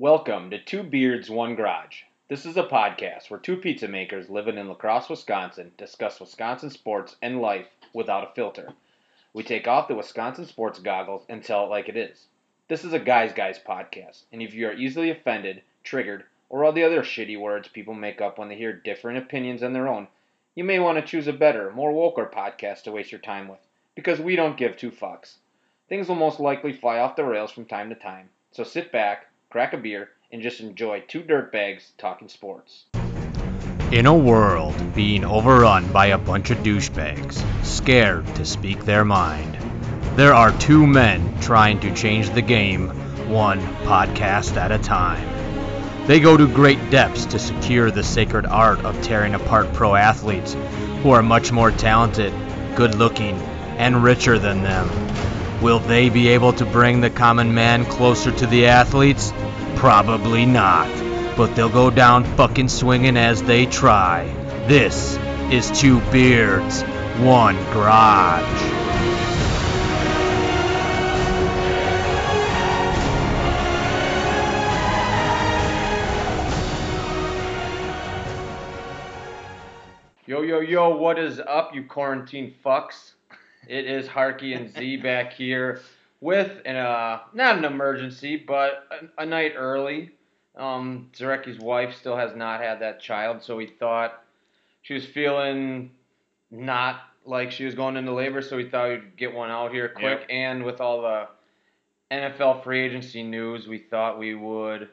Welcome 0.00 0.48
to 0.48 0.58
Two 0.58 0.82
Beards, 0.82 1.28
One 1.28 1.54
Garage. 1.54 2.04
This 2.28 2.46
is 2.46 2.56
a 2.56 2.62
podcast 2.62 3.28
where 3.28 3.38
two 3.38 3.58
pizza 3.58 3.86
makers 3.86 4.30
living 4.30 4.56
in 4.56 4.66
La 4.66 4.74
Crosse, 4.74 5.10
Wisconsin 5.10 5.72
discuss 5.76 6.18
Wisconsin 6.18 6.70
sports 6.70 7.16
and 7.20 7.42
life 7.42 7.66
without 7.92 8.26
a 8.26 8.34
filter. 8.34 8.72
We 9.34 9.42
take 9.42 9.68
off 9.68 9.88
the 9.88 9.94
Wisconsin 9.94 10.46
sports 10.46 10.78
goggles 10.78 11.26
and 11.28 11.44
tell 11.44 11.66
it 11.66 11.68
like 11.68 11.90
it 11.90 11.98
is. 11.98 12.28
This 12.68 12.82
is 12.82 12.94
a 12.94 12.98
Guys 12.98 13.34
Guys 13.34 13.58
podcast, 13.58 14.22
and 14.32 14.40
if 14.40 14.54
you 14.54 14.68
are 14.68 14.72
easily 14.72 15.10
offended, 15.10 15.60
triggered, 15.84 16.24
or 16.48 16.64
all 16.64 16.72
the 16.72 16.84
other 16.84 17.02
shitty 17.02 17.38
words 17.38 17.68
people 17.68 17.92
make 17.92 18.22
up 18.22 18.38
when 18.38 18.48
they 18.48 18.56
hear 18.56 18.72
different 18.72 19.18
opinions 19.18 19.60
than 19.60 19.74
their 19.74 19.86
own, 19.86 20.08
you 20.54 20.64
may 20.64 20.78
want 20.78 20.96
to 20.96 21.04
choose 21.04 21.26
a 21.26 21.32
better, 21.34 21.70
more 21.72 21.92
woker 21.92 22.32
podcast 22.32 22.84
to 22.84 22.92
waste 22.92 23.12
your 23.12 23.20
time 23.20 23.48
with, 23.48 23.60
because 23.94 24.18
we 24.18 24.34
don't 24.34 24.56
give 24.56 24.78
two 24.78 24.90
fucks. 24.90 25.34
Things 25.90 26.08
will 26.08 26.14
most 26.14 26.40
likely 26.40 26.72
fly 26.72 27.00
off 27.00 27.16
the 27.16 27.24
rails 27.24 27.52
from 27.52 27.66
time 27.66 27.90
to 27.90 27.94
time, 27.94 28.30
so 28.50 28.64
sit 28.64 28.90
back, 28.90 29.26
crack 29.50 29.72
a 29.72 29.76
beer, 29.76 30.10
and 30.32 30.42
just 30.42 30.60
enjoy 30.60 31.00
two 31.00 31.22
dirtbags 31.22 31.90
talking 31.98 32.28
sports. 32.28 32.84
In 33.90 34.06
a 34.06 34.16
world 34.16 34.94
being 34.94 35.24
overrun 35.24 35.90
by 35.92 36.06
a 36.06 36.18
bunch 36.18 36.50
of 36.50 36.58
douchebags, 36.58 37.44
scared 37.66 38.24
to 38.36 38.44
speak 38.44 38.84
their 38.84 39.04
mind, 39.04 39.58
there 40.14 40.32
are 40.32 40.56
two 40.58 40.86
men 40.86 41.40
trying 41.40 41.80
to 41.80 41.92
change 41.96 42.30
the 42.30 42.42
game, 42.42 42.88
one 43.28 43.60
podcast 43.84 44.56
at 44.56 44.70
a 44.70 44.78
time. 44.78 45.26
They 46.06 46.20
go 46.20 46.36
to 46.36 46.46
great 46.46 46.90
depths 46.90 47.26
to 47.26 47.38
secure 47.40 47.90
the 47.90 48.04
sacred 48.04 48.46
art 48.46 48.78
of 48.84 49.02
tearing 49.02 49.34
apart 49.34 49.72
pro 49.72 49.96
athletes 49.96 50.54
who 51.02 51.10
are 51.10 51.22
much 51.22 51.50
more 51.50 51.72
talented, 51.72 52.32
good 52.76 52.94
looking, 52.94 53.34
and 53.78 54.04
richer 54.04 54.38
than 54.38 54.62
them. 54.62 54.88
Will 55.62 55.78
they 55.78 56.08
be 56.08 56.28
able 56.28 56.54
to 56.54 56.64
bring 56.64 57.02
the 57.02 57.10
common 57.10 57.52
man 57.52 57.84
closer 57.84 58.32
to 58.32 58.46
the 58.46 58.66
athletes? 58.68 59.30
Probably 59.76 60.46
not. 60.46 60.88
But 61.36 61.54
they'll 61.54 61.68
go 61.68 61.90
down 61.90 62.24
fucking 62.24 62.68
swinging 62.68 63.18
as 63.18 63.42
they 63.42 63.66
try. 63.66 64.24
This 64.66 65.18
is 65.50 65.70
Two 65.78 66.00
Beards, 66.10 66.80
One 67.18 67.56
Garage. 67.74 68.62
Yo, 80.26 80.40
yo, 80.40 80.60
yo, 80.60 80.96
what 80.96 81.18
is 81.18 81.38
up, 81.38 81.74
you 81.74 81.84
quarantine 81.84 82.54
fucks? 82.64 83.12
It 83.70 83.86
is 83.86 84.08
Harky 84.08 84.54
and 84.54 84.68
Z 84.68 84.96
back 84.96 85.32
here 85.32 85.80
with 86.20 86.60
an, 86.64 86.74
uh, 86.74 87.20
not 87.32 87.56
an 87.56 87.64
emergency, 87.64 88.34
but 88.36 88.88
a, 88.90 89.22
a 89.22 89.24
night 89.24 89.52
early. 89.56 90.10
Um, 90.56 91.08
Zarecki's 91.16 91.60
wife 91.60 91.94
still 91.94 92.16
has 92.16 92.34
not 92.34 92.60
had 92.60 92.80
that 92.80 93.00
child, 93.00 93.44
so 93.44 93.54
we 93.54 93.68
thought 93.68 94.24
she 94.82 94.94
was 94.94 95.06
feeling 95.06 95.92
not 96.50 97.02
like 97.24 97.52
she 97.52 97.64
was 97.64 97.76
going 97.76 97.96
into 97.96 98.12
labor, 98.12 98.42
so 98.42 98.56
we 98.56 98.68
thought 98.68 98.88
we'd 98.88 99.16
get 99.16 99.32
one 99.32 99.50
out 99.50 99.70
here 99.70 99.88
quick. 99.88 100.22
Yep. 100.22 100.26
And 100.30 100.64
with 100.64 100.80
all 100.80 101.02
the 101.02 101.28
NFL 102.10 102.64
free 102.64 102.80
agency 102.80 103.22
news, 103.22 103.68
we 103.68 103.78
thought 103.78 104.18
we 104.18 104.34
would 104.34 104.88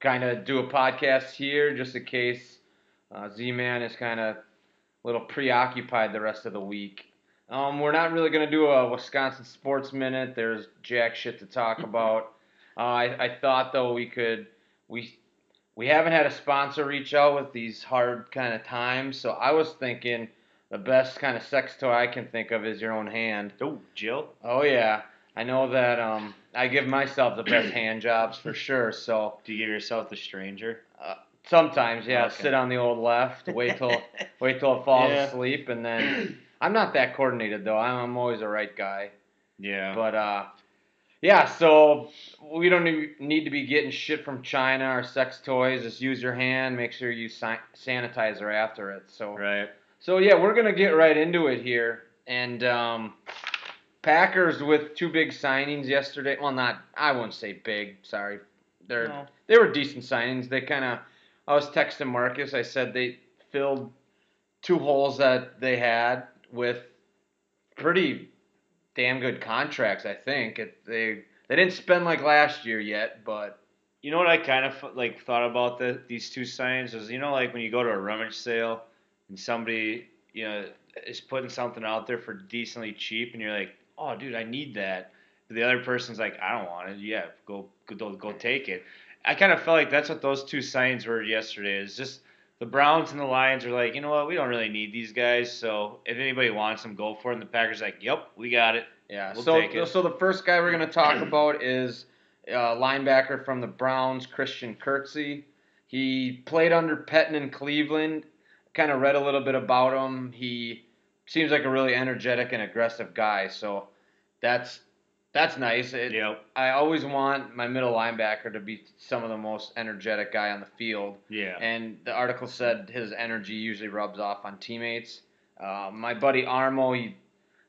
kind 0.00 0.24
of 0.24 0.44
do 0.44 0.58
a 0.58 0.66
podcast 0.66 1.30
here 1.30 1.76
just 1.76 1.94
in 1.94 2.04
case 2.06 2.58
uh, 3.14 3.28
Z 3.28 3.52
Man 3.52 3.82
is 3.82 3.94
kind 3.94 4.18
of 4.18 4.34
a 4.34 4.42
little 5.04 5.20
preoccupied 5.20 6.12
the 6.12 6.20
rest 6.20 6.44
of 6.44 6.52
the 6.52 6.60
week. 6.60 7.04
Um, 7.50 7.80
we're 7.80 7.92
not 7.92 8.12
really 8.12 8.30
going 8.30 8.44
to 8.44 8.50
do 8.50 8.66
a 8.66 8.88
Wisconsin 8.88 9.44
Sports 9.44 9.92
Minute. 9.92 10.34
There's 10.36 10.66
jack 10.82 11.16
shit 11.16 11.38
to 11.40 11.46
talk 11.46 11.78
about. 11.82 12.32
Uh, 12.76 12.80
I, 12.80 13.24
I 13.24 13.38
thought 13.40 13.72
though 13.72 13.92
we 13.92 14.06
could 14.06 14.46
we 14.88 15.18
we 15.74 15.86
haven't 15.88 16.12
had 16.12 16.26
a 16.26 16.30
sponsor 16.30 16.84
reach 16.86 17.12
out 17.14 17.34
with 17.34 17.52
these 17.52 17.82
hard 17.82 18.30
kind 18.30 18.54
of 18.54 18.62
times, 18.64 19.18
so 19.18 19.30
I 19.32 19.50
was 19.52 19.72
thinking 19.72 20.28
the 20.70 20.78
best 20.78 21.18
kind 21.18 21.36
of 21.36 21.42
sex 21.42 21.76
toy 21.78 21.92
I 21.92 22.06
can 22.06 22.26
think 22.28 22.52
of 22.52 22.64
is 22.64 22.80
your 22.80 22.92
own 22.92 23.06
hand. 23.08 23.52
Oh, 23.60 23.78
Jill. 23.94 24.28
Oh 24.44 24.62
yeah, 24.62 25.02
I 25.36 25.42
know 25.42 25.68
that. 25.70 25.98
Um, 25.98 26.34
I 26.54 26.68
give 26.68 26.86
myself 26.86 27.36
the 27.36 27.42
best 27.42 27.70
hand 27.72 28.00
jobs 28.02 28.38
for 28.38 28.54
sure. 28.54 28.92
So 28.92 29.38
Do 29.44 29.52
you 29.52 29.58
give 29.58 29.68
yourself 29.68 30.08
the 30.08 30.16
stranger? 30.16 30.82
sometimes, 31.48 32.06
yeah, 32.06 32.26
Okay. 32.26 32.42
sit 32.42 32.54
on 32.54 32.68
the 32.68 32.76
old 32.76 32.98
left, 32.98 33.48
wait 33.48 33.76
till 33.78 34.00
wait 34.40 34.60
till 34.60 34.78
it 34.80 34.84
falls 34.84 35.10
Yeah. 35.10 35.24
asleep, 35.26 35.68
and 35.68 35.84
then 35.84 36.38
I'm 36.60 36.72
not 36.72 36.92
that 36.94 37.14
coordinated 37.16 37.64
though. 37.64 37.78
I'm, 37.78 37.96
I'm 38.10 38.16
always 38.16 38.40
the 38.40 38.48
right 38.48 38.74
guy. 38.76 39.10
Yeah. 39.58 39.94
But 39.94 40.14
uh, 40.14 40.44
yeah, 41.22 41.46
so 41.46 42.10
we 42.42 42.68
don't 42.68 42.84
need- 42.84 43.20
need 43.20 43.44
to 43.44 43.50
be 43.50 43.66
getting 43.66 43.90
shit 43.90 44.24
from 44.24 44.42
China 44.42 44.96
or 44.96 45.02
sex 45.02 45.40
toys. 45.44 45.82
Just 45.82 46.00
use 46.00 46.22
your 46.22 46.34
hand. 46.34 46.76
Make 46.76 46.92
sure 46.92 47.10
you 47.10 47.28
si- 47.28 47.46
sanitizer 47.76 48.52
after 48.52 48.90
it. 48.92 49.04
So 49.08 49.36
right. 49.36 49.68
so 49.98 50.18
yeah, 50.18 50.34
we're 50.40 50.54
gonna 50.54 50.72
get 50.72 50.90
right 50.90 51.16
into 51.16 51.46
it 51.48 51.62
here. 51.62 52.04
And 52.26 52.62
um, 52.64 53.14
Packers 54.02 54.62
with 54.62 54.94
two 54.94 55.10
big 55.10 55.30
signings 55.30 55.86
yesterday. 55.86 56.36
Well, 56.40 56.52
not 56.52 56.82
I 56.96 57.12
won't 57.12 57.34
say 57.34 57.54
big. 57.54 57.96
Sorry, 58.02 58.38
they're 58.86 59.08
No. 59.08 59.26
they 59.46 59.58
were 59.58 59.70
decent 59.72 60.04
signings. 60.04 60.48
They 60.48 60.60
kind 60.62 60.84
of. 60.84 60.98
I 61.48 61.54
was 61.54 61.68
texting 61.70 62.06
Marcus. 62.06 62.54
I 62.54 62.62
said 62.62 62.92
they 62.94 63.18
filled 63.50 63.90
two 64.62 64.78
holes 64.78 65.18
that 65.18 65.60
they 65.60 65.76
had 65.76 66.24
with 66.52 66.78
pretty 67.76 68.28
damn 68.94 69.20
good 69.20 69.40
contracts. 69.40 70.04
I 70.06 70.14
think. 70.14 70.58
It, 70.58 70.84
they 70.84 71.22
they 71.48 71.56
didn't 71.56 71.72
spend 71.72 72.04
like 72.04 72.22
last 72.22 72.64
year 72.64 72.80
yet, 72.80 73.24
but 73.24 73.58
You 74.02 74.10
know 74.10 74.18
what 74.18 74.28
I 74.28 74.38
kind 74.38 74.64
of 74.64 74.96
like 74.96 75.24
thought 75.24 75.46
about 75.48 75.78
the, 75.78 76.00
these 76.08 76.30
two 76.30 76.44
signs 76.44 76.94
is 76.94 77.10
you 77.10 77.18
know 77.18 77.32
like 77.32 77.52
when 77.52 77.62
you 77.62 77.70
go 77.70 77.82
to 77.82 77.90
a 77.90 77.98
rummage 77.98 78.34
sale 78.34 78.82
and 79.28 79.38
somebody 79.38 80.08
you 80.32 80.44
know 80.48 80.64
is 81.06 81.20
putting 81.20 81.50
something 81.50 81.84
out 81.84 82.06
there 82.06 82.18
for 82.18 82.34
decently 82.34 82.92
cheap 82.92 83.32
and 83.34 83.42
you're 83.42 83.56
like 83.56 83.74
oh 83.98 84.16
dude 84.16 84.34
I 84.34 84.44
need 84.44 84.74
that. 84.74 85.12
But 85.48 85.56
the 85.56 85.62
other 85.62 85.82
person's 85.82 86.18
like 86.18 86.38
I 86.40 86.56
don't 86.58 86.70
want 86.70 86.90
it. 86.90 86.98
Yeah 86.98 87.26
go 87.46 87.66
go 87.86 88.12
go 88.14 88.32
take 88.32 88.68
it. 88.68 88.82
I 89.24 89.34
kind 89.34 89.52
of 89.52 89.62
felt 89.62 89.76
like 89.76 89.90
that's 89.90 90.08
what 90.08 90.22
those 90.22 90.44
two 90.44 90.62
signs 90.62 91.04
were 91.06 91.22
yesterday. 91.22 91.76
Is 91.78 91.96
just 91.96 92.20
the 92.60 92.66
Browns 92.66 93.10
and 93.10 93.18
the 93.18 93.24
Lions 93.24 93.64
are 93.64 93.70
like 93.72 93.94
you 93.94 94.00
know 94.00 94.10
what 94.10 94.28
we 94.28 94.34
don't 94.36 94.48
really 94.48 94.68
need 94.68 94.92
these 94.92 95.12
guys 95.12 95.52
so 95.52 95.98
if 96.06 96.16
anybody 96.18 96.50
wants 96.50 96.82
them 96.82 96.94
go 96.94 97.14
for 97.14 97.32
it 97.32 97.34
and 97.34 97.42
the 97.42 97.46
Packers 97.46 97.82
are 97.82 97.86
like 97.86 97.96
yep 98.00 98.28
we 98.36 98.50
got 98.50 98.76
it 98.76 98.84
Yeah. 99.08 99.32
We'll 99.34 99.42
so 99.42 99.60
take 99.60 99.74
it. 99.74 99.88
so 99.88 100.02
the 100.02 100.12
first 100.18 100.46
guy 100.46 100.60
we're 100.60 100.70
gonna 100.70 100.86
talk 100.92 101.20
about 101.20 101.62
is 101.62 102.06
uh, 102.48 102.74
linebacker 102.76 103.44
from 103.44 103.60
the 103.60 103.66
Browns, 103.66 104.26
Christian 104.26 104.74
Kirksey. 104.76 105.44
He 105.86 106.42
played 106.46 106.72
under 106.72 106.96
Pettine 106.96 107.34
in 107.34 107.50
Cleveland. 107.50 108.24
Kind 108.74 108.90
of 108.90 109.00
read 109.00 109.16
a 109.16 109.20
little 109.20 109.42
bit 109.42 109.54
about 109.54 109.92
him. 109.92 110.32
He 110.32 110.84
seems 111.26 111.50
like 111.50 111.64
a 111.64 111.68
really 111.70 111.94
energetic 111.94 112.52
and 112.52 112.62
aggressive 112.62 113.14
guy. 113.14 113.48
So 113.48 113.88
that's 114.40 114.80
that's 115.32 115.56
nice. 115.56 115.92
It, 115.92 116.12
yep 116.12 116.44
I 116.56 116.70
always 116.70 117.04
want 117.04 117.54
my 117.54 117.68
middle 117.68 117.92
linebacker 117.92 118.52
to 118.52 118.60
be 118.60 118.82
some 118.98 119.22
of 119.22 119.30
the 119.30 119.36
most 119.36 119.72
energetic 119.76 120.32
guy 120.32 120.50
on 120.50 120.60
the 120.60 120.66
field. 120.78 121.16
yeah 121.28 121.56
And 121.60 121.98
the 122.04 122.12
article 122.12 122.46
said 122.46 122.90
his 122.92 123.12
energy 123.12 123.54
usually 123.54 123.88
rubs 123.88 124.18
off 124.18 124.44
on 124.44 124.58
teammates. 124.58 125.22
Uh, 125.58 125.90
my 125.92 126.14
buddy 126.14 126.42
Armo, 126.44 126.96
he 126.96 127.14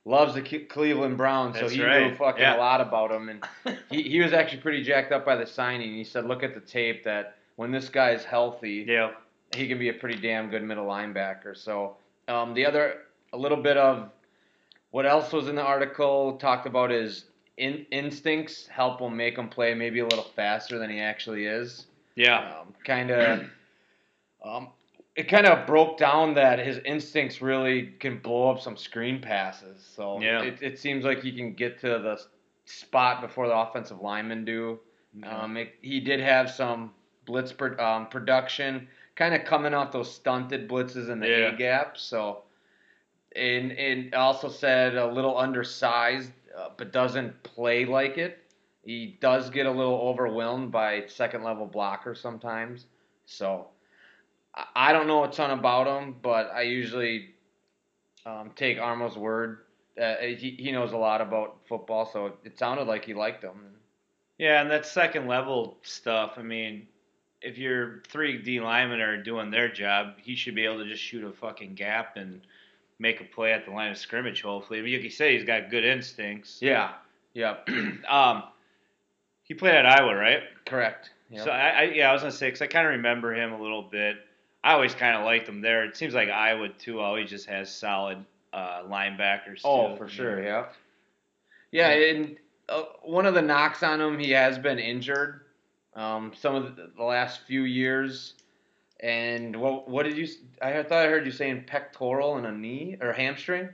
loves 0.06 0.34
the 0.34 0.42
Cleveland 0.42 1.18
Browns, 1.18 1.56
so 1.56 1.62
That's 1.62 1.74
he 1.74 1.80
knew 1.80 2.16
fucking 2.16 2.42
Yeah. 2.42 2.56
a 2.56 2.58
lot 2.58 2.82
about 2.82 3.12
him. 3.12 3.30
And 3.30 3.78
he, 3.90 4.04
he 4.04 4.22
was 4.22 4.34
actually 4.34 4.62
pretty 4.62 4.84
jacked 4.84 5.12
up 5.12 5.26
by 5.26 5.36
the 5.36 5.46
signing. 5.46 5.94
He 5.94 6.04
said, 6.04 6.26
look 6.26 6.42
at 6.44 6.54
the 6.56 6.62
tape 6.62 7.04
that 7.04 7.36
when 7.58 7.72
this 7.72 7.90
guy's 7.90 8.24
healthy, 8.24 8.86
yeah 8.88 9.12
he 9.54 9.68
can 9.68 9.78
be 9.78 9.90
a 9.90 9.94
pretty 9.94 10.20
damn 10.20 10.50
good 10.50 10.64
middle 10.64 10.86
linebacker. 10.86 11.56
So 11.58 11.98
um, 12.30 12.54
the 12.54 12.66
other, 12.66 13.02
a 13.34 13.38
little 13.38 13.62
bit 13.62 13.76
of 13.76 14.10
what 14.92 15.06
else 15.06 15.34
was 15.34 15.50
in 15.50 15.56
the 15.56 15.62
article 15.62 16.38
talked 16.38 16.66
about 16.66 16.90
his 16.90 17.26
in, 17.58 17.86
instincts 17.92 18.68
help 18.68 19.00
him 19.00 19.16
make 19.16 19.38
him 19.38 19.50
play 19.50 19.74
maybe 19.74 20.00
a 20.00 20.06
little 20.06 20.24
faster 20.36 20.78
than 20.80 20.90
he 20.90 21.00
actually 21.00 21.46
is 21.46 21.86
yeah 22.16 22.60
um, 22.60 22.74
kind 22.84 23.12
of 23.12 23.44
um, 24.44 24.70
it 25.16 25.28
kind 25.28 25.46
of 25.46 25.68
broke 25.68 25.98
down 25.98 26.34
that 26.36 26.60
his 26.60 26.80
instincts 26.86 27.42
really 27.42 27.94
can 28.00 28.20
blow 28.20 28.50
up 28.50 28.60
some 28.60 28.78
screen 28.78 29.22
passes. 29.22 29.84
So 29.96 30.22
Yeah. 30.22 30.42
it, 30.42 30.62
it 30.62 30.80
seems 30.80 31.04
like 31.04 31.22
he 31.22 31.32
can 31.32 31.54
get 31.54 31.80
to 31.82 31.88
the 32.00 32.22
spot 32.66 33.22
before 33.22 33.48
the 33.48 33.56
offensive 33.56 34.02
linemen 34.02 34.46
do. 34.46 34.80
Um, 35.24 35.58
it, 35.58 35.74
he 35.82 36.00
did 36.00 36.22
have 36.22 36.50
some 36.50 36.94
blitz 37.26 37.52
pro, 37.52 37.78
um, 37.78 38.08
production, 38.08 38.88
kind 39.16 39.36
of 39.36 39.44
coming 39.44 39.74
off 39.74 39.92
those 39.92 40.14
stunted 40.14 40.70
blitzes 40.70 41.10
in 41.10 41.20
the 41.20 41.28
Yeah. 41.28 41.54
A 41.54 41.58
gap. 41.58 41.98
So, 41.98 42.44
and 43.36 43.74
it 43.74 44.14
also 44.14 44.48
said 44.48 44.96
a 44.96 45.06
little 45.06 45.38
undersized, 45.38 46.32
uh, 46.58 46.70
but 46.78 46.92
doesn't 46.92 47.44
play 47.44 47.86
like 47.86 48.18
it. 48.18 48.40
He 48.84 49.18
does 49.22 49.50
get 49.50 49.66
a 49.66 49.72
little 49.72 50.00
overwhelmed 50.00 50.72
by 50.72 51.06
second 51.08 51.44
level 51.44 51.68
blockers 51.68 52.18
sometimes. 52.18 52.86
So, 53.26 53.68
I- 54.76 54.92
don't 54.94 55.08
know 55.08 55.24
a 55.24 55.32
ton 55.32 55.52
about 55.52 55.88
him, 55.88 56.16
but 56.22 56.52
I 56.54 56.64
usually 56.64 57.30
um, 58.26 58.52
take 58.56 58.80
Armo's 58.80 59.18
word. 59.18 59.60
Uh, 60.02 60.16
he, 60.18 60.52
he 60.58 60.72
knows 60.72 60.94
a 60.94 60.98
lot 60.98 61.22
about 61.22 61.58
football, 61.68 62.10
so 62.12 62.34
it 62.44 62.58
sounded 62.58 62.88
like 62.88 63.06
he 63.06 63.14
liked 63.14 63.44
him. 63.44 63.72
Yeah, 64.38 64.62
and 64.62 64.72
that 64.72 64.86
second 64.86 65.28
level 65.28 65.78
stuff. 65.84 66.34
I 66.38 66.42
mean, 66.42 66.88
if 67.42 67.58
your 67.58 68.02
three 68.08 68.38
D 68.42 68.60
linemen 68.60 69.00
are 69.02 69.22
doing 69.22 69.52
their 69.52 69.72
job, 69.72 70.14
he 70.22 70.36
should 70.36 70.56
be 70.56 70.66
able 70.66 70.80
to 70.80 70.90
just 70.90 71.04
shoot 71.04 71.24
a 71.24 71.32
fucking 71.32 71.76
gap 71.76 72.18
and 72.18 72.42
make 73.02 73.20
a 73.20 73.24
play 73.24 73.52
at 73.52 73.66
the 73.66 73.72
line 73.72 73.92
of 73.92 73.98
scrimmage. 73.98 74.44
Hopefully, 74.44 74.80
I 74.80 74.84
mean, 74.84 75.02
you 75.02 75.10
say, 75.10 75.36
he's 75.36 75.44
got 75.44 75.72
good 75.72 75.84
instincts. 75.84 76.60
Yeah. 76.62 76.94
Yep. 77.34 77.68
um, 78.10 78.44
he 79.44 79.56
played 79.56 79.74
at 79.74 79.86
Iowa, 79.86 80.16
right? 80.16 80.44
Correct. 80.66 81.10
Yep. 81.32 81.44
So 81.44 81.50
I, 81.50 81.70
I 81.70 81.84
yeah, 81.84 82.10
I 82.10 82.14
was 82.14 82.22
gonna 82.22 82.32
say 82.32 82.48
because 82.48 82.62
I 82.62 82.68
kind 82.68 82.86
of 82.86 82.92
remember 82.92 83.34
him 83.34 83.54
a 83.54 83.62
little 83.62 83.82
bit. 83.82 84.18
I 84.64 84.74
always 84.74 84.94
kind 84.94 85.18
of 85.18 85.26
liked 85.26 85.50
him 85.50 85.62
there. 85.62 85.84
It 85.86 85.98
seems 85.98 86.14
like 86.14 86.30
Iowa 86.30 86.70
too 86.70 87.00
always 87.00 87.30
just 87.30 87.48
has 87.48 87.74
solid 87.74 88.24
uh, 88.54 88.84
linebackers. 88.84 89.62
Oh, 89.64 89.94
too. 89.94 89.98
for 89.98 90.08
sure. 90.08 90.44
Yeah. 90.44 90.66
Yeah, 91.72 91.90
and 91.90 92.38
uh, 92.70 92.84
one 93.02 93.26
of 93.26 93.34
the 93.34 93.42
knocks 93.42 93.82
on 93.82 94.00
him, 94.00 94.20
he 94.20 94.32
has 94.32 94.60
been 94.60 94.78
injured. 94.78 95.42
Um, 95.96 96.34
some 96.38 96.54
of 96.54 96.76
the, 96.76 96.92
the 96.96 97.04
last 97.04 97.42
few 97.48 97.64
years, 97.64 98.34
and 99.02 99.56
what 99.56 99.90
what 99.90 100.04
did 100.04 100.18
you? 100.18 100.28
I 100.62 100.84
thought 100.84 101.06
I 101.06 101.10
heard 101.10 101.26
you 101.26 101.32
saying 101.32 101.64
pectoral 101.68 102.38
and 102.38 102.46
a 102.46 102.52
knee 102.52 102.98
or 103.02 103.12
hamstring. 103.14 103.70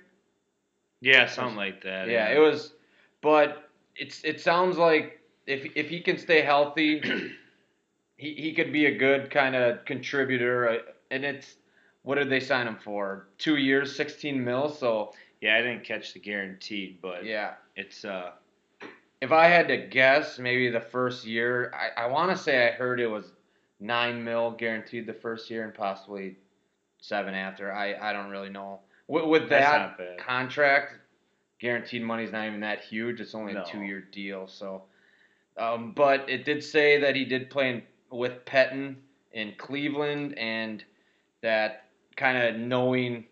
Yeah, 1.02 1.28
something 1.28 1.58
like 1.58 1.84
that. 1.84 2.08
Yeah, 2.08 2.30
it 2.30 2.40
was, 2.40 2.74
but 3.22 3.70
it's 3.96 4.24
it 4.24 4.40
sounds 4.42 4.78
like 4.78 5.20
if 5.46 5.72
if 5.76 5.90
he 5.90 6.02
can 6.02 6.18
stay 6.18 6.42
healthy, 6.42 7.02
he 8.18 8.34
he 8.34 8.54
could 8.54 8.72
be 8.72 8.86
a 8.86 8.98
good 8.98 9.30
kind 9.30 9.56
of 9.56 9.86
contributor. 9.86 10.70
uh, 10.70 10.78
And 11.12 11.24
it's 11.26 11.56
what 12.04 12.16
did 12.16 12.30
they 12.30 12.40
sign 12.40 12.68
him 12.68 12.78
for? 12.78 13.28
Two 13.38 13.58
years, 13.58 13.96
sixteen 13.96 14.44
mil. 14.44 14.70
So 14.70 15.14
Yeah, 15.42 15.56
I 15.56 15.62
didn't 15.62 15.84
catch 15.84 16.14
the 16.14 16.20
guaranteed, 16.20 17.00
but 17.02 17.26
yeah, 17.26 17.56
it's 17.76 18.06
uh 18.06 18.32
if 19.22 19.32
I 19.32 19.48
had 19.48 19.68
to 19.70 19.78
guess, 19.78 20.38
maybe 20.38 20.70
the 20.70 20.80
first 20.80 21.26
year, 21.26 21.74
I, 21.74 22.04
I 22.04 22.06
want 22.08 22.30
to 22.30 22.38
say 22.38 22.68
I 22.68 22.72
heard 22.72 23.00
it 23.00 23.08
was 23.08 23.32
nine 23.80 24.24
mil 24.24 24.52
guaranteed 24.52 25.06
the 25.06 25.14
first 25.14 25.50
year 25.50 25.64
and 25.64 25.74
possibly 25.74 26.38
seven 27.00 27.34
after. 27.34 27.72
I, 27.74 27.96
I 27.96 28.14
don't 28.14 28.30
really 28.30 28.50
know. 28.50 28.80
With, 29.08 29.26
with 29.26 29.50
that 29.50 30.18
contract, 30.20 30.96
guaranteed 31.60 32.04
money's 32.04 32.32
not 32.32 32.46
even 32.48 32.60
that 32.62 32.82
huge. 32.82 33.22
It's 33.22 33.36
only 33.36 33.54
No. 33.54 33.64
a 33.64 33.66
two 33.66 33.82
year 33.82 34.02
deal. 34.12 34.48
So, 34.48 34.84
um, 35.58 35.94
but 35.94 36.30
it 36.30 36.46
did 36.46 36.64
say 36.64 37.00
that 37.00 37.16
he 37.16 37.26
did 37.26 37.50
play 37.50 37.70
in, 37.70 37.84
with 38.12 38.46
Pettine 38.46 38.98
in 39.32 39.54
Cleveland 39.58 40.38
and 40.38 40.84
that 41.42 41.86
kind 42.16 42.38
of 42.38 42.60
knowing 42.60 43.26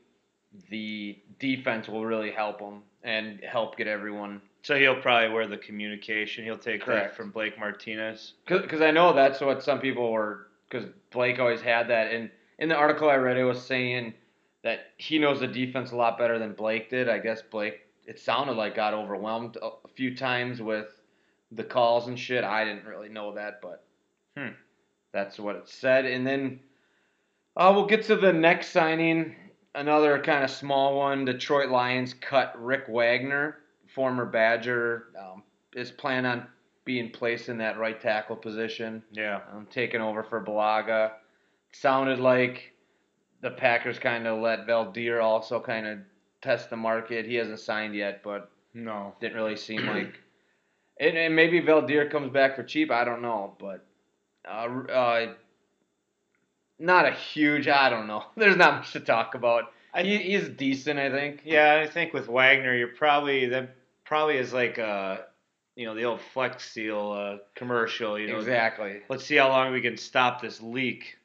the 0.69 1.17
defense 1.39 1.87
will 1.87 2.05
really 2.05 2.31
help 2.31 2.59
him 2.59 2.81
and 3.03 3.41
help 3.43 3.77
get 3.77 3.87
everyone 3.87 4.41
so 4.65 4.75
he'll 4.79 4.99
probably 4.99 5.29
wear 5.29 5.45
the 5.45 5.57
communication. 5.57 6.43
He'll 6.43 6.57
take 6.57 6.81
Correct. 6.81 7.11
that 7.11 7.15
from 7.15 7.29
Blake 7.29 7.59
Martinez. 7.59 8.33
Because 8.47 8.81
I 8.81 8.89
know 8.89 9.13
that's 9.13 9.39
what 9.39 9.61
some 9.61 9.79
people 9.79 10.11
were. 10.11 10.47
Because 10.67 10.89
Blake 11.11 11.37
always 11.37 11.61
had 11.61 11.87
that. 11.89 12.11
And 12.11 12.31
in 12.57 12.67
the 12.67 12.75
article 12.75 13.07
I 13.07 13.15
read, 13.17 13.37
it 13.37 13.43
was 13.43 13.63
saying 13.63 14.15
that 14.63 14.87
he 14.97 15.19
knows 15.19 15.39
the 15.39 15.45
defense 15.47 15.91
a 15.91 15.95
lot 15.95 16.17
better 16.17 16.39
than 16.39 16.53
Blake 16.53 16.89
did. 16.89 17.07
I 17.07 17.19
guess 17.19 17.43
Blake, 17.43 17.81
it 18.07 18.19
sounded 18.19 18.53
like 18.53 18.75
got 18.75 18.95
overwhelmed 18.95 19.55
a, 19.61 19.69
few 19.95 20.15
times 20.17 20.63
with 20.63 20.87
the 21.51 21.63
calls 21.63 22.07
and 22.07 22.17
shit. 22.17 22.43
I 22.43 22.65
didn't 22.65 22.85
really 22.85 23.09
know 23.09 23.35
that, 23.35 23.61
but 23.61 23.83
Hmm. 24.35 24.53
that's 25.13 25.37
what 25.37 25.57
it 25.57 25.69
said. 25.69 26.05
And 26.05 26.25
then 26.25 26.59
uh, 27.55 27.71
we'll 27.75 27.85
get 27.85 28.03
to 28.05 28.15
the 28.15 28.33
next 28.33 28.69
signing. 28.69 29.35
Another 29.75 30.19
kind 30.23 30.43
of 30.43 30.49
small 30.49 30.97
one. 30.97 31.23
Detroit 31.23 31.69
Lions 31.69 32.15
cut 32.15 32.59
Rick 32.59 32.85
Wagner, 32.89 33.59
former 33.95 34.25
Badger, 34.25 35.05
um, 35.17 35.41
is 35.73 35.89
planning 35.89 36.29
on 36.29 36.47
being 36.83 37.09
placed 37.09 37.49
in 37.49 37.57
that 37.57 37.79
right 37.79 37.99
tackle 37.99 38.35
position. 38.35 39.01
Yeah. 39.11 39.39
Um, 39.51 39.67
taking 39.71 40.01
over 40.01 40.23
for 40.23 40.43
Bulaga. 40.43 41.13
Sounded 41.71 42.19
like 42.19 42.73
the 43.41 43.51
Packers 43.51 43.97
kind 43.97 44.27
of 44.27 44.39
let 44.39 44.67
Veldheer 44.67 45.21
also 45.23 45.59
kind 45.59 45.87
of 45.87 45.99
test 46.41 46.69
the 46.69 46.75
market. 46.77 47.25
He 47.25 47.35
hasn't 47.35 47.59
signed 47.59 47.95
yet, 47.95 48.21
but 48.23 48.51
No. 48.73 49.15
didn't 49.19 49.35
really 49.35 49.55
seem 49.57 49.85
like. 49.87 50.13
And, 50.97 51.17
and 51.17 51.35
maybe 51.35 51.61
Veldheer 51.61 52.09
comes 52.09 52.31
back 52.31 52.55
for 52.55 52.63
cheap. 52.63 52.89
I 52.89 53.03
don't 53.03 53.21
know, 53.21 53.57
but 53.59 53.85
uh, 54.49 54.65
uh, 54.89 55.33
not 56.79 57.05
a 57.05 57.11
huge. 57.11 57.67
I 57.67 57.89
don't 57.89 58.07
know. 58.07 58.23
There's 58.37 58.55
not 58.55 58.75
much 58.75 58.93
to 58.93 59.01
talk 59.01 59.35
about. 59.35 59.73
I 59.93 60.03
He, 60.03 60.17
he's 60.19 60.47
decent, 60.47 60.97
I 60.97 61.09
think. 61.09 61.41
Yeah, 61.43 61.81
I 61.83 61.91
think 61.91 62.13
with 62.13 62.29
Wagner, 62.29 62.73
you're 62.73 62.95
probably 62.95 63.45
that 63.47 63.75
probably 64.05 64.37
is 64.37 64.53
like 64.53 64.79
uh 64.79 65.17
you 65.75 65.85
know 65.85 65.95
the 65.95 66.05
old 66.05 66.21
Flex 66.33 66.71
Seal 66.71 67.11
uh, 67.11 67.37
commercial. 67.55 68.17
You 68.17 68.27
know, 68.27 68.37
Exactly. 68.37 69.01
let's 69.09 69.25
see 69.25 69.35
how 69.35 69.49
long 69.49 69.73
we 69.73 69.81
can 69.81 69.97
stop 69.97 70.41
this 70.41 70.61
leak. 70.61 71.17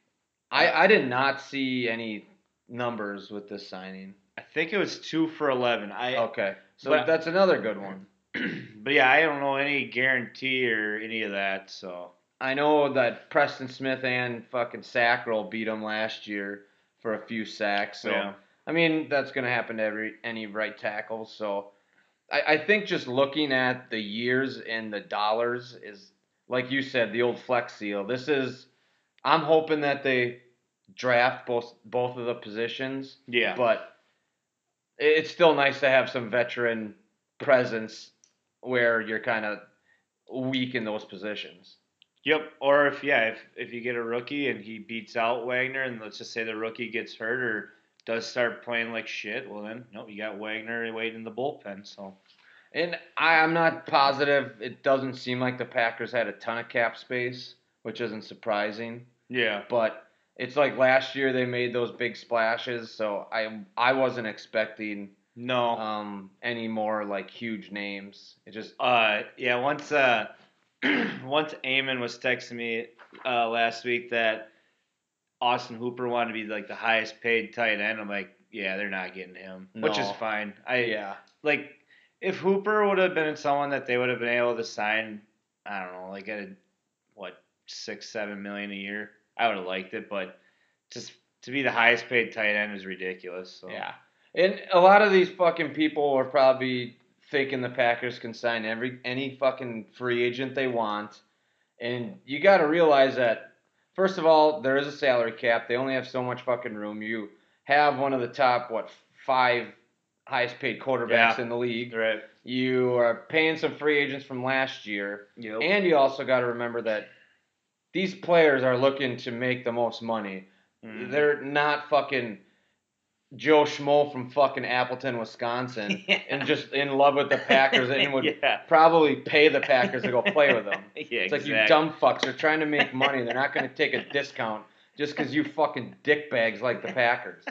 I, 0.51 0.69
I 0.71 0.87
did 0.87 1.07
not 1.07 1.39
see 1.41 1.87
any 1.87 2.27
numbers 2.67 3.31
with 3.31 3.47
this 3.47 3.67
signing. 3.69 4.13
I 4.37 4.41
think 4.41 4.73
it 4.73 4.77
was 4.77 4.99
two 4.99 5.29
for 5.29 5.49
eleven. 5.49 5.91
I 5.91 6.15
Okay, 6.17 6.55
so 6.75 6.89
But- 6.89 7.07
that's 7.07 7.27
another 7.27 7.61
good 7.61 7.77
one. 7.77 8.05
but 8.83 8.93
yeah, 8.93 9.09
I 9.09 9.21
don't 9.21 9.39
know 9.39 9.55
any 9.55 9.85
guarantee 9.85 10.69
or 10.71 10.97
any 10.97 11.23
of 11.23 11.31
that. 11.31 11.69
So 11.69 12.11
I 12.39 12.53
know 12.53 12.93
that 12.93 13.29
Preston 13.29 13.67
Smith 13.67 14.03
and 14.03 14.45
fucking 14.47 14.81
Fackrell 14.81 15.49
beat 15.49 15.67
him 15.67 15.83
last 15.83 16.27
year 16.27 16.63
for 16.99 17.13
a 17.13 17.25
few 17.25 17.45
sacks. 17.45 18.01
So 18.01 18.11
yeah, 18.11 18.33
I 18.67 18.71
mean 18.71 19.07
that's 19.09 19.31
gonna 19.31 19.49
happen 19.49 19.77
to 19.77 19.83
every 19.83 20.15
any 20.23 20.47
right 20.47 20.77
tackle. 20.77 21.25
So 21.25 21.71
I, 22.31 22.41
I 22.53 22.57
think 22.57 22.85
just 22.85 23.07
looking 23.07 23.51
at 23.51 23.89
the 23.89 23.99
years 23.99 24.59
and 24.59 24.91
the 24.91 25.01
dollars 25.01 25.77
is 25.83 26.11
like 26.47 26.69
you 26.69 26.81
said, 26.81 27.13
the 27.13 27.21
old 27.21 27.39
flex 27.39 27.75
seal. 27.75 28.05
This 28.05 28.27
is 28.27 28.67
I'm 29.23 29.41
hoping 29.41 29.81
that 29.81 30.03
they 30.03 30.41
draft 30.95 31.47
both 31.47 31.73
both 31.85 32.17
of 32.17 32.25
the 32.25 32.35
positions, 32.35 33.17
yeah, 33.27 33.55
but 33.55 33.95
it's 34.97 35.31
still 35.31 35.55
nice 35.55 35.79
to 35.79 35.89
have 35.89 36.09
some 36.09 36.29
veteran 36.29 36.95
presence 37.39 38.11
where 38.61 39.01
you're 39.01 39.19
kind 39.19 39.45
of 39.45 39.59
weak 40.31 40.75
in 40.75 40.85
those 40.85 41.05
positions. 41.05 41.77
yep. 42.23 42.51
Or 42.59 42.87
if 42.87 43.03
yeah, 43.03 43.29
if 43.29 43.39
if 43.55 43.73
you 43.73 43.81
get 43.81 43.95
a 43.95 44.03
rookie 44.03 44.49
and 44.49 44.63
he 44.63 44.79
beats 44.79 45.15
out 45.15 45.45
Wagner, 45.45 45.83
and 45.83 46.01
let's 46.01 46.17
just 46.17 46.33
say 46.33 46.43
the 46.43 46.55
rookie 46.55 46.89
gets 46.89 47.15
hurt 47.15 47.41
or 47.41 47.69
does 48.05 48.25
start 48.25 48.63
playing 48.63 48.91
like 48.91 49.07
shit, 49.07 49.49
well 49.49 49.63
then 49.63 49.85
no, 49.93 50.07
you 50.07 50.17
got 50.17 50.37
Wagner 50.37 50.91
waiting 50.93 51.15
in 51.19 51.23
the 51.23 51.31
bullpen. 51.31 51.85
So 51.87 52.15
And 52.73 52.97
I, 53.17 53.35
I'm 53.39 53.53
not 53.53 53.85
positive. 53.85 54.53
It 54.61 54.83
doesn't 54.83 55.15
seem 55.15 55.39
like 55.39 55.57
the 55.57 55.65
Packers 55.65 56.11
had 56.11 56.27
a 56.27 56.33
ton 56.33 56.57
of 56.57 56.69
cap 56.69 56.97
space, 56.97 57.55
which 57.83 58.01
isn't 58.01 58.23
surprising. 58.23 59.05
yeah, 59.29 59.63
But 59.69 60.07
it's 60.37 60.55
like 60.55 60.77
last 60.77 61.15
year 61.15 61.33
they 61.33 61.45
made 61.45 61.73
those 61.73 61.91
big 61.91 62.15
splashes, 62.15 62.91
so 62.91 63.27
I 63.31 63.59
I 63.77 63.93
wasn't 63.93 64.27
expecting 64.27 65.09
no. 65.35 65.77
um, 65.77 66.31
any 66.41 66.67
more 66.67 67.05
like 67.05 67.29
huge 67.29 67.71
names. 67.71 68.35
It 68.45 68.51
just 68.51 68.73
Uh, 68.79 69.21
yeah. 69.37 69.55
Once, 69.57 69.91
uh, 69.91 70.27
once 71.23 71.53
Eamon 71.63 71.99
was 71.99 72.17
texting 72.17 72.53
me 72.53 72.87
uh, 73.25 73.49
last 73.49 73.83
week 73.85 74.09
that 74.11 74.50
Austin 75.41 75.77
Hooper 75.77 76.07
wanted 76.07 76.33
to 76.33 76.33
be 76.33 76.43
like 76.45 76.67
the 76.67 76.75
highest 76.75 77.19
paid 77.21 77.53
tight 77.53 77.81
end. 77.81 77.99
I'm 77.99 78.07
like, 78.07 78.29
yeah, 78.51 78.77
they're 78.77 78.89
not 78.89 79.13
getting 79.15 79.35
him, 79.35 79.69
which 79.73 79.97
is 79.97 80.09
fine. 80.19 80.53
I 80.67 80.83
yeah 80.83 81.15
like 81.43 81.71
if 82.19 82.37
Hooper 82.37 82.87
would 82.87 82.97
have 82.97 83.15
been 83.15 83.35
someone 83.35 83.69
that 83.71 83.87
they 83.87 83.97
would 83.97 84.09
have 84.09 84.19
been 84.19 84.29
able 84.29 84.55
to 84.55 84.63
sign. 84.63 85.21
I 85.65 85.83
don't 85.83 85.93
know, 85.93 86.09
like 86.09 86.27
at 86.27 86.39
a, 86.39 86.49
what 87.13 87.43
six, 87.67 88.09
seven 88.09 88.41
million 88.41 88.71
a 88.71 88.75
year. 88.75 89.11
I 89.37 89.47
would 89.47 89.57
have 89.57 89.65
liked 89.65 89.93
it, 89.93 90.09
but 90.09 90.39
just 90.91 91.13
to 91.43 91.51
be 91.51 91.61
the 91.61 91.71
highest 91.71 92.07
paid 92.07 92.31
tight 92.31 92.55
end 92.55 92.75
is 92.75 92.85
ridiculous. 92.85 93.59
So. 93.61 93.69
yeah. 93.69 93.93
And 94.35 94.61
a 94.71 94.79
lot 94.79 95.01
of 95.01 95.11
these 95.11 95.29
fucking 95.29 95.73
people 95.73 96.13
are 96.13 96.25
probably 96.25 96.97
thinking 97.29 97.61
the 97.61 97.69
Packers 97.69 98.19
can 98.19 98.33
sign 98.33 98.65
every 98.65 98.99
any 99.03 99.35
fucking 99.35 99.87
free 99.97 100.23
agent 100.23 100.55
they 100.55 100.67
want, 100.67 101.21
and 101.79 102.17
you 102.25 102.39
got 102.39 102.57
to 102.57 102.67
realize 102.67 103.15
that 103.15 103.50
first 103.95 104.17
of 104.17 104.25
all 104.25 104.61
there 104.61 104.77
is 104.77 104.87
a 104.87 104.91
salary 104.91 105.31
cap. 105.33 105.67
They 105.67 105.75
only 105.75 105.93
have 105.93 106.07
so 106.07 106.23
much 106.23 106.41
fucking 106.43 106.75
room. 106.75 107.01
You 107.01 107.29
have 107.65 107.97
one 107.99 108.13
of 108.13 108.21
the 108.21 108.27
top 108.27 108.71
what 108.71 108.89
five 109.25 109.67
highest 110.27 110.59
paid 110.59 110.79
quarterbacks 110.79 111.37
Yeah. 111.37 111.41
in 111.41 111.49
the 111.49 111.57
league. 111.57 111.93
Right. 111.93 112.21
You 112.43 112.93
are 112.95 113.25
paying 113.29 113.57
some 113.57 113.75
free 113.75 113.99
agents 113.99 114.25
from 114.25 114.43
last 114.43 114.85
year, 114.87 115.27
Yep. 115.37 115.61
and 115.61 115.85
you 115.85 115.95
also 115.95 116.23
got 116.25 116.39
to 116.39 116.47
remember 116.47 116.81
that 116.83 117.09
these 117.93 118.15
players 118.15 118.63
are 118.63 118.77
looking 118.77 119.17
to 119.17 119.31
make 119.31 119.63
the 119.65 119.71
most 119.71 120.01
money. 120.01 120.47
Mhm. 120.83 121.11
They're 121.11 121.41
not 121.41 121.89
fucking 121.89 122.39
Joe 123.35 123.63
Schmo 123.63 124.11
from 124.11 124.29
fucking 124.29 124.65
Appleton, 124.65 125.17
Wisconsin, 125.17 126.03
Yeah. 126.07 126.19
and 126.29 126.45
just 126.45 126.73
in 126.73 126.89
love 126.97 127.15
with 127.15 127.29
the 127.29 127.37
Packers 127.37 127.89
and 127.89 128.11
would 128.13 128.25
yeah. 128.43 128.57
probably 128.67 129.15
pay 129.17 129.47
the 129.47 129.61
Packers 129.61 130.01
to 130.03 130.11
go 130.11 130.21
play 130.21 130.53
with 130.53 130.65
them. 130.65 130.83
Yeah, 130.95 131.21
It's 131.21 131.31
like 131.31 131.45
you 131.45 131.55
dumb 131.67 131.93
fucks 131.93 132.25
are 132.25 132.33
trying 132.33 132.59
to 132.59 132.65
make 132.65 132.93
money. 132.93 133.23
They're 133.23 133.33
not 133.33 133.53
going 133.53 133.67
to 133.67 133.73
take 133.73 133.93
a 133.93 134.03
discount 134.11 134.63
just 134.97 135.15
because 135.15 135.33
you 135.33 135.43
fucking 135.43 135.95
dickbags 136.03 136.61
like 136.61 136.81
the 136.85 136.91
Packers. 136.91 137.45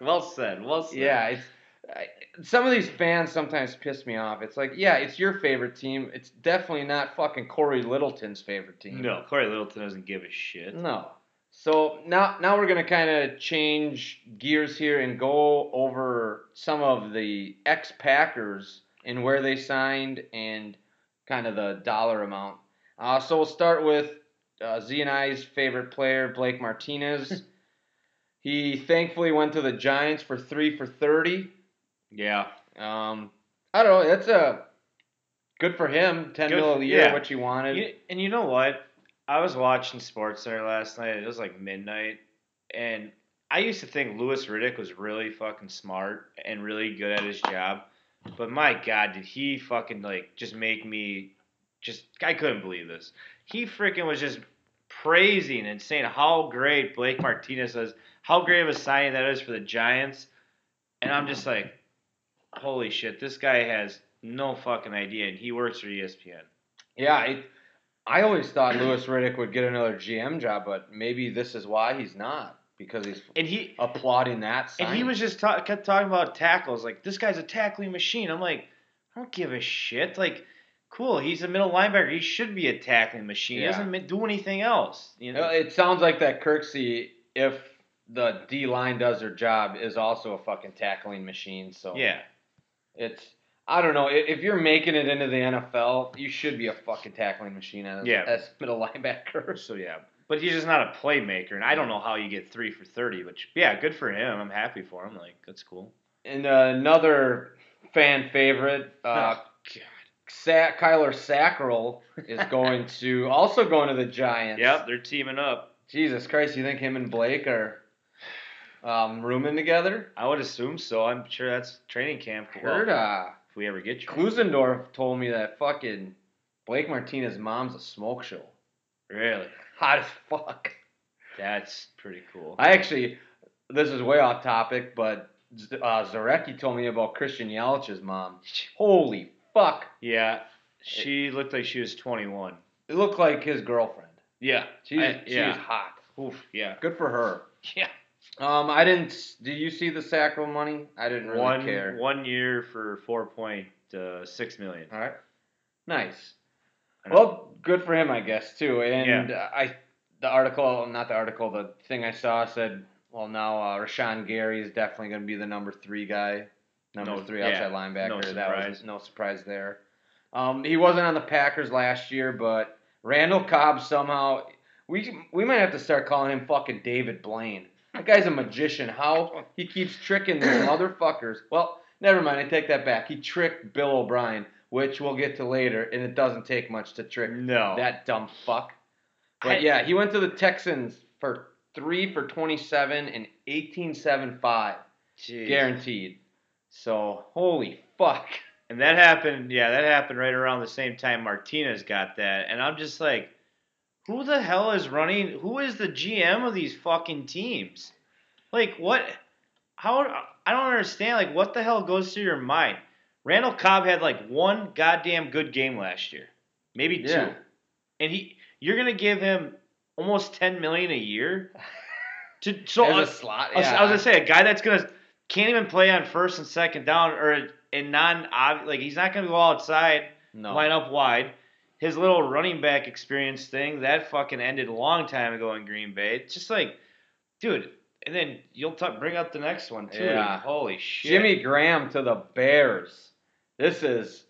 well 0.00 0.22
said. 0.22 0.62
Well 0.64 0.82
said. 0.84 0.98
Yeah, 0.98 1.26
it's 1.28 1.42
I, 1.94 2.06
some 2.42 2.64
of 2.64 2.72
these 2.72 2.88
fans 2.88 3.30
sometimes 3.30 3.76
piss 3.76 4.06
me 4.06 4.16
off. 4.16 4.40
It's 4.40 4.56
like, 4.56 4.72
yeah, 4.76 4.94
it's 4.94 5.18
your 5.18 5.34
favorite 5.40 5.76
team. 5.76 6.10
It's 6.14 6.30
definitely 6.30 6.84
not 6.84 7.14
fucking 7.14 7.48
Cory 7.48 7.82
Littleton's 7.82 8.40
favorite 8.40 8.80
team. 8.80 9.02
No, 9.02 9.24
Cory 9.28 9.46
Littleton 9.46 9.82
doesn't 9.82 10.06
give 10.06 10.22
a 10.22 10.30
shit. 10.30 10.74
No. 10.74 11.08
So 11.62 12.00
now, 12.04 12.38
now 12.40 12.58
we're 12.58 12.66
gonna 12.66 12.82
kind 12.82 13.08
of 13.08 13.38
change 13.38 14.20
gears 14.36 14.76
here 14.76 14.98
and 14.98 15.16
go 15.16 15.70
over 15.72 16.46
some 16.54 16.82
of 16.82 17.12
the 17.12 17.56
ex 17.64 17.92
Packers 18.00 18.80
and 19.04 19.22
where 19.22 19.40
they 19.40 19.54
signed 19.54 20.24
and 20.32 20.76
kind 21.28 21.46
of 21.46 21.54
the 21.54 21.80
dollar 21.84 22.24
amount. 22.24 22.56
Uh, 22.98 23.20
so 23.20 23.36
we'll 23.36 23.46
start 23.46 23.84
with 23.84 24.10
uh, 24.60 24.80
Z 24.80 25.02
and 25.02 25.08
I's 25.08 25.44
favorite 25.44 25.92
player, 25.92 26.32
Blake 26.34 26.60
Martinez. 26.60 27.44
he 28.40 28.76
thankfully 28.76 29.30
went 29.30 29.52
to 29.52 29.60
the 29.60 29.70
Giants 29.70 30.24
for 30.24 30.36
three 30.36 30.76
for 30.76 30.84
thirty. 30.84 31.48
Yeah. 32.10 32.48
Um, 32.76 33.30
I 33.72 33.84
don't 33.84 34.02
know. 34.02 34.08
That's 34.08 34.26
a 34.26 34.64
good 35.60 35.76
for 35.76 35.86
him. 35.86 36.32
Ten 36.34 36.48
Good 36.48 36.56
mil 36.56 36.74
a 36.74 36.84
year, 36.84 37.02
yeah. 37.02 37.12
what 37.12 37.30
you 37.30 37.38
wanted. 37.38 37.76
You, 37.76 37.94
and 38.10 38.20
you 38.20 38.30
know 38.30 38.46
what? 38.46 38.84
I 39.28 39.40
was 39.40 39.56
watching 39.56 40.00
Sports 40.00 40.42
Center 40.42 40.64
last 40.64 40.98
night. 40.98 41.16
It 41.16 41.26
was 41.26 41.38
like 41.38 41.60
midnight, 41.60 42.18
and 42.74 43.12
I 43.50 43.60
used 43.60 43.80
to 43.80 43.86
think 43.86 44.18
Louis 44.18 44.46
Riddick 44.46 44.78
was 44.78 44.98
really 44.98 45.30
fucking 45.30 45.68
smart 45.68 46.32
and 46.44 46.62
really 46.62 46.94
good 46.94 47.12
at 47.12 47.22
his 47.22 47.40
job. 47.42 47.82
But 48.36 48.50
my 48.50 48.74
God, 48.74 49.12
did 49.12 49.24
he 49.24 49.58
fucking 49.58 50.02
like 50.02 50.34
just 50.36 50.54
make 50.54 50.84
me 50.84 51.32
just? 51.80 52.04
I 52.22 52.34
couldn't 52.34 52.62
believe 52.62 52.88
this. 52.88 53.12
He 53.44 53.66
freaking 53.66 54.06
was 54.06 54.20
just 54.20 54.40
praising 54.88 55.66
and 55.66 55.80
saying 55.80 56.04
how 56.04 56.48
great 56.50 56.94
Blake 56.94 57.20
Martinez 57.20 57.76
is, 57.76 57.94
how 58.22 58.44
great 58.44 58.62
of 58.62 58.68
a 58.68 58.74
signing 58.74 59.14
that 59.14 59.28
is 59.30 59.40
for 59.40 59.52
the 59.52 59.60
Giants, 59.60 60.26
and 61.00 61.12
I'm 61.12 61.26
just 61.26 61.46
like, 61.46 61.72
holy 62.52 62.90
shit, 62.90 63.18
this 63.18 63.36
guy 63.36 63.64
has 63.64 63.98
no 64.22 64.54
fucking 64.54 64.92
idea, 64.92 65.28
and 65.28 65.38
he 65.38 65.52
works 65.52 65.80
for 65.80 65.86
ESPN. 65.86 66.42
Yeah, 66.96 67.14
I, 67.14 67.42
I 68.06 68.22
always 68.22 68.50
thought 68.50 68.76
Louis 68.76 69.04
Riddick 69.06 69.38
would 69.38 69.52
get 69.52 69.64
another 69.64 69.94
GM 69.94 70.40
job, 70.40 70.64
but 70.64 70.92
maybe 70.92 71.30
this 71.30 71.54
is 71.54 71.66
why 71.66 71.98
he's 72.00 72.16
not 72.16 72.58
because 72.78 73.06
he's 73.06 73.22
And 73.36 73.46
he 73.46 73.74
applauding 73.78 74.40
that. 74.40 74.70
Sign. 74.70 74.88
And 74.88 74.96
he 74.96 75.04
was 75.04 75.18
just 75.18 75.38
ta- 75.38 75.60
kept 75.60 75.86
talking 75.86 76.08
about 76.08 76.34
tackles. 76.34 76.84
Like 76.84 77.02
this 77.02 77.18
guy's 77.18 77.38
a 77.38 77.42
tackling 77.42 77.92
machine. 77.92 78.30
I'm 78.30 78.40
like, 78.40 78.64
I 79.14 79.20
don't 79.20 79.30
give 79.30 79.52
a 79.52 79.60
shit. 79.60 80.18
Like, 80.18 80.44
cool. 80.90 81.18
He's 81.18 81.42
a 81.42 81.48
middle 81.48 81.70
linebacker. 81.70 82.12
He 82.12 82.20
should 82.20 82.54
be 82.54 82.68
a 82.68 82.78
tackling 82.78 83.26
machine. 83.26 83.60
He 83.60 83.66
doesn't 83.66 84.06
do 84.08 84.24
anything 84.24 84.62
else. 84.62 85.14
You 85.18 85.32
know. 85.32 85.48
It 85.48 85.72
sounds 85.72 86.00
like 86.00 86.20
that 86.20 86.42
Kirksey, 86.42 87.10
if 87.34 87.54
the 88.08 88.42
D 88.48 88.66
line 88.66 88.98
does 88.98 89.20
their 89.20 89.34
job, 89.34 89.76
is 89.80 89.96
also 89.96 90.32
a 90.32 90.38
fucking 90.38 90.72
tackling 90.72 91.24
machine. 91.24 91.72
So 91.72 91.96
yeah. 91.96 92.20
it's 92.94 93.22
I 93.68 93.80
don't 93.80 93.94
know 93.94 94.08
if 94.10 94.40
you're 94.40 94.60
making 94.60 94.94
it 94.96 95.06
into 95.08 95.28
the 95.28 95.36
NFL, 95.36 96.18
you 96.18 96.28
should 96.30 96.58
be 96.58 96.66
a 96.66 96.72
fucking 96.72 97.12
tackling 97.12 97.54
machine 97.54 97.86
as 97.86 98.06
Yeah. 98.06 98.24
as 98.26 98.50
middle 98.60 98.78
linebacker. 98.94 99.58
So 99.58 99.74
yeah. 99.74 99.96
But 100.28 100.40
he's 100.42 100.52
just 100.52 100.66
not 100.66 100.80
a 100.88 100.92
playmaker, 101.02 101.52
and 101.52 101.64
I 101.64 101.74
don't 101.74 101.88
know 101.88 102.00
how 102.00 102.14
you 102.14 102.28
get 102.28 102.50
three 102.52 102.70
for 102.70 102.84
thirty. 102.84 103.22
Which 103.22 103.48
yeah, 103.54 103.78
good 103.80 103.94
for 103.94 104.10
him. 104.10 104.40
I'm 104.40 104.50
happy 104.50 104.82
for 104.82 105.04
him. 105.06 105.16
Like 105.16 105.36
that's 105.46 105.62
cool. 105.62 105.92
And 106.24 106.46
uh, 106.46 106.72
another 106.74 107.50
fan 107.92 108.30
favorite, 108.32 108.94
uh, 109.04 109.08
Oh, 109.08 109.12
God. 109.12 109.38
Sa- 110.28 110.70
Kyler 110.80 111.10
Fackrell 111.12 112.00
is 112.26 112.40
going 112.50 112.86
to 113.00 113.28
also 113.28 113.68
going 113.68 113.88
to 113.88 113.94
the 113.94 114.10
Giants. 114.10 114.60
Yep, 114.60 114.86
they're 114.86 114.98
teaming 114.98 115.38
up. 115.38 115.76
Jesus 115.88 116.26
Christ, 116.26 116.56
you 116.56 116.62
think 116.62 116.78
him 116.80 116.96
and 116.96 117.10
Blake 117.10 117.46
are 117.46 117.82
um, 118.82 119.20
rooming 119.22 119.56
together? 119.56 120.12
I 120.16 120.26
would 120.26 120.40
assume 120.40 120.78
so. 120.78 121.04
I'm 121.04 121.24
sure 121.28 121.50
that's 121.50 121.80
training 121.88 122.20
camp. 122.20 122.48
Well, 122.62 122.74
Heard 122.74 122.88
uh, 122.88 123.26
if 123.52 123.56
we 123.56 123.66
ever 123.68 123.82
get 123.82 124.00
you. 124.00 124.08
Klusendorf 124.08 124.92
told 124.94 125.18
me 125.20 125.28
that 125.30 125.58
fucking 125.58 126.14
Blake 126.66 126.88
Martinez's 126.88 127.38
mom's 127.38 127.74
a 127.74 127.78
smoke 127.78 128.22
show. 128.24 128.40
Really? 129.10 129.46
Hot 129.78 129.98
as 129.98 130.06
fuck. 130.30 130.70
That's 131.36 131.88
pretty 131.98 132.22
cool. 132.32 132.54
I 132.58 132.70
actually, 132.70 133.18
this 133.68 133.90
is 133.90 134.00
way 134.00 134.20
off 134.20 134.42
topic, 134.42 134.96
but 134.96 135.34
uh, 135.70 136.06
Zarecki 136.06 136.58
told 136.58 136.78
me 136.78 136.86
about 136.86 137.14
Christian 137.14 137.50
Yelich's 137.50 138.00
mom. 138.00 138.36
Holy 138.78 139.32
fuck. 139.52 139.84
Yeah, 140.00 140.40
she 140.82 141.30
looked 141.30 141.52
like 141.52 141.66
she 141.66 141.80
was 141.80 141.94
21. 141.94 142.54
It 142.88 142.94
looked 142.96 143.18
like 143.18 143.44
his 143.44 143.60
girlfriend. 143.60 144.08
Yeah, 144.40 144.64
She's, 144.84 144.98
I- 144.98 145.22
she's 145.26 145.56
hot. 145.56 145.92
Oof, 146.18 146.34
yeah, 146.54 146.76
Good 146.80 146.96
for 146.96 147.08
her. 147.10 147.42
yeah. 147.76 147.88
Um, 148.38 148.70
I 148.70 148.84
didn't. 148.84 149.14
Did 149.42 149.58
you 149.58 149.70
see 149.70 149.90
the 149.90 150.00
Fackrell 150.00 150.50
money? 150.52 150.86
I 150.96 151.08
didn't 151.08 151.28
really 151.28 151.40
one 151.40 151.64
care. 151.64 151.96
one 151.98 152.24
year 152.24 152.62
for 152.62 153.00
4.6 153.06 154.58
million. 154.58 154.86
All 154.92 154.98
right. 154.98 155.12
Nice. 155.86 156.34
Well, 157.10 157.54
good 157.62 157.84
for 157.84 157.94
him, 157.94 158.10
I 158.10 158.20
guess 158.20 158.56
too. 158.58 158.82
And 158.82 159.28
Yeah. 159.28 159.36
uh, 159.36 159.50
I, 159.56 159.76
the 160.20 160.28
article, 160.28 160.86
not 160.86 161.08
the 161.08 161.14
article, 161.14 161.50
the 161.50 161.74
thing 161.88 162.04
I 162.04 162.12
saw 162.12 162.44
said, 162.46 162.84
well, 163.10 163.28
now 163.28 163.58
uh, 163.60 163.78
Rashan 163.80 164.26
Gary 164.26 164.62
is 164.62 164.70
definitely 164.70 165.08
going 165.08 165.20
to 165.22 165.26
be 165.26 165.34
the 165.36 165.46
number 165.46 165.72
three 165.72 166.06
guy, 166.06 166.46
number 166.94 167.16
No- 167.16 167.22
three 167.24 167.40
yeah, 167.40 167.48
outside 167.64 167.72
linebacker. 167.72 168.08
no 168.08 168.20
that 168.32 168.56
was 168.56 168.78
surprise. 168.78 168.84
no 168.84 168.98
surprise 168.98 169.42
there. 169.44 169.78
Um, 170.32 170.64
he 170.64 170.78
wasn't 170.78 171.04
on 171.06 171.14
the 171.14 171.20
Packers 171.20 171.70
last 171.70 172.10
year, 172.10 172.32
but 172.32 172.78
Randall 173.02 173.44
Cobb 173.44 173.82
somehow 173.82 174.46
we 174.88 175.26
we 175.32 175.44
might 175.44 175.58
have 175.60 175.72
to 175.72 175.78
start 175.78 176.06
calling 176.06 176.30
him 176.32 176.46
fucking 176.46 176.80
David 176.82 177.20
Blaine. 177.20 177.66
That 177.94 178.06
guy's 178.06 178.26
a 178.26 178.30
magician. 178.30 178.88
How 178.88 179.44
he 179.56 179.66
keeps 179.66 179.94
tricking 179.96 180.40
these 180.40 180.48
motherfuckers. 180.68 181.38
Well, 181.50 181.80
never 182.00 182.22
mind. 182.22 182.38
I 182.40 182.44
take 182.44 182.68
that 182.68 182.84
back. 182.84 183.08
He 183.08 183.16
tricked 183.16 183.72
Bill 183.74 183.98
O'Brien, 183.98 184.46
which 184.70 185.00
we'll 185.00 185.16
get 185.16 185.36
to 185.36 185.44
later, 185.44 185.84
and 185.84 186.02
it 186.02 186.14
doesn't 186.14 186.46
take 186.46 186.70
much 186.70 186.94
to 186.94 187.02
trick 187.04 187.32
no, 187.32 187.74
that 187.76 188.06
dumb 188.06 188.28
fuck. 188.46 188.72
But 189.42 189.52
I- 189.52 189.58
yeah, 189.58 189.84
he 189.84 189.94
went 189.94 190.12
to 190.12 190.20
the 190.20 190.28
Texans 190.30 190.94
for 191.20 191.48
three 191.74 192.12
for 192.12 192.26
twenty-seven 192.26 193.08
and 193.08 193.26
eighteen-seven 193.46 194.38
five 194.40 194.76
Jeez. 195.18 195.48
guaranteed. 195.48 196.18
So 196.70 197.24
holy 197.34 197.80
fuck. 197.98 198.26
And 198.70 198.80
that 198.80 198.96
happened. 198.96 199.50
Yeah, 199.52 199.70
that 199.70 199.84
happened 199.84 200.18
right 200.18 200.32
around 200.32 200.60
the 200.60 200.66
same 200.66 200.96
time 200.96 201.24
Martinez 201.24 201.82
got 201.82 202.16
that, 202.16 202.46
and 202.48 202.62
I'm 202.62 202.78
just 202.78 203.00
like, 203.00 203.28
who 204.06 204.24
the 204.24 204.40
hell 204.40 204.72
is 204.72 204.88
running? 204.88 205.38
Who 205.40 205.58
is 205.58 205.76
the 205.76 205.88
GM 205.88 206.46
of 206.46 206.54
these 206.54 206.74
fucking 206.76 207.26
teams? 207.26 207.92
Like 208.52 208.76
what? 208.78 209.02
How? 209.76 210.00
I 210.46 210.50
don't 210.52 210.66
understand. 210.66 211.16
Like 211.16 211.34
what 211.34 211.54
the 211.54 211.62
hell 211.62 211.82
goes 211.82 212.12
through 212.12 212.24
your 212.24 212.36
mind? 212.40 212.78
Randall 213.24 213.54
Cobb 213.54 213.84
had 213.84 214.02
like 214.02 214.28
one 214.28 214.70
goddamn 214.74 215.30
good 215.30 215.52
game 215.52 215.78
last 215.78 216.12
year, 216.12 216.28
maybe 216.74 216.98
two, 216.98 217.10
Yeah. 217.10 217.32
and 218.00 218.10
he 218.10 218.36
you're 218.60 218.76
gonna 218.76 218.92
give 218.92 219.20
him 219.20 219.54
almost 219.96 220.34
ten 220.34 220.60
million 220.60 220.90
a 220.90 220.96
year 220.96 221.52
to 222.42 222.58
so 222.66 222.84
As 222.84 222.96
uh, 222.96 223.00
a 223.02 223.06
slot. 223.06 223.50
I 223.54 223.58
was, 223.58 223.66
yeah. 223.66 223.76
I 223.76 223.82
was 223.82 223.88
gonna 223.90 223.98
say 224.00 224.20
a 224.22 224.26
guy 224.26 224.42
that's 224.42 224.62
gonna 224.62 224.88
can't 225.28 225.50
even 225.50 225.66
play 225.66 225.90
on 225.90 226.04
first 226.04 226.38
and 226.38 226.46
second 226.46 226.84
down 226.84 227.12
or 227.12 227.48
in 227.72 227.90
non 227.90 228.26
like 228.66 228.80
he's 228.80 228.96
not 228.96 229.14
gonna 229.14 229.28
go 229.28 229.40
outside 229.40 230.08
no. 230.34 230.54
line 230.54 230.72
up 230.72 230.90
wide. 230.90 231.32
His 231.82 231.96
little 231.96 232.22
running 232.22 232.60
back 232.60 232.86
experience 232.86 233.46
thing 233.46 233.80
that 233.80 234.08
fucking 234.08 234.40
ended 234.40 234.68
a 234.68 234.72
long 234.72 235.08
time 235.08 235.34
ago 235.34 235.54
in 235.54 235.64
Green 235.64 235.94
Bay. 235.94 236.14
It's 236.14 236.32
just 236.32 236.48
like, 236.48 236.76
dude. 237.40 237.70
And 238.06 238.14
then 238.14 238.38
you'll 238.54 238.74
t- 238.76 238.86
bring 239.00 239.16
up 239.16 239.32
the 239.32 239.40
next 239.40 239.68
one 239.68 239.88
too. 239.88 240.04
Yeah. 240.04 240.38
Holy 240.38 240.78
shit. 240.78 241.10
Jimmy 241.10 241.42
Graham 241.42 241.90
to 241.90 242.02
the 242.02 242.22
Bears. 242.36 243.10
This 243.58 243.82
is 243.82 244.22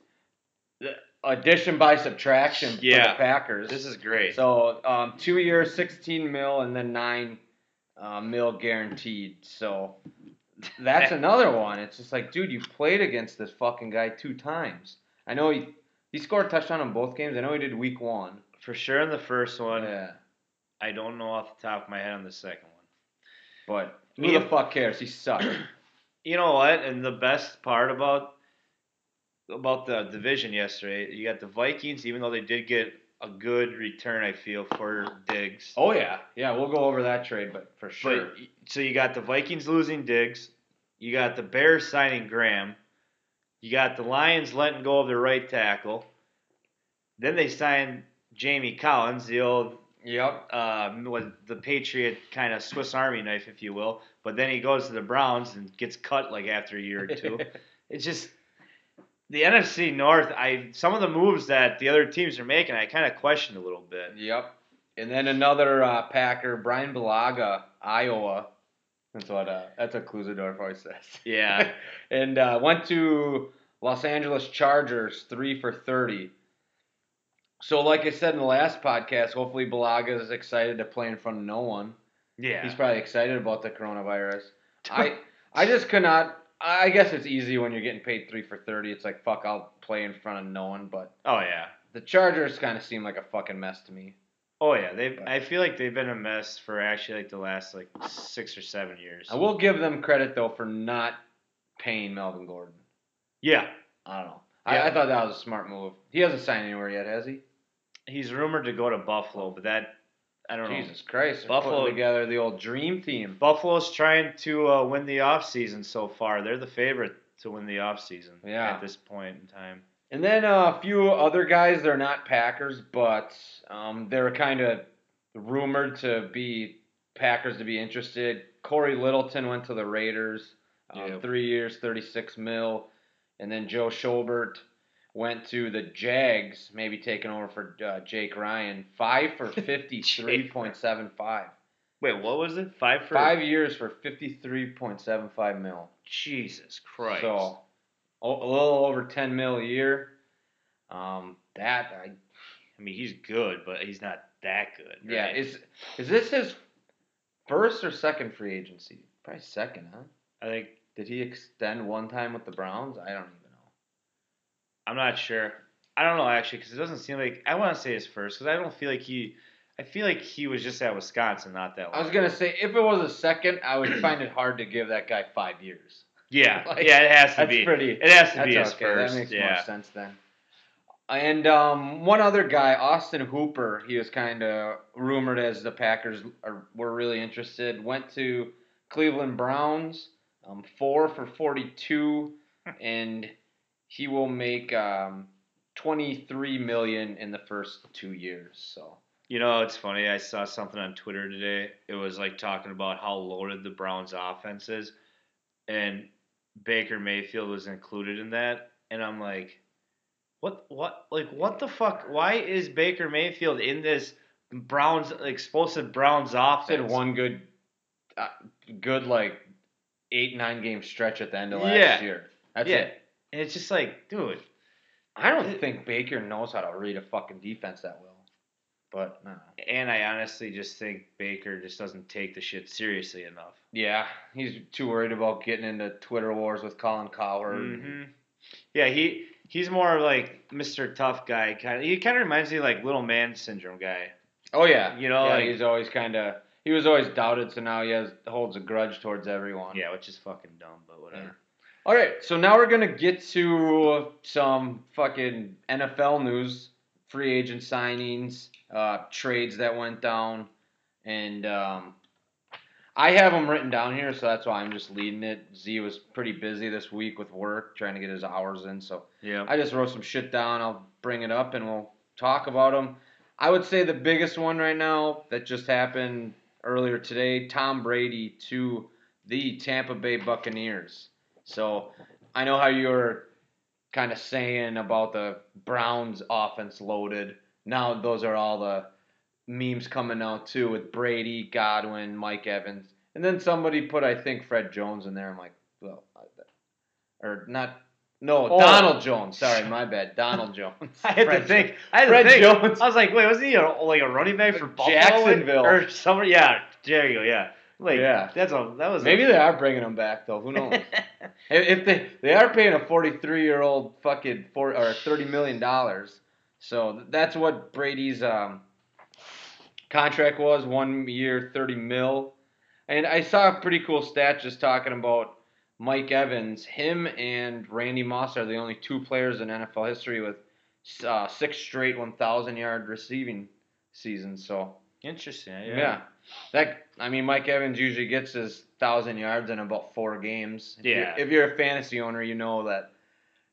addition 1.23 1.77
by 1.77 1.97
subtraction 1.97 2.77
for 2.77 2.81
the 2.81 3.15
Packers. 3.19 3.69
this 3.69 3.85
is 3.85 3.99
great. 3.99 4.35
So 4.35 4.81
um, 4.87 5.13
two 5.19 5.37
years, 5.37 5.75
sixteen 5.75 6.33
mil, 6.33 6.63
and 6.63 6.75
then 6.75 6.95
nine 6.95 7.37
uh, 8.01 8.23
mil 8.23 8.53
guaranteed. 8.53 9.37
So 9.43 9.97
that's 10.79 11.13
another 11.21 11.51
one. 11.51 11.79
It's 11.81 11.99
just 11.99 12.13
like, 12.13 12.33
dude, 12.33 12.51
you 12.51 12.61
played 12.61 13.03
against 13.03 13.37
this 13.37 13.51
fucking 13.51 13.91
guy 13.91 14.09
two 14.09 14.33
times. 14.33 14.97
I 15.27 15.35
know 15.35 15.51
he 15.51 15.69
he 16.13 16.19
scored 16.19 16.47
a 16.47 16.49
touchdown 16.49 16.81
in 16.81 16.93
both 16.93 17.17
games. 17.17 17.37
I 17.37 17.41
know 17.41 17.53
he 17.53 17.59
did 17.59 17.75
week 17.75 18.01
one. 18.01 18.39
For 18.61 18.75
sure 18.75 19.01
in 19.01 19.11
the 19.11 19.19
first 19.19 19.59
one. 19.61 19.83
Yeah, 19.83 20.13
I 20.81 20.93
don't 20.93 21.19
know 21.19 21.31
off 21.31 21.59
the 21.61 21.67
top 21.69 21.85
of 21.85 21.89
my 21.91 21.99
head 21.99 22.13
on 22.13 22.23
the 22.25 22.31
second 22.33 22.69
one. 22.69 22.87
but 23.67 24.01
who 24.17 24.23
Me- 24.23 24.39
the 24.39 24.43
fuck 24.47 24.71
cares? 24.71 24.99
He 25.01 25.07
sucked. 25.07 25.45
You 26.25 26.37
know 26.37 26.53
what? 26.53 26.85
And 26.85 27.05
the 27.05 27.11
best 27.11 27.61
part 27.65 27.91
about 27.91 28.35
about 29.51 29.87
the 29.87 30.05
division 30.05 30.53
yesterday, 30.53 31.13
you 31.13 31.25
got 31.27 31.41
the 31.41 31.49
Vikings, 31.49 32.07
even 32.07 32.21
though 32.21 32.31
they 32.31 32.41
did 32.41 32.69
get 32.69 32.93
a 33.21 33.29
good 33.29 33.75
return, 33.75 34.23
I 34.23 34.33
feel, 34.33 34.65
for 34.77 35.21
Diggs. 35.27 35.73
oh 35.77 35.93
yeah, 35.93 36.19
yeah. 36.37 36.53
We'll 36.53 36.69
go 36.71 36.85
over 36.85 37.03
that 37.03 37.25
trade, 37.25 37.53
but 37.53 37.73
for 37.77 37.91
sure. 37.91 38.27
But 38.27 38.35
so 38.67 38.79
you 38.79 38.95
got 38.95 39.15
the 39.15 39.21
Vikings 39.21 39.67
losing 39.67 40.05
Diggs, 40.05 40.51
you 41.01 41.11
got 41.13 41.35
the 41.35 41.43
Bears 41.43 41.89
signing 41.89 42.29
Graham, 42.29 42.77
you 43.63 43.71
got 43.71 43.97
the 43.97 44.03
Lions 44.03 44.53
letting 44.53 44.83
go 44.83 45.01
of 45.01 45.07
their 45.07 45.19
right 45.19 45.49
tackle. 45.49 46.05
Then 47.19 47.37
they 47.37 47.49
signed 47.49 48.03
Jamie 48.35 48.77
Collins, 48.77 49.25
the 49.25 49.41
old 49.41 49.79
Yep. 50.05 50.53
um, 50.53 51.05
was 51.05 51.25
the 51.47 51.55
Patriot 51.57 52.19
kind 52.33 52.53
of 52.53 52.61
Swiss 52.63 52.93
Army 52.93 53.23
knife, 53.23 53.47
if 53.47 53.63
you 53.63 53.73
will. 53.73 54.03
But 54.25 54.37
then 54.37 54.51
he 54.51 54.61
goes 54.61 54.89
to 54.89 54.93
the 54.93 55.01
Browns 55.01 55.55
and 55.55 55.75
gets 55.77 55.97
cut 55.97 56.33
like 56.33 56.47
after 56.49 56.77
a 56.77 56.81
year 56.81 57.05
or 57.05 57.07
two. 57.07 57.39
it's 57.89 58.05
just 58.05 58.29
the 59.31 59.43
NFC 59.43 59.95
North. 59.95 60.33
I 60.33 60.71
some 60.73 60.93
of 60.95 61.01
the 61.01 61.09
moves 61.09 61.47
that 61.47 61.79
the 61.79 61.89
other 61.89 62.07
teams 62.07 62.39
are 62.41 62.45
making, 62.45 62.75
I 62.75 62.87
kind 62.87 63.07
of 63.07 63.21
question 63.21 63.57
a 63.57 63.61
little 63.61 63.85
bit. 63.89 64.15
Yep. 64.17 64.53
And 64.97 65.11
then 65.11 65.29
another 65.29 65.83
uh, 65.83 66.09
Packer, 66.09 66.57
Bryan 66.57 66.93
Bulaga, 66.93 67.63
Iowa. 67.81 68.49
That's 69.15 69.29
what 69.29 69.49
uh, 69.49 69.65
that's 69.77 69.95
what 69.95 70.07
Klusendorf 70.07 70.59
always 70.59 70.79
says. 70.79 71.21
Yeah, 71.25 71.73
and 72.11 72.39
uh, 72.39 72.59
went 72.63 72.87
to 72.87 73.53
Los 73.83 74.05
Angeles 74.05 74.49
Chargers, 74.49 75.27
three 75.29 75.61
for 75.61 75.73
thirty. 75.73 76.31
So, 77.61 77.81
like 77.81 78.07
I 78.07 78.11
said 78.11 78.35
in 78.35 78.41
the 78.41 78.47
last 78.47 78.83
podcast, 78.83 79.33
hopefully 79.33 79.67
Bulaga 79.71 80.21
is 80.21 80.31
excited 80.31 80.79
to 80.79 80.85
play 80.85 81.09
in 81.09 81.17
front 81.17 81.39
of 81.39 81.45
no 81.45 81.61
one. 81.61 81.95
yeah. 82.39 82.63
He's 82.63 82.75
probably 82.75 82.99
excited 82.99 83.37
about 83.37 83.63
the 83.63 83.71
coronavirus. 83.71 84.43
I 84.91 85.19
I 85.53 85.67
just 85.67 85.89
could 85.89 86.03
not. 86.03 86.39
I 86.61 86.91
guess 86.91 87.13
it's 87.13 87.27
easy 87.27 87.59
when 87.59 87.73
you're 87.73 87.81
getting 87.83 88.01
paid 88.01 88.29
three 88.31 88.43
for 88.43 88.57
thirty. 88.57 88.91
It's 88.93 89.05
like 89.05 89.23
fuck, 89.25 89.43
I'll 89.45 89.73
play 89.83 90.05
in 90.05 90.15
front 90.15 90.47
of 90.47 90.53
no 90.53 90.69
one. 90.69 90.87
But 90.87 91.13
oh 91.27 91.41
yeah. 91.41 91.67
the 91.93 92.01
Chargers 92.01 92.59
kind 92.59 92.79
of 92.79 92.83
seem 92.83 93.05
like 93.05 93.17
a 93.19 93.25
fucking 93.31 93.61
mess 93.61 93.83
to 93.83 93.93
me. 93.93 94.15
Oh 94.65 94.75
yeah, 94.75 94.93
they. 94.95 95.19
I 95.27 95.41
feel 95.41 95.61
like 95.61 95.77
they've 95.77 95.93
been 95.93 96.09
a 96.09 96.15
mess 96.15 96.57
for 96.57 96.81
actually 96.81 97.19
like 97.19 97.31
the 97.31 97.37
last 97.39 97.75
like 97.75 97.89
six 98.09 98.57
or 98.57 98.63
seven 98.63 98.97
years. 98.97 99.27
I 99.29 99.35
will 99.35 99.59
give 99.59 99.79
them 99.81 100.03
credit 100.03 100.37
though 100.37 100.51
for 100.51 100.65
not 100.65 101.15
paying 101.81 102.15
Melvin 102.15 102.47
Gordon. 102.47 102.75
Yeah, 103.41 103.67
I 104.07 104.19
don't 104.21 104.27
know. 104.29 104.41
I, 104.65 104.77
Yeah. 104.77 104.85
I 104.85 104.95
thought 104.95 105.07
that 105.09 105.27
was 105.27 105.37
a 105.37 105.41
smart 105.41 105.69
move. 105.69 105.95
He 106.11 106.21
hasn't 106.21 106.43
signed 106.43 106.65
anywhere 106.65 106.89
yet, 106.91 107.07
has 107.07 107.27
he? 107.27 107.41
he's 108.07 108.33
rumored 108.33 108.65
to 108.67 108.73
go 108.73 108.89
to 108.91 108.99
Buffalo, 108.99 109.51
but 109.51 109.65
that 109.65 109.95
I 110.49 110.55
don't 110.57 110.71
know. 110.71 110.77
Jesus 110.81 111.03
Christ! 111.03 111.49
Buffalo- 111.49 111.87
together 111.89 112.27
the 112.27 112.39
old 112.39 112.61
dream 112.61 113.03
team. 113.03 113.37
Buffalo's 113.41 113.91
trying 113.91 114.33
to 114.39 114.69
uh, 114.69 114.85
win 114.85 115.07
the 115.07 115.19
offseason 115.19 115.85
so 115.85 116.07
far. 116.07 116.43
They're 116.43 116.57
the 116.59 116.67
favorite 116.69 117.15
to 117.41 117.51
win 117.51 117.67
the 117.67 117.79
offseason 117.79 118.35
Yeah. 118.45 118.71
at 118.75 118.81
this 118.81 118.95
point 118.97 119.39
in 119.41 119.47
time. 119.49 119.83
And 120.13 120.23
then 120.23 120.45
uh, 120.45 120.75
a 120.77 120.81
few 120.83 121.11
other 121.11 121.45
guys. 121.47 121.83
They're 121.83 121.97
not 121.97 122.27
Packers, 122.27 122.81
but 122.93 123.33
um, 123.71 124.09
they're 124.11 124.31
kind 124.31 124.61
of 124.61 124.81
rumored 125.35 125.97
to 126.01 126.29
be 126.33 126.77
Packers 127.17 127.57
to 127.57 127.65
be 127.65 127.81
interested. 127.81 128.43
Cory 128.63 128.95
Littleton 128.95 129.47
went 129.49 129.65
to 129.65 129.75
the 129.75 129.85
Raiders, 129.87 130.55
uh, 130.95 131.07
Yep. 131.07 131.23
three 131.23 131.47
years, 131.47 131.79
thirty-six 131.79 132.37
mil, 132.37 132.89
and 133.41 133.51
then 133.51 133.67
Joe 133.69 133.87
Schobert 133.89 134.59
went 135.15 135.47
to 135.49 135.71
the 135.71 135.83
Jags, 135.83 136.71
maybe 136.75 136.99
taking 136.99 137.31
over 137.31 137.49
for 137.49 137.77
uh, 137.85 138.01
Jake 138.01 138.37
Ryan, 138.37 138.85
five 138.99 139.31
for 139.39 139.47
fifty-three 139.53 140.51
point 140.51 140.77
seven 140.77 141.11
five. 141.17 141.47
Wait, 142.03 142.23
what 142.23 142.37
was 142.37 142.59
it? 142.59 142.75
Five 142.79 143.07
for 143.07 143.15
Five 143.15 143.41
years 143.41 143.75
for 143.75 143.89
fifty-three 144.03 144.73
point 144.73 145.01
seven 145.01 145.31
five 145.35 145.59
mil. 145.59 145.89
Jesus 146.05 146.81
Christ. 146.95 147.23
So 147.23 147.61
a 148.23 148.29
little 148.29 148.87
over 148.87 149.05
ten 149.05 149.35
mil 149.35 149.57
a 149.59 149.65
year. 149.65 150.09
Um, 150.91 151.37
that 151.57 151.93
I 152.05 152.07
I 152.07 152.83
mean, 152.83 152.95
he's 152.95 153.15
good, 153.27 153.61
but 153.67 153.79
he's 153.83 154.01
not 154.03 154.23
that 154.43 154.77
good. 154.77 154.97
yeah 155.09 155.31
is 155.31 155.59
is 155.99 156.09
this 156.09 156.31
his 156.31 156.55
first 157.49 157.85
or 157.85 157.91
second 157.91 158.35
free 158.35 158.55
agency? 158.55 159.05
Probably 159.23 159.41
second, 159.41 159.89
huh? 159.93 160.03
I 160.43 160.47
think 160.47 160.69
Did 160.97 161.09
he 161.09 161.21
extend 161.23 161.87
one 161.87 162.09
time 162.09 162.33
with 162.33 162.45
the 162.45 162.51
Browns? 162.51 162.99
I 162.99 163.11
don't 163.11 163.23
even 163.23 163.43
know. 163.45 163.71
I'm 164.87 164.97
not 164.97 165.17
sure. 165.19 165.53
I 165.97 166.05
don't 166.05 166.17
know 166.17 166.29
actually 166.29 166.59
because 166.59 166.73
it 166.73 166.79
doesn't 166.79 166.99
seem 166.99 167.19
like 167.19 167.43
I 167.47 167.55
want 167.55 167.75
to 167.75 167.81
say 167.81 167.95
his 167.95 168.07
first 168.07 168.39
because 168.39 168.49
I 168.49 168.57
don't 168.61 168.73
feel 168.75 168.91
like 168.91 169.01
he. 169.03 169.37
I 169.79 169.85
feel 169.85 170.07
like 170.07 170.21
he 170.21 170.47
was 170.49 170.63
just 170.63 170.83
at 170.83 170.95
Wisconsin 170.95 171.53
not 171.53 171.77
that 171.77 171.87
long. 171.91 171.95
I 171.95 172.03
was 172.03 172.11
gonna 172.11 172.31
say 172.31 172.55
if 172.61 172.75
it 172.75 172.81
was 172.81 173.11
a 173.11 173.15
second, 173.15 173.61
I 173.65 173.79
would 173.79 174.01
find 174.01 174.21
it 174.23 174.31
hard 174.31 174.59
to 174.59 174.65
give 174.67 174.89
that 174.89 175.09
guy 175.09 175.25
five 175.35 175.63
years. 175.63 176.05
Yeah, 176.33 176.65
Like, 176.67 176.87
yeah, 176.87 177.01
it 177.01 177.11
has 177.11 177.31
to 177.33 177.37
That's 177.39 177.51
be. 177.51 177.65
pretty. 177.65 177.91
It 177.93 178.09
has 178.11 178.33
to 178.33 178.45
be 178.45 178.57
his 178.57 178.73
okay. 178.73 178.85
first. 178.87 179.15
That 179.15 179.19
makes 179.21 179.31
yeah. 179.31 179.55
more 179.55 179.65
sense 179.65 179.89
then. 179.89 180.17
And 181.09 181.47
um, 181.47 182.07
one 182.07 182.21
other 182.23 182.47
guy, 182.49 182.75
Austin 182.75 183.21
Hooper, 183.21 183.85
he 183.87 183.99
was 183.99 184.09
kind 184.09 184.43
of 184.43 184.79
rumored 184.97 185.39
as 185.39 185.63
the 185.63 185.71
Packers 185.71 186.23
are, 186.43 186.67
were 186.75 186.95
really 186.95 187.21
interested. 187.21 187.85
Went 187.85 188.09
to 188.15 188.53
Cleveland 188.89 189.37
Browns, 189.37 190.09
um, 190.49 190.65
four 190.79 191.09
for 191.09 191.27
forty-two, 191.27 192.33
and 192.81 193.29
he 193.89 194.09
will 194.09 194.29
make 194.29 194.73
um, 194.73 195.27
twenty-three 195.75 196.57
million 196.57 197.19
in 197.19 197.31
the 197.31 197.41
first 197.47 197.93
two 197.93 198.15
years. 198.15 198.73
So 198.75 198.97
You 199.29 199.39
know, 199.39 199.61
it's 199.61 199.77
funny. 199.77 200.09
I 200.09 200.17
saw 200.17 200.47
something 200.47 200.81
on 200.81 200.95
Twitter 200.95 201.29
today. 201.29 201.73
It 201.89 201.95
was 201.95 202.19
like 202.19 202.39
talking 202.39 202.73
about 202.73 203.01
how 203.01 203.17
loaded 203.17 203.65
the 203.65 203.71
Browns' 203.71 204.15
offense 204.17 204.71
is, 204.71 204.93
and 205.69 206.09
Baker 206.65 206.99
Mayfield 207.01 207.49
was 207.49 207.67
included 207.67 208.19
in 208.19 208.31
that. 208.31 208.71
And 208.91 209.03
I'm 209.03 209.19
like, 209.21 209.59
what? 210.41 210.67
What? 210.69 211.07
Like, 211.11 211.31
what 211.31 211.59
the 211.59 211.69
fuck? 211.69 212.07
Why 212.11 212.35
is 212.35 212.69
Baker 212.69 213.09
Mayfield 213.09 213.61
in 213.61 213.83
this 213.83 214.13
Browns 214.53 215.13
explosive 215.23 215.93
Browns 215.93 216.35
offense? 216.35 216.67
said 216.69 216.91
one 216.91 217.15
good, 217.15 217.43
uh, 218.17 218.29
good 218.81 219.07
like 219.07 219.41
eight 220.11 220.37
nine 220.37 220.63
game 220.63 220.83
stretch 220.83 221.21
at 221.21 221.31
the 221.31 221.39
end 221.39 221.55
of 221.55 221.63
last 221.63 221.77
Yeah. 221.77 222.01
year. 222.03 222.31
That's 222.55 222.69
yeah, 222.69 222.77
it. 222.77 223.03
and 223.33 223.41
it's 223.41 223.55
just 223.55 223.71
like, 223.71 224.09
dude, 224.11 224.43
I 225.17 225.31
don't 225.31 225.59
think 225.59 225.87
Baker 225.87 226.21
knows 226.21 226.53
how 226.53 226.61
to 226.61 226.77
read 226.77 226.97
a 226.99 227.03
fucking 227.03 227.39
defense 227.41 227.81
that 227.81 227.99
well. 228.03 228.12
But 228.93 229.21
no. 229.25 229.33
and 229.67 229.91
I 229.91 230.03
honestly 230.05 230.51
just 230.51 230.79
think 230.79 231.05
Baker 231.19 231.61
just 231.61 231.79
doesn't 231.79 232.09
take 232.09 232.35
the 232.35 232.41
shit 232.41 232.69
seriously 232.69 233.25
enough. 233.25 233.55
Yeah, 233.73 234.07
he's 234.35 234.61
too 234.71 234.89
worried 234.89 235.13
about 235.13 235.43
getting 235.45 235.65
into 235.65 235.91
Twitter 236.01 236.33
wars 236.35 236.63
with 236.63 236.77
Colin 236.79 237.09
Cowherd. 237.09 237.81
hmm 237.81 238.03
Yeah, 238.75 238.89
he 238.89 239.27
he's 239.49 239.71
more 239.71 239.99
like 240.01 240.49
Mr. 240.51 240.95
Tough 240.95 241.25
guy 241.27 241.55
kind 241.61 241.77
of. 241.79 241.83
He 241.83 241.97
kind 241.97 242.17
of 242.19 242.23
reminds 242.23 242.51
me 242.51 242.59
of 242.59 242.65
like 242.65 242.85
little 242.85 243.03
man 243.03 243.35
syndrome 243.35 243.79
guy. 243.79 244.11
Oh 244.53 244.65
yeah, 244.67 244.99
You 244.99 245.09
know, 245.09 245.25
yeah, 245.27 245.35
like- 245.37 245.45
he's 245.45 245.63
always 245.63 245.89
kind 245.89 246.15
of 246.15 246.35
he 246.65 246.71
was 246.71 246.87
always 246.87 247.09
doubted, 247.09 247.51
so 247.53 247.61
now 247.63 247.83
he 247.83 247.91
has 247.91 248.11
holds 248.29 248.55
a 248.57 248.61
grudge 248.61 249.01
towards 249.01 249.27
everyone. 249.27 249.75
Yeah, 249.77 249.91
which 249.91 250.09
is 250.09 250.19
fucking 250.19 250.53
dumb, 250.61 250.81
but 250.87 251.03
whatever. 251.03 251.35
All 251.87 251.95
right, 251.95 252.13
so 252.23 252.37
now 252.37 252.57
we're 252.57 252.69
gonna 252.69 252.87
get 252.93 253.21
to 253.31 254.13
some 254.23 254.85
fucking 254.93 255.57
NFL 255.69 256.23
news, 256.23 256.69
free 257.09 257.33
agent 257.33 257.63
signings, 257.63 258.49
uh, 258.73 258.99
trades 259.11 259.57
that 259.59 259.77
went 259.77 260.01
down, 260.01 260.49
and 261.05 261.47
um, 261.47 261.95
I 262.97 263.13
have 263.13 263.33
them 263.33 263.49
written 263.49 263.71
down 263.71 263.95
here, 263.95 264.13
so 264.13 264.27
that's 264.27 264.47
why 264.47 264.61
I'm 264.63 264.73
just 264.73 264.91
leading 264.91 265.23
it. 265.23 265.47
Z 265.55 265.81
was 265.81 265.99
pretty 265.99 266.33
busy 266.33 266.69
this 266.69 266.93
week 266.93 267.19
with 267.19 267.31
work, 267.33 267.77
trying 267.77 267.95
to 267.95 268.01
get 268.01 268.11
his 268.11 268.25
hours 268.25 268.65
in, 268.65 268.81
so 268.81 269.05
Yeah. 269.23 269.45
I 269.49 269.57
just 269.57 269.73
wrote 269.73 269.91
some 269.91 270.03
shit 270.03 270.31
down. 270.31 270.61
I'll 270.61 270.87
bring 271.01 271.23
it 271.23 271.31
up 271.31 271.55
and 271.55 271.65
we'll 271.67 271.91
talk 272.17 272.47
about 272.47 272.73
them. 272.73 272.97
I 273.39 273.51
would 273.51 273.65
say 273.65 273.83
the 273.83 273.95
biggest 273.95 274.39
one 274.39 274.59
right 274.59 274.77
now 274.77 275.25
that 275.31 275.47
just 275.47 275.67
happened 275.67 276.35
earlier 276.65 276.99
today 276.99 277.49
Tom 277.49 277.83
Brady 277.83 278.37
to 278.49 278.89
the 279.27 279.57
Tampa 279.57 279.95
Bay 279.95 280.17
Buccaneers. 280.17 281.09
So 281.45 281.93
I 282.35 282.45
know 282.45 282.59
how 282.59 282.69
you 282.69 282.89
were 282.89 283.29
kind 283.93 284.13
of 284.13 284.19
saying 284.19 284.77
about 284.77 285.13
the 285.13 285.39
Browns 285.65 286.23
offense 286.31 286.81
loaded. 286.81 287.37
Now 287.67 288.01
those 288.01 288.25
are 288.25 288.35
all 288.35 288.59
the 288.61 288.87
memes 289.47 289.87
coming 289.89 290.23
out 290.23 290.47
too 290.47 290.69
with 290.71 290.93
Brady, 290.93 291.49
Godwin, 291.53 292.17
Mike 292.17 292.47
Evans. 292.47 292.87
And 293.15 293.25
then 293.25 293.41
somebody 293.41 293.83
put, 293.83 294.05
I 294.05 294.15
think, 294.15 294.47
Fred 294.47 294.73
Jones 294.73 295.07
in 295.07 295.15
there. 295.15 295.31
I'm 295.31 295.37
like, 295.39 295.53
well, 295.81 296.03
or 297.23 297.45
not. 297.49 297.77
No, 298.21 298.49
Oh. 298.51 298.59
Donald 298.61 299.03
Jones. 299.03 299.37
Sorry, 299.37 299.69
my 299.69 299.85
bad. 299.85 300.15
Donald 300.17 300.55
Jones. 300.57 300.75
I 301.05 301.13
had 301.13 301.27
Fred 301.27 301.43
to 301.43 301.47
think. 301.49 301.75
I 301.93 302.01
had 302.01 302.09
Fred 302.09 302.23
to 302.23 302.29
think. 302.31 302.43
Jones. 302.43 302.81
I 302.81 302.87
was 302.87 302.95
like, 302.95 303.13
wait, 303.13 303.27
wasn't 303.27 303.47
he 303.47 303.55
a, 303.57 303.69
like 303.69 304.01
a 304.01 304.09
running 304.09 304.37
back 304.37 304.57
for 304.57 304.67
Buffalo? 304.67 304.95
Jacksonville. 304.97 305.65
or 305.67 305.89
somewhere? 305.89 306.25
Yeah, 306.25 306.61
there 306.85 307.09
you 307.09 307.19
go. 307.19 307.23
Yeah, 307.23 307.51
like 307.81 307.99
Yeah. 307.99 308.31
That's 308.35 308.53
a 308.53 308.75
that 308.79 308.89
was 308.89 309.03
Maybe 309.03 309.25
a, 309.25 309.29
they 309.29 309.37
are 309.37 309.57
bringing 309.59 309.83
him 309.83 309.97
back 309.97 310.27
though. 310.29 310.41
Who 310.41 310.53
knows? 310.53 310.73
if 311.51 311.79
if 311.79 311.85
they 311.85 312.07
they 312.23 312.33
are 312.35 312.49
paying 312.55 312.75
a 312.75 312.87
43 312.87 313.43
year 313.43 313.61
old 313.61 313.95
fucking 314.03 314.47
four 314.55 314.75
or 314.77 314.95
30 314.95 315.25
million 315.25 315.59
dollars, 315.59 316.21
so 316.65 317.03
that's 317.11 317.35
what 317.35 317.73
Brady's 317.73 318.23
um, 318.23 318.61
contract 319.91 320.39
was. 320.39 320.65
One 320.65 321.07
year, 321.09 321.51
30 321.55 321.75
mil. 321.75 322.35
And 322.89 323.07
I 323.07 323.21
saw 323.23 323.49
a 323.57 323.61
pretty 323.61 323.81
cool 323.81 324.03
stat 324.03 324.41
just 324.41 324.61
talking 324.61 324.93
about 324.93 325.39
Mike 325.79 326.11
Evans. 326.13 326.65
Him 326.65 327.07
and 327.07 327.69
Randy 327.69 328.03
Moss 328.03 328.37
are 328.37 328.45
the 328.45 328.57
only 328.57 328.75
two 328.77 329.01
players 329.01 329.41
in 329.41 329.49
NFL 329.49 329.89
history 329.89 330.21
with 330.21 330.37
uh, 331.07 331.27
six 331.29 331.57
straight 331.57 331.99
1,000 331.99 332.57
yard 332.57 332.89
receiving 332.89 333.49
seasons. 333.93 334.47
So 334.47 334.77
interesting. 335.03 335.55
yeah. 335.55 335.77
Yeah. 335.77 336.01
That 336.53 336.87
I 336.99 337.09
mean, 337.09 337.25
Mike 337.25 337.49
Evans 337.49 337.79
usually 337.81 338.07
gets 338.07 338.33
his 338.33 338.63
thousand 338.79 339.19
yards 339.19 339.51
in 339.51 339.59
about 339.59 339.95
four 339.95 340.21
games. 340.21 340.77
If 340.79 340.85
you're- 340.87 341.01
Yeah. 341.01 341.15
if 341.19 341.29
you're 341.31 341.53
a 341.55 341.57
fantasy 341.57 342.01
owner, 342.01 342.23
you 342.23 342.37
know 342.37 342.63
that 342.69 342.93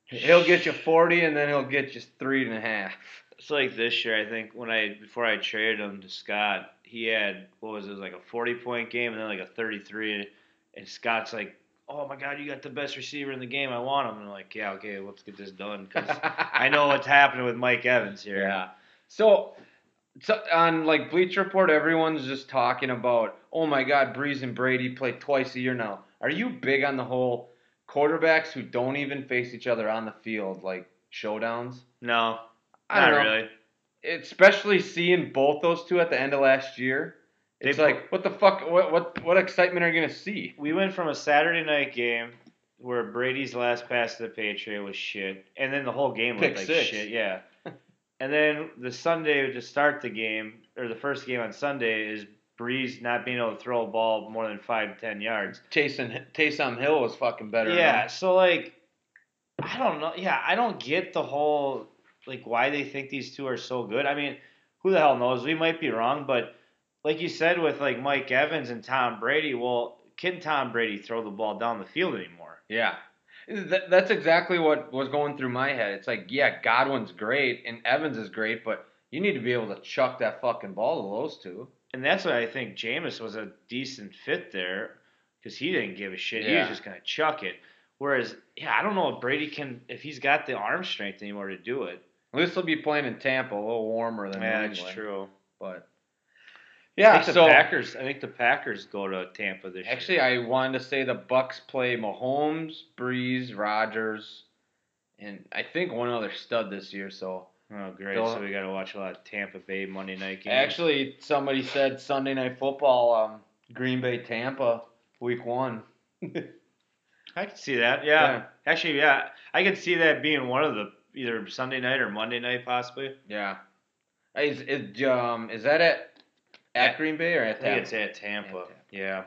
he'll 0.09 0.45
get 0.45 0.65
you 0.65 0.71
forty, 0.71 1.21
and 1.21 1.35
then 1.35 1.47
he'll 1.47 1.63
get 1.63 1.95
you 1.95 2.01
three 2.19 2.45
and 2.45 2.53
a 2.53 2.61
half. 2.61 2.93
It's 3.37 3.49
like 3.49 3.75
this 3.75 4.03
year, 4.03 4.19
I 4.19 4.29
think 4.29 4.51
when 4.53 4.69
I 4.69 4.97
before 4.99 5.25
I 5.25 5.37
traded 5.37 5.79
him 5.79 6.01
to 6.01 6.09
Scott, 6.09 6.73
he 6.83 7.05
had 7.05 7.47
what 7.59 7.73
was 7.73 7.85
it, 7.85 7.89
it 7.89 7.91
was 7.91 7.99
like 7.99 8.13
a 8.13 8.19
forty 8.19 8.55
point 8.55 8.89
game 8.89 9.13
and 9.13 9.21
then 9.21 9.27
like 9.27 9.39
a 9.39 9.45
thirty 9.45 9.79
three, 9.79 10.27
and 10.75 10.87
Scott's 10.87 11.33
like, 11.33 11.55
"Oh 11.87 12.07
my 12.07 12.15
God, 12.15 12.39
you 12.39 12.47
got 12.47 12.61
the 12.61 12.69
best 12.69 12.97
receiver 12.97 13.31
in 13.31 13.39
the 13.39 13.45
game. 13.45 13.69
I 13.69 13.79
want 13.79 14.09
him." 14.09 14.15
And 14.15 14.25
I'm 14.25 14.29
like, 14.29 14.53
"Yeah, 14.53 14.71
okay, 14.73 14.99
let's 14.99 15.23
get 15.23 15.37
this 15.37 15.51
done 15.51 15.85
because 15.85 16.09
I 16.21 16.69
know 16.69 16.87
what's 16.87 17.07
happening 17.07 17.45
with 17.45 17.55
Mike 17.55 17.85
Evans 17.85 18.23
here." 18.23 18.41
Yeah. 18.41 18.69
So, 19.07 19.53
so 20.21 20.41
on 20.53 20.85
like 20.85 21.09
Bleach 21.09 21.37
Report, 21.37 21.69
everyone's 21.69 22.25
just 22.25 22.49
talking 22.49 22.89
about, 22.89 23.37
oh 23.53 23.65
my 23.65 23.83
God, 23.83 24.15
Brees 24.15 24.43
and 24.43 24.53
Brady 24.53 24.89
play 24.89 25.13
twice 25.13 25.55
a 25.55 25.59
year 25.59 25.73
now. 25.73 26.01
Are 26.21 26.29
you 26.29 26.49
big 26.49 26.83
on 26.83 26.97
the 26.97 27.05
whole 27.05 27.49
quarterbacks 27.89 28.47
who 28.47 28.61
don't 28.61 28.97
even 28.97 29.23
face 29.23 29.53
each 29.53 29.67
other 29.67 29.89
on 29.89 30.05
the 30.05 30.13
field, 30.23 30.63
like 30.63 30.87
showdowns? 31.11 31.79
No, 32.01 32.39
I 32.89 33.01
not 33.01 33.17
really. 33.17 33.49
Especially 34.03 34.79
seeing 34.79 35.33
both 35.33 35.61
those 35.61 35.83
two 35.85 35.99
at 35.99 36.09
the 36.09 36.19
end 36.19 36.33
of 36.33 36.41
last 36.41 36.77
year. 36.77 37.15
It's 37.59 37.77
put- 37.77 37.83
like, 37.83 38.11
what 38.11 38.23
the 38.23 38.29
fuck? 38.29 38.69
What 38.69 38.91
what 38.91 39.23
what 39.23 39.37
excitement 39.37 39.83
are 39.83 39.91
you 39.91 40.01
gonna 40.01 40.13
see? 40.13 40.53
We 40.57 40.73
went 40.73 40.93
from 40.93 41.09
a 41.09 41.15
Saturday 41.15 41.63
night 41.65 41.93
game 41.93 42.31
where 42.77 43.03
Brady's 43.03 43.53
last 43.53 43.89
pass 43.89 44.15
to 44.15 44.23
the 44.23 44.29
Patriot 44.29 44.81
was 44.81 44.95
shit, 44.95 45.45
and 45.57 45.73
then 45.73 45.83
the 45.83 45.91
whole 45.91 46.13
game 46.13 46.35
Pick 46.37 46.55
looked 46.55 46.57
like 46.57 46.67
six. 46.67 46.87
shit. 46.87 47.09
Yeah. 47.09 47.41
and 48.19 48.31
then 48.31 48.69
the 48.77 48.91
Sunday 48.91 49.51
to 49.51 49.61
start 49.61 50.01
the 50.01 50.09
game, 50.09 50.53
or 50.77 50.87
the 50.87 50.95
first 50.95 51.25
game 51.25 51.41
on 51.41 51.51
Sunday, 51.51 52.07
is 52.13 52.25
Brees 52.59 53.01
not 53.01 53.23
being 53.23 53.37
able 53.37 53.55
to 53.55 53.57
throw 53.57 53.85
a 53.85 53.87
ball 53.87 54.29
more 54.29 54.47
than 54.47 54.59
five 54.59 54.99
ten 54.99 55.21
yards. 55.21 55.61
Taysom 55.71 56.25
Taysom 56.33 56.79
Hill 56.79 57.01
was 57.01 57.15
fucking 57.15 57.49
better. 57.51 57.73
Yeah. 57.73 58.07
So 58.07 58.35
like, 58.35 58.73
I 59.61 59.77
don't 59.77 60.01
know. 60.01 60.13
Yeah, 60.17 60.39
I 60.45 60.55
don't 60.55 60.79
get 60.79 61.13
the 61.13 61.23
whole 61.23 61.87
like 62.27 62.45
why 62.45 62.69
they 62.69 62.83
think 62.83 63.09
these 63.09 63.35
two 63.35 63.47
are 63.47 63.57
so 63.57 63.83
good. 63.83 64.05
I 64.05 64.13
mean, 64.13 64.37
who 64.83 64.91
the 64.91 64.99
hell 64.99 65.17
knows? 65.17 65.43
We 65.43 65.55
might 65.55 65.79
be 65.79 65.89
wrong, 65.89 66.25
but 66.27 66.55
like 67.03 67.21
you 67.21 67.29
said 67.29 67.59
with 67.59 67.79
like 67.79 68.01
Mike 68.01 68.29
Evans 68.29 68.69
and 68.69 68.83
Tom 68.83 69.19
Brady, 69.19 69.53
well, 69.53 69.99
can 70.17 70.41
Tom 70.41 70.71
Brady 70.71 70.97
throw 70.97 71.23
the 71.23 71.29
ball 71.29 71.57
down 71.57 71.79
the 71.79 71.85
field 71.85 72.15
anymore? 72.15 72.61
Yeah. 72.67 72.95
That, 73.47 73.89
that's 73.89 74.11
exactly 74.11 74.59
what 74.59 74.93
was 74.93 75.07
going 75.07 75.37
through 75.37 75.49
my 75.49 75.69
head. 75.69 75.93
It's 75.93 76.07
like, 76.07 76.27
yeah, 76.29 76.61
Godwin's 76.61 77.11
great 77.11 77.63
and 77.65 77.79
Evans 77.83 78.17
is 78.17 78.29
great, 78.29 78.63
but 78.63 78.85
you 79.11 79.21
need 79.21 79.33
to 79.33 79.39
be 79.39 79.53
able 79.53 79.73
to 79.73 79.81
chuck 79.81 80.19
that 80.19 80.39
fucking 80.41 80.73
ball 80.73 81.01
to 81.01 81.21
those 81.21 81.39
two. 81.41 81.67
And 81.93 82.03
that's 82.03 82.25
why 82.25 82.39
I 82.39 82.45
think 82.45 82.75
Jameis 82.75 83.19
was 83.19 83.35
a 83.35 83.49
decent 83.67 84.13
fit 84.13 84.51
there 84.51 84.97
because 85.39 85.57
he 85.57 85.71
didn't 85.71 85.97
give 85.97 86.13
a 86.13 86.17
shit. 86.17 86.45
He 86.45 86.55
was 86.55 86.67
just 86.67 86.83
gonna 86.83 87.01
chuck 87.03 87.43
it. 87.43 87.55
Whereas, 87.97 88.35
yeah, 88.55 88.73
I 88.73 88.81
don't 88.81 88.95
know 88.95 89.15
if 89.15 89.21
Brady 89.21 89.47
can 89.47 89.81
if 89.89 90.01
he's 90.01 90.19
got 90.19 90.45
the 90.45 90.53
arm 90.53 90.83
strength 90.83 91.21
anymore 91.21 91.47
to 91.47 91.57
do 91.57 91.83
it. 91.83 92.01
At 92.33 92.39
least 92.39 92.53
he'll 92.53 92.63
be 92.63 92.75
playing 92.75 93.05
in 93.05 93.17
Tampa, 93.17 93.55
a 93.55 93.57
little 93.57 93.87
warmer 93.87 94.31
than 94.31 94.41
Yeah, 94.41 94.67
that's 94.67 94.83
true. 94.93 95.27
But 95.59 95.87
I 96.97 97.01
yeah, 97.01 97.13
think 97.13 97.25
the 97.25 97.33
so 97.33 97.47
Packers. 97.47 97.95
I 97.95 98.01
think 98.01 98.21
the 98.21 98.27
Packers 98.27 98.85
go 98.85 99.07
to 99.07 99.27
Tampa 99.33 99.69
this 99.69 99.87
actually, 99.87 100.15
year. 100.15 100.23
Actually, 100.23 100.43
I 100.43 100.47
wanted 100.47 100.79
to 100.79 100.85
say 100.85 101.03
the 101.03 101.15
Bucks 101.15 101.59
play 101.67 101.97
Mahomes, 101.97 102.83
Brees, 102.97 103.57
Rodgers, 103.57 104.43
and 105.17 105.43
I 105.51 105.63
think 105.63 105.91
one 105.91 106.09
other 106.09 106.31
stud 106.31 106.69
this 106.69 106.93
year. 106.93 107.09
So 107.09 107.47
Oh, 107.71 107.91
great! 107.91 108.15
They'll- 108.15 108.33
So 108.33 108.41
we 108.41 108.51
got 108.51 108.61
to 108.61 108.69
watch 108.69 108.95
a 108.95 108.99
lot 108.99 109.11
of 109.11 109.23
Tampa 109.23 109.59
Bay 109.59 109.85
Monday 109.85 110.15
night 110.15 110.43
games. 110.43 110.53
actually, 110.53 111.17
somebody 111.19 111.61
said 111.63 111.99
Sunday 112.01 112.33
Night 112.33 112.57
Football, 112.57 113.13
um, 113.13 113.41
Green 113.73 114.01
Bay, 114.01 114.19
Tampa, 114.19 114.81
Week 115.19 115.45
One. 115.45 115.83
I 117.35 117.45
can 117.45 117.55
see 117.55 117.75
that. 117.77 118.03
Yeah. 118.05 118.43
Actually, 118.65 118.97
yeah, 118.97 119.29
I 119.53 119.63
could 119.63 119.77
see 119.77 119.95
that 119.95 120.21
being 120.23 120.47
one 120.47 120.63
of 120.63 120.73
the 120.75 120.91
either 121.15 121.47
Sunday 121.47 121.79
night 121.79 122.01
or 122.01 122.09
Monday 122.09 122.39
night 122.39 122.65
possibly. 122.65 123.15
Yeah. 123.27 123.57
Is, 124.35 124.61
is 124.61 125.03
um 125.03 125.49
is 125.49 125.63
that 125.63 125.81
at 125.81 126.11
at 126.75 126.91
At- 126.91 126.97
Green 126.97 127.17
Bay 127.17 127.33
or 127.35 127.43
I 127.45 127.49
at 127.49 127.61
think 127.61 127.65
Tampa? 127.65 127.81
it's 127.81 127.93
at 127.93 128.13
Tampa. 128.15 128.47
Tampa. 128.49 128.65
Yeah. 128.91 129.23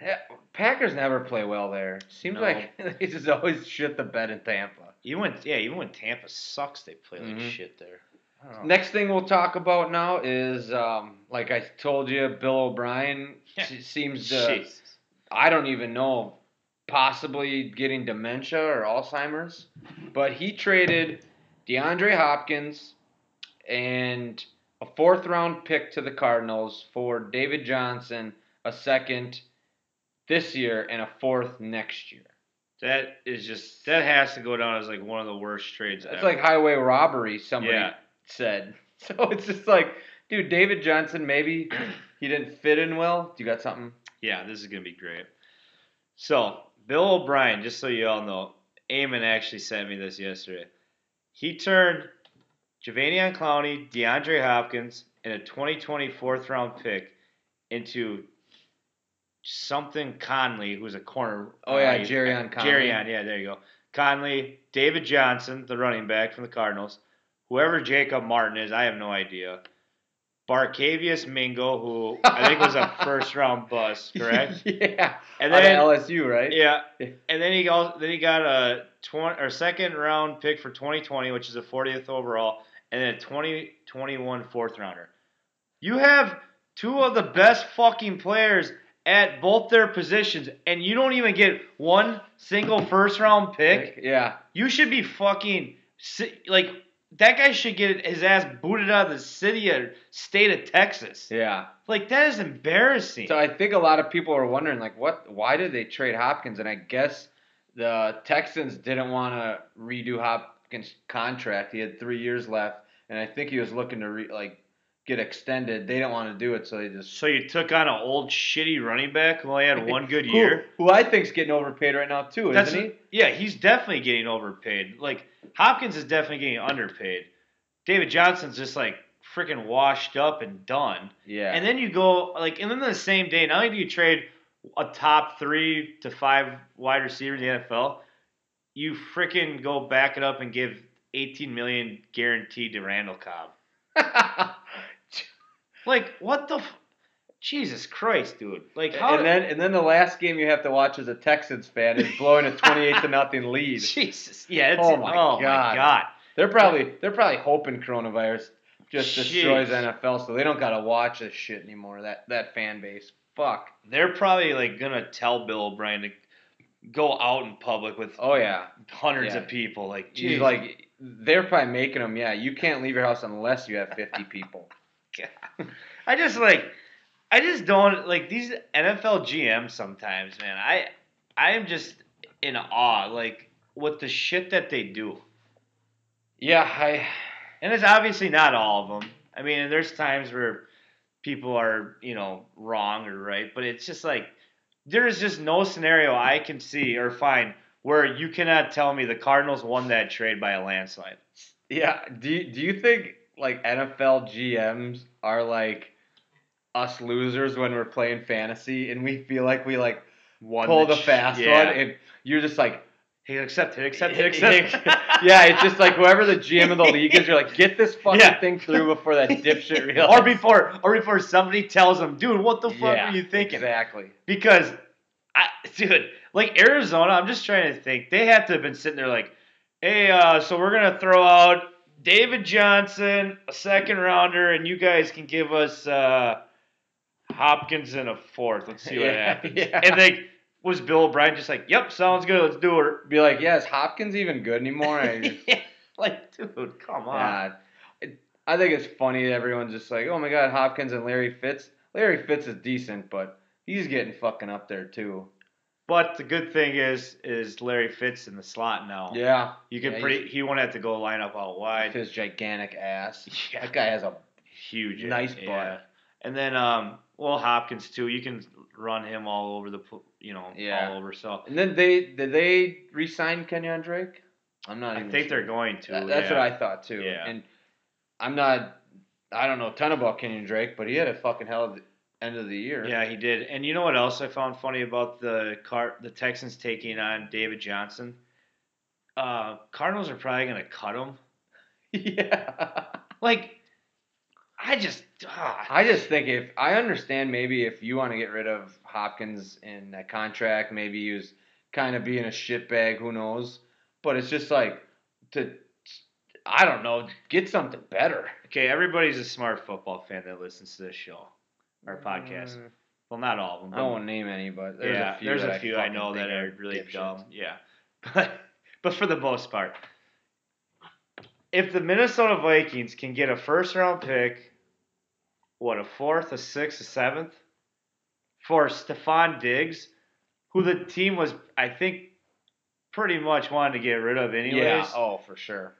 Yeah, 0.00 0.16
Packers 0.52 0.94
never 0.94 1.20
play 1.20 1.44
well 1.44 1.70
there. 1.70 2.00
Seems 2.08 2.34
No. 2.36 2.40
like 2.42 2.72
they 2.98 3.06
just 3.06 3.28
always 3.28 3.66
shit 3.66 3.96
the 3.96 4.02
bed 4.04 4.30
in 4.30 4.40
Tampa. 4.40 4.81
Even 5.04 5.20
when 5.20 5.34
yeah, 5.44 5.56
even 5.56 5.78
when 5.78 5.90
Tampa 5.90 6.28
sucks, 6.28 6.82
they 6.82 6.94
play 6.94 7.18
like 7.20 7.36
Mhm. 7.36 7.50
shit 7.50 7.78
there. 7.78 8.00
I 8.42 8.46
don't 8.46 8.54
know. 8.62 8.62
Next 8.68 8.90
thing 8.90 9.08
we'll 9.08 9.26
talk 9.26 9.56
about 9.56 9.90
now 9.90 10.20
is 10.22 10.72
um 10.72 11.18
like 11.28 11.50
I 11.50 11.60
told 11.78 12.08
you, 12.08 12.28
Bill 12.40 12.66
O'Brien 12.66 13.36
Yeah. 13.56 13.64
seems 13.64 14.28
to 14.28 14.54
Jesus. 14.58 14.98
I 15.30 15.50
don't 15.50 15.66
even 15.66 15.92
know 15.92 16.38
possibly 16.86 17.70
getting 17.70 18.04
dementia 18.04 18.60
or 18.62 18.82
Alzheimer's, 18.82 19.66
but 20.12 20.32
he 20.32 20.52
traded 20.52 21.24
DeAndre 21.66 22.16
Hopkins 22.16 22.94
and 23.68 24.44
a 24.80 24.86
fourth 24.96 25.26
round 25.26 25.64
pick 25.64 25.92
to 25.92 26.00
the 26.00 26.10
Cardinals 26.10 26.86
for 26.92 27.20
David 27.20 27.64
Johnson, 27.64 28.34
a 28.64 28.72
second 28.72 29.40
this 30.28 30.54
year 30.54 30.86
and 30.90 31.00
a 31.02 31.08
fourth 31.20 31.60
next 31.60 32.12
year. 32.12 32.26
That 32.82 33.18
is 33.24 33.46
just 33.46 33.86
that 33.86 34.02
has 34.04 34.34
to 34.34 34.40
go 34.40 34.56
down 34.56 34.76
as 34.82 34.88
like 34.88 35.02
one 35.02 35.20
of 35.20 35.26
the 35.26 35.36
worst 35.36 35.72
trades. 35.74 36.04
It's 36.04 36.14
ever. 36.16 36.26
like 36.26 36.40
highway 36.40 36.74
robbery, 36.74 37.38
somebody 37.38 37.74
Yeah. 37.74 37.94
said. 38.26 38.74
So 38.98 39.30
it's 39.30 39.46
just 39.46 39.66
like, 39.66 39.88
dude, 40.30 40.48
David 40.48 40.80
Johnson, 40.80 41.26
maybe 41.26 41.68
he 42.20 42.28
didn't 42.28 42.54
fit 42.58 42.78
in 42.78 42.96
well. 42.96 43.34
Do 43.36 43.42
you 43.42 43.50
got 43.50 43.60
something? 43.60 43.90
Yeah, 44.20 44.46
this 44.46 44.60
is 44.60 44.68
gonna 44.68 44.82
be 44.82 44.94
great. 44.94 45.26
So 46.14 46.60
Bill 46.86 47.22
O'Brien, 47.22 47.64
just 47.64 47.80
so 47.80 47.88
you 47.88 48.06
all 48.06 48.22
know, 48.22 48.52
Eamon 48.88 49.22
actually 49.24 49.58
sent 49.58 49.88
me 49.88 49.96
this 49.96 50.20
yesterday. 50.20 50.66
He 51.32 51.56
turned 51.56 52.04
Jadeveon 52.86 53.36
Clowney, 53.36 53.90
DeAndre 53.90 54.40
Hopkins, 54.40 55.04
and 55.24 55.32
a 55.32 55.38
2020 55.40 56.10
fourth 56.10 56.48
round 56.48 56.80
pick 56.82 57.08
into 57.70 58.24
something 59.42 60.14
Conley, 60.18 60.76
who's 60.76 60.94
a 60.94 61.00
corner. 61.00 61.48
Oh, 61.66 61.78
yeah, 61.78 61.92
uh, 61.92 61.98
Gareon 61.98 62.50
Conley. 62.50 62.70
Gareon, 62.70 63.08
yeah, 63.08 63.22
there 63.22 63.38
you 63.38 63.46
go. 63.46 63.58
Conley, 63.92 64.60
David 64.72 65.04
Johnson, 65.04 65.66
the 65.66 65.76
running 65.76 66.06
back 66.06 66.32
from 66.32 66.44
the 66.44 66.50
Cardinals. 66.50 66.98
Whoever 67.50 67.80
Jacob 67.80 68.24
Martin 68.24 68.56
is, 68.56 68.72
I 68.72 68.84
have 68.84 68.94
no 68.94 69.10
idea. 69.10 69.60
Barkevious 70.48 71.26
Mingo, 71.26 71.78
who 71.78 72.18
I 72.24 72.48
think 72.48 72.60
was 72.60 72.74
a 72.74 72.92
first 73.04 73.34
round 73.34 73.68
bust, 73.68 74.12
correct? 74.16 74.62
yeah. 74.64 75.16
And 75.40 75.52
then 75.52 75.76
LSU, 75.76 76.28
right? 76.28 76.52
yeah, 76.52 76.80
and 77.00 77.42
then 77.42 77.52
he 77.52 77.64
goes. 77.64 77.92
Then 78.00 78.10
he 78.10 78.18
got 78.18 78.42
a 78.42 78.86
twenty 79.02 79.40
or 79.40 79.50
second 79.50 79.94
round 79.94 80.40
pick 80.40 80.60
for 80.60 80.70
2020, 80.70 81.30
which 81.30 81.48
is 81.48 81.56
a 81.56 81.62
40th 81.62 82.08
overall, 82.08 82.62
and 82.90 83.00
then 83.00 83.14
a 83.14 83.20
2021 83.20 84.44
fourth 84.50 84.78
rounder. 84.78 85.10
You 85.80 85.98
have 85.98 86.36
two 86.74 86.98
of 86.98 87.14
the 87.14 87.22
best 87.22 87.66
fucking 87.76 88.18
players 88.18 88.72
at 89.04 89.40
both 89.40 89.70
their 89.70 89.88
positions, 89.88 90.48
and 90.66 90.82
you 90.82 90.94
don't 90.94 91.14
even 91.14 91.34
get 91.34 91.60
one 91.76 92.20
single 92.36 92.84
first 92.84 93.18
round 93.20 93.56
pick. 93.56 93.98
Yeah. 94.02 94.34
You 94.52 94.68
should 94.68 94.90
be 94.90 95.02
fucking 95.02 95.76
like 96.46 96.70
that 97.18 97.36
guy 97.36 97.52
should 97.52 97.76
get 97.76 98.06
his 98.06 98.22
ass 98.22 98.46
booted 98.62 98.90
out 98.90 99.06
of 99.06 99.12
the 99.12 99.18
city 99.18 99.70
or 99.70 99.94
state 100.10 100.50
of 100.50 100.70
Texas. 100.70 101.28
Yeah. 101.30 101.66
Like 101.86 102.08
that 102.08 102.28
is 102.28 102.38
embarrassing. 102.38 103.28
So 103.28 103.38
I 103.38 103.48
think 103.48 103.74
a 103.74 103.78
lot 103.78 103.98
of 103.98 104.10
people 104.10 104.34
are 104.34 104.46
wondering, 104.46 104.78
like, 104.78 104.98
what? 104.98 105.30
Why 105.30 105.56
did 105.56 105.72
they 105.72 105.84
trade 105.84 106.14
Hopkins? 106.14 106.58
And 106.58 106.68
I 106.68 106.76
guess 106.76 107.28
the 107.74 108.20
Texans 108.24 108.76
didn't 108.76 109.10
want 109.10 109.34
to 109.34 109.58
redo 109.78 110.18
Hopkins' 110.18 110.94
contract. 111.08 111.72
He 111.72 111.80
had 111.80 111.98
three 111.98 112.18
years 112.18 112.48
left, 112.48 112.78
and 113.08 113.18
I 113.18 113.26
think 113.26 113.50
he 113.50 113.58
was 113.58 113.72
looking 113.72 114.00
to 114.00 114.08
re- 114.08 114.32
like 114.32 114.61
get 115.06 115.18
extended. 115.18 115.86
They 115.86 115.94
didn't 115.94 116.12
want 116.12 116.32
to 116.32 116.44
do 116.44 116.54
it, 116.54 116.66
so 116.66 116.78
they 116.78 116.88
just 116.88 117.16
So 117.18 117.26
you 117.26 117.48
took 117.48 117.72
on 117.72 117.88
an 117.88 118.00
old 118.02 118.30
shitty 118.30 118.82
running 118.84 119.12
back 119.12 119.40
who 119.42 119.50
only 119.50 119.66
had 119.66 119.86
one 119.86 120.06
good 120.06 120.26
Who- 120.26 120.32
year. 120.36 120.66
Who, 120.78 120.90
I 120.90 121.02
think's 121.02 121.32
getting 121.32 121.50
overpaid 121.52 121.94
right 121.94 122.08
now 122.08 122.22
too, 122.22 122.52
That's 122.52 122.68
isn't 122.70 122.84
he? 123.10 123.18
yeah, 123.18 123.28
he's 123.30 123.54
definitely 123.56 124.00
getting 124.00 124.26
overpaid. 124.26 124.98
Like 125.00 125.26
Hopkins 125.56 125.96
is 125.96 126.04
definitely 126.04 126.38
getting 126.38 126.58
underpaid. 126.58 127.24
David 127.84 128.10
Johnson's 128.10 128.56
just 128.56 128.76
like 128.76 128.96
freaking 129.34 129.66
washed 129.66 130.16
up 130.16 130.40
and 130.42 130.64
done. 130.66 131.10
Yeah. 131.26 131.52
And 131.52 131.64
then 131.64 131.78
you 131.78 131.90
go 131.90 132.32
like, 132.32 132.60
and 132.60 132.70
then 132.70 132.78
the 132.80 132.94
same 132.94 133.28
day, 133.28 133.46
not 133.46 133.56
only 133.64 133.70
do 133.70 133.76
you 133.76 133.88
trade 133.90 134.24
a 134.76 134.84
top 134.84 135.38
three 135.40 135.94
to 136.02 136.10
five 136.10 136.58
wide 136.76 136.98
receiver 137.02 137.34
in 137.34 137.40
the 137.40 137.46
NFL, 137.48 137.96
you 138.74 138.94
freaking 139.14 139.62
go 139.62 139.80
back 139.88 140.16
it 140.16 140.22
up 140.22 140.40
and 140.40 140.52
give 140.52 140.80
18 141.14 141.52
million 141.52 141.98
guaranteed 142.12 142.72
to 142.74 142.80
Randall 142.80 143.16
Cobb. 143.16 143.50
Like 145.86 146.12
what 146.20 146.48
the. 146.48 146.56
F- 146.56 146.72
Jesus 147.40 147.86
Christ, 147.86 148.38
dude! 148.38 148.62
Like 148.76 148.94
how? 148.94 149.16
and 149.16 149.26
then 149.26 149.42
and 149.42 149.60
then 149.60 149.72
the 149.72 149.82
last 149.82 150.20
game 150.20 150.38
you 150.38 150.46
have 150.46 150.62
to 150.62 150.70
watch 150.70 151.00
as 151.00 151.08
a 151.08 151.14
Texans 151.14 151.66
fan 151.66 151.98
is 151.98 152.06
blowing 152.16 152.46
a 152.46 152.52
twenty-eight 152.56 153.02
to 153.02 153.08
nothing 153.08 153.50
lead. 153.50 153.80
Jesus, 153.80 154.46
yeah. 154.48 154.74
It's, 154.74 154.80
Oh 154.80 154.96
my 154.96 155.10
oh 155.10 155.40
God. 155.40 155.70
my 155.70 155.74
god. 155.74 156.02
They're 156.36 156.46
probably 156.46 156.92
they're 157.00 157.10
probably 157.10 157.38
hoping 157.38 157.80
coronavirus 157.82 158.48
just 158.92 159.16
destroys 159.16 159.70
Jeez. 159.70 160.00
NFL, 160.00 160.24
so 160.24 160.34
they 160.34 160.44
don't 160.44 160.60
gotta 160.60 160.84
watch 160.84 161.18
this 161.18 161.34
shit 161.34 161.64
anymore. 161.64 162.02
That 162.02 162.28
that 162.28 162.54
fan 162.54 162.80
base. 162.80 163.10
Fuck. 163.34 163.70
They're 163.90 164.12
probably 164.12 164.52
like 164.52 164.78
gonna 164.78 165.10
tell 165.10 165.44
Bill 165.44 165.62
O'Brien 165.66 166.02
to 166.02 166.10
go 166.92 167.18
out 167.18 167.42
in 167.42 167.56
public 167.56 167.98
with 167.98 168.12
Oh 168.20 168.36
yeah. 168.36 168.66
hundreds 168.88 169.34
Yeah. 169.34 169.40
of 169.40 169.48
people. 169.48 169.88
Like, 169.88 170.14
geez, 170.14 170.38
like 170.38 170.88
they're 171.00 171.42
probably 171.42 171.72
making 171.72 172.02
them. 172.02 172.16
Yeah, 172.16 172.34
you 172.34 172.54
can't 172.54 172.82
leave 172.84 172.94
your 172.94 173.04
house 173.04 173.24
unless 173.24 173.68
you 173.68 173.78
have 173.78 173.94
50 173.94 174.22
people. 174.24 174.68
I 176.06 176.16
just 176.16 176.38
like, 176.38 176.64
I 177.30 177.40
just 177.40 177.64
don't 177.64 178.06
like 178.06 178.28
these 178.28 178.52
NFL 178.74 179.26
GMs 179.26 179.72
sometimes, 179.72 180.38
man. 180.40 180.56
I, 180.56 180.86
I 181.36 181.52
am 181.52 181.66
just 181.66 181.94
in 182.42 182.56
awe, 182.56 183.06
like 183.06 183.50
with 183.74 184.00
the 184.00 184.08
shit 184.08 184.50
that 184.50 184.70
they 184.70 184.84
do. 184.84 185.18
Yeah, 186.38 186.62
I. 186.62 187.06
And 187.62 187.72
it's 187.72 187.84
obviously 187.84 188.28
not 188.28 188.54
all 188.54 188.82
of 188.82 189.00
them. 189.00 189.10
I 189.36 189.42
mean, 189.42 189.70
there's 189.70 189.92
times 189.92 190.32
where 190.32 190.64
people 191.22 191.56
are, 191.56 191.96
you 192.02 192.14
know, 192.14 192.46
wrong 192.56 193.06
or 193.06 193.16
right, 193.16 193.54
but 193.54 193.62
it's 193.64 193.86
just 193.86 194.02
like 194.02 194.26
there 194.84 195.06
is 195.06 195.20
just 195.20 195.40
no 195.40 195.62
scenario 195.64 196.14
I 196.14 196.40
can 196.40 196.58
see 196.58 196.96
or 196.96 197.10
find 197.10 197.54
where 197.82 198.04
you 198.04 198.28
cannot 198.28 198.72
tell 198.72 198.92
me 198.92 199.04
the 199.04 199.14
Cardinals 199.14 199.62
won 199.62 199.88
that 199.88 200.10
trade 200.10 200.40
by 200.40 200.52
a 200.52 200.64
landslide. 200.64 201.18
Yeah. 201.68 202.00
Do 202.18 202.28
you, 202.28 202.52
do 202.52 202.60
you 202.60 202.80
think 202.80 203.14
like 203.42 203.62
NFL 203.64 204.32
GMs 204.32 205.00
are 205.22 205.42
like 205.42 205.90
us 206.74 207.00
losers 207.02 207.56
when 207.56 207.72
we're 207.72 207.84
playing 207.84 208.24
fantasy 208.24 208.90
and 208.90 209.02
we 209.02 209.24
feel 209.24 209.44
like 209.44 209.66
we 209.66 209.76
like 209.76 210.02
Won 210.40 210.66
pull 210.66 210.86
the 210.86 210.96
ch- 210.96 211.04
fast 211.04 211.38
yeah. 211.40 211.66
one 211.66 211.74
and 211.74 211.94
you're 212.24 212.40
just 212.40 212.56
like 212.56 212.82
Hey, 213.24 213.36
accept 213.36 213.78
it, 213.78 213.86
accept 213.86 214.16
it, 214.16 214.24
accept 214.26 214.54
it. 214.54 214.72
yeah, 215.22 215.44
it's 215.44 215.62
just 215.62 215.78
like 215.78 215.94
whoever 215.94 216.24
the 216.24 216.34
GM 216.34 216.72
of 216.72 216.78
the 216.78 216.84
league 216.84 217.14
is, 217.14 217.24
you're 217.28 217.36
like, 217.36 217.54
get 217.54 217.78
this 217.78 217.94
fucking 217.94 218.18
Yeah. 218.18 218.40
thing 218.40 218.58
through 218.58 218.92
before 218.92 219.14
that 219.14 219.30
dipshit 219.30 219.86
realizes. 219.86 220.18
or 220.18 220.24
before, 220.24 220.72
or 220.82 220.96
before 220.96 221.20
somebody 221.20 221.62
tells 221.62 222.00
them, 222.00 222.16
dude, 222.16 222.40
what 222.40 222.60
the 222.62 222.70
fuck 222.70 222.96
yeah, 222.96 223.10
are 223.10 223.14
you 223.14 223.22
thinking? 223.22 223.54
Exactly. 223.54 224.10
Because, 224.26 224.72
I, 225.36 225.44
dude, 225.76 226.10
like 226.32 226.58
Arizona, 226.60 227.12
I'm 227.12 227.28
just 227.28 227.46
trying 227.46 227.72
to 227.72 227.80
think. 227.80 228.10
They 228.10 228.26
have 228.26 228.44
to 228.46 228.54
have 228.54 228.62
been 228.62 228.74
sitting 228.74 228.96
there 228.96 229.06
like, 229.06 229.30
hey, 229.80 230.10
uh, 230.10 230.40
so 230.40 230.58
we're 230.58 230.72
gonna 230.72 230.98
throw 230.98 231.22
out 231.22 231.62
David 232.02 232.44
Johnson, 232.44 233.38
a 233.48 233.52
second 233.52 233.98
rounder, 233.98 234.52
and 234.52 234.66
you 234.66 234.76
guys 234.76 235.10
can 235.10 235.26
give 235.26 235.52
us 235.52 235.86
uh, 235.86 236.40
Hopkins 237.30 237.94
in 237.94 238.08
a 238.08 238.16
fourth. 238.16 238.68
Let's 238.68 238.82
see 238.82 238.98
what 238.98 239.06
Yeah, 239.14 239.34
happens. 239.34 239.54
yeah. 239.56 239.80
And 239.82 239.98
they 240.00 240.26
was 240.62 240.80
Bill 240.80 241.04
O'Brien 241.04 241.34
just 241.36 241.48
like, 241.48 241.64
yep, 241.68 241.90
sounds 241.92 242.24
good. 242.24 242.40
Let's 242.42 242.56
do 242.56 242.80
it. 242.80 243.08
Be 243.08 243.20
like, 243.20 243.40
yeah, 243.40 243.56
is 243.56 243.64
Hopkins 243.64 244.14
even 244.16 244.42
good 244.42 244.60
anymore? 244.60 245.02
Just- 245.22 245.60
like, 245.98 246.36
dude, 246.36 246.78
come 246.78 247.08
on. 247.08 247.16
Yeah, 247.18 247.52
it, 248.00 248.20
I 248.46 248.56
think 248.56 248.72
it's 248.72 248.86
funny 248.98 249.24
that 249.24 249.32
everyone's 249.32 249.72
just 249.72 249.90
like, 249.90 250.06
oh 250.08 250.18
my 250.18 250.28
god, 250.28 250.50
Hopkins 250.50 250.92
and 250.92 251.04
Larry 251.04 251.34
Fitz. 251.40 251.70
Larry 251.94 252.26
Fitz 252.26 252.46
is 252.46 252.54
decent, 252.62 253.10
but 253.10 253.40
he's 253.66 253.86
getting 253.86 254.12
fucking 254.12 254.48
up 254.50 254.68
there 254.68 254.84
too. 254.84 255.28
But 255.92 256.16
the 256.16 256.24
good 256.24 256.52
thing 256.54 256.74
is, 256.76 257.16
is 257.22 257.60
Larry 257.60 257.88
Fitz 257.88 258.26
in 258.28 258.34
the 258.36 258.42
slot 258.42 258.88
now. 258.88 259.12
Yeah, 259.14 259.52
You 259.70 259.80
can 259.80 259.92
Yeah, 259.92 260.00
pretty. 260.00 260.26
He 260.28 260.42
won't 260.42 260.58
have 260.58 260.72
to 260.72 260.78
go 260.78 260.98
line 260.98 261.20
up 261.20 261.36
out 261.36 261.58
wide. 261.60 261.92
his 261.92 262.10
gigantic 262.10 262.74
ass. 262.74 263.28
Yeah. 263.52 263.60
That 263.60 263.72
guy 263.72 263.84
has 263.86 264.02
a 264.02 264.14
Huge, 264.70 265.04
Nice 265.04 265.34
butt. 265.34 265.44
yeah. 265.44 265.78
And 266.22 266.34
then, 266.36 266.54
um, 266.56 266.98
well, 267.18 267.36
Hopkins 267.38 267.90
too. 267.90 268.08
You 268.08 268.22
can 268.22 268.42
run 268.78 269.04
him 269.04 269.26
all 269.26 269.56
over 269.58 269.68
the, 269.70 269.80
you 270.20 270.32
know, 270.32 270.46
Yeah. 270.56 270.88
all 270.88 270.96
over. 270.98 271.12
So 271.12 271.42
And 271.46 271.58
then 271.58 271.74
they 271.74 272.06
did 272.06 272.32
they 272.32 272.78
resign 272.92 273.44
Kenyon 273.44 273.82
Drake? 273.82 274.22
I'm 274.66 274.80
not 274.80 274.96
I 274.96 275.00
think 275.00 275.28
sure. 275.28 275.38
they're 275.38 275.46
going 275.46 275.78
to. 275.82 275.92
That- 275.92 276.06
that's 276.06 276.30
yeah. 276.30 276.38
what 276.38 276.52
I 276.52 276.56
thought 276.56 276.84
too. 276.84 277.02
Yeah. 277.02 277.26
And 277.26 277.42
I'm 278.20 278.34
not. 278.34 278.78
I 279.30 279.46
don't 279.46 279.58
know 279.58 279.68
a 279.68 279.74
ton 279.74 279.92
about 279.92 280.18
Kenyon 280.18 280.44
Drake, 280.44 280.76
but 280.76 280.88
he 280.88 280.94
had 280.94 281.08
a 281.08 281.14
fucking 281.14 281.46
hell 281.48 281.64
of 281.64 281.80
end 282.22 282.36
of 282.36 282.48
the 282.48 282.56
year. 282.56 282.86
Yeah, 282.86 283.04
he 283.04 283.16
did. 283.16 283.42
And 283.42 283.64
you 283.64 283.74
know 283.74 283.82
what 283.82 283.96
else 283.96 284.20
I 284.20 284.28
found 284.28 284.56
funny 284.56 284.82
about 284.82 285.20
the 285.20 285.56
car, 285.64 285.96
the 286.02 286.10
Texans 286.10 286.56
taking 286.56 286.98
on 286.98 287.28
David 287.30 287.60
Johnson? 287.60 288.14
Uh, 289.16 289.56
Cardinals 289.70 290.08
are 290.08 290.14
probably 290.14 290.46
going 290.46 290.62
to 290.62 290.68
cut 290.68 290.94
him. 290.94 291.18
yeah. 291.92 292.84
Like, 293.20 293.56
I 294.58 294.76
just, 294.76 295.02
ah, 295.26 295.66
I 295.68 295.84
just 295.84 296.06
think 296.08 296.28
if 296.28 296.50
I 296.56 296.74
understand 296.74 297.30
maybe 297.30 297.64
if 297.64 297.82
you 297.82 297.96
want 297.96 298.12
to 298.12 298.18
get 298.18 298.30
rid 298.30 298.46
of 298.46 298.78
Hopkins 298.84 299.58
in 299.62 299.90
that 299.90 300.08
contract, 300.08 300.72
maybe 300.72 301.04
he 301.04 301.12
was 301.12 301.34
kind 301.72 301.96
of 301.96 302.04
being 302.04 302.24
a 302.24 302.28
shitbag, 302.28 302.98
who 302.98 303.12
knows? 303.12 303.60
But 304.02 304.16
it's 304.16 304.30
just 304.30 304.50
like 304.50 304.80
to 305.32 305.52
I 306.44 306.64
don't 306.64 306.82
know, 306.82 307.08
get 307.28 307.48
something 307.48 307.80
better. 307.90 308.26
okay. 308.46 308.68
Everybody's 308.68 309.18
a 309.18 309.24
smart 309.24 309.64
football 309.66 310.04
fan 310.08 310.24
that 310.26 310.40
listens 310.40 310.76
to 310.76 310.84
this 310.84 310.96
show, 310.96 311.28
our 311.86 311.96
podcast. 311.96 312.56
Mm, 312.56 312.70
Well, 313.10 313.20
not 313.20 313.38
all 313.38 313.64
of 313.64 313.70
them. 313.70 313.78
I 313.78 313.82
won't 313.82 314.04
name 314.04 314.28
any, 314.28 314.50
but 314.50 314.78
there's 314.78 314.94
yeah, 314.94 315.16
a 315.16 315.18
few. 315.18 315.28
there's 315.28 315.42
a 315.42 315.58
few 315.58 315.74
I 315.74 315.80
fucking 315.80 315.92
know 315.94 316.14
that 316.14 316.30
are 316.30 316.54
really 316.58 316.76
dipshits. 316.78 316.92
dumb. 316.92 317.24
Yeah, 317.30 317.56
but 318.14 318.30
but 318.82 318.94
for 318.94 319.06
the 319.06 319.16
most 319.16 319.50
part, 319.50 319.74
if 321.52 321.72
the 321.72 321.80
Minnesota 321.80 322.36
Vikings 322.40 322.94
can 322.94 323.14
get 323.14 323.28
a 323.28 323.36
first 323.36 323.74
round 323.74 324.00
pick, 324.00 324.52
what 325.58 325.78
a 325.78 325.84
fourth, 325.84 326.32
a 326.32 326.38
sixth, 326.38 326.80
a 326.80 326.84
seventh 326.84 327.34
for 328.46 328.68
Stefon 328.68 329.40
Diggs, 329.40 329.88
who 330.52 330.62
the 330.62 330.84
team 330.84 331.16
was, 331.16 331.32
I 331.56 331.68
think, 331.68 332.04
pretty 332.92 333.18
much 333.18 333.50
wanted 333.50 333.74
to 333.74 333.78
get 333.80 333.94
rid 333.94 334.16
of 334.18 334.34
anyways. 334.34 334.62
Yeah, 334.62 334.88
oh 334.96 335.20
for 335.26 335.36
sure. 335.36 335.74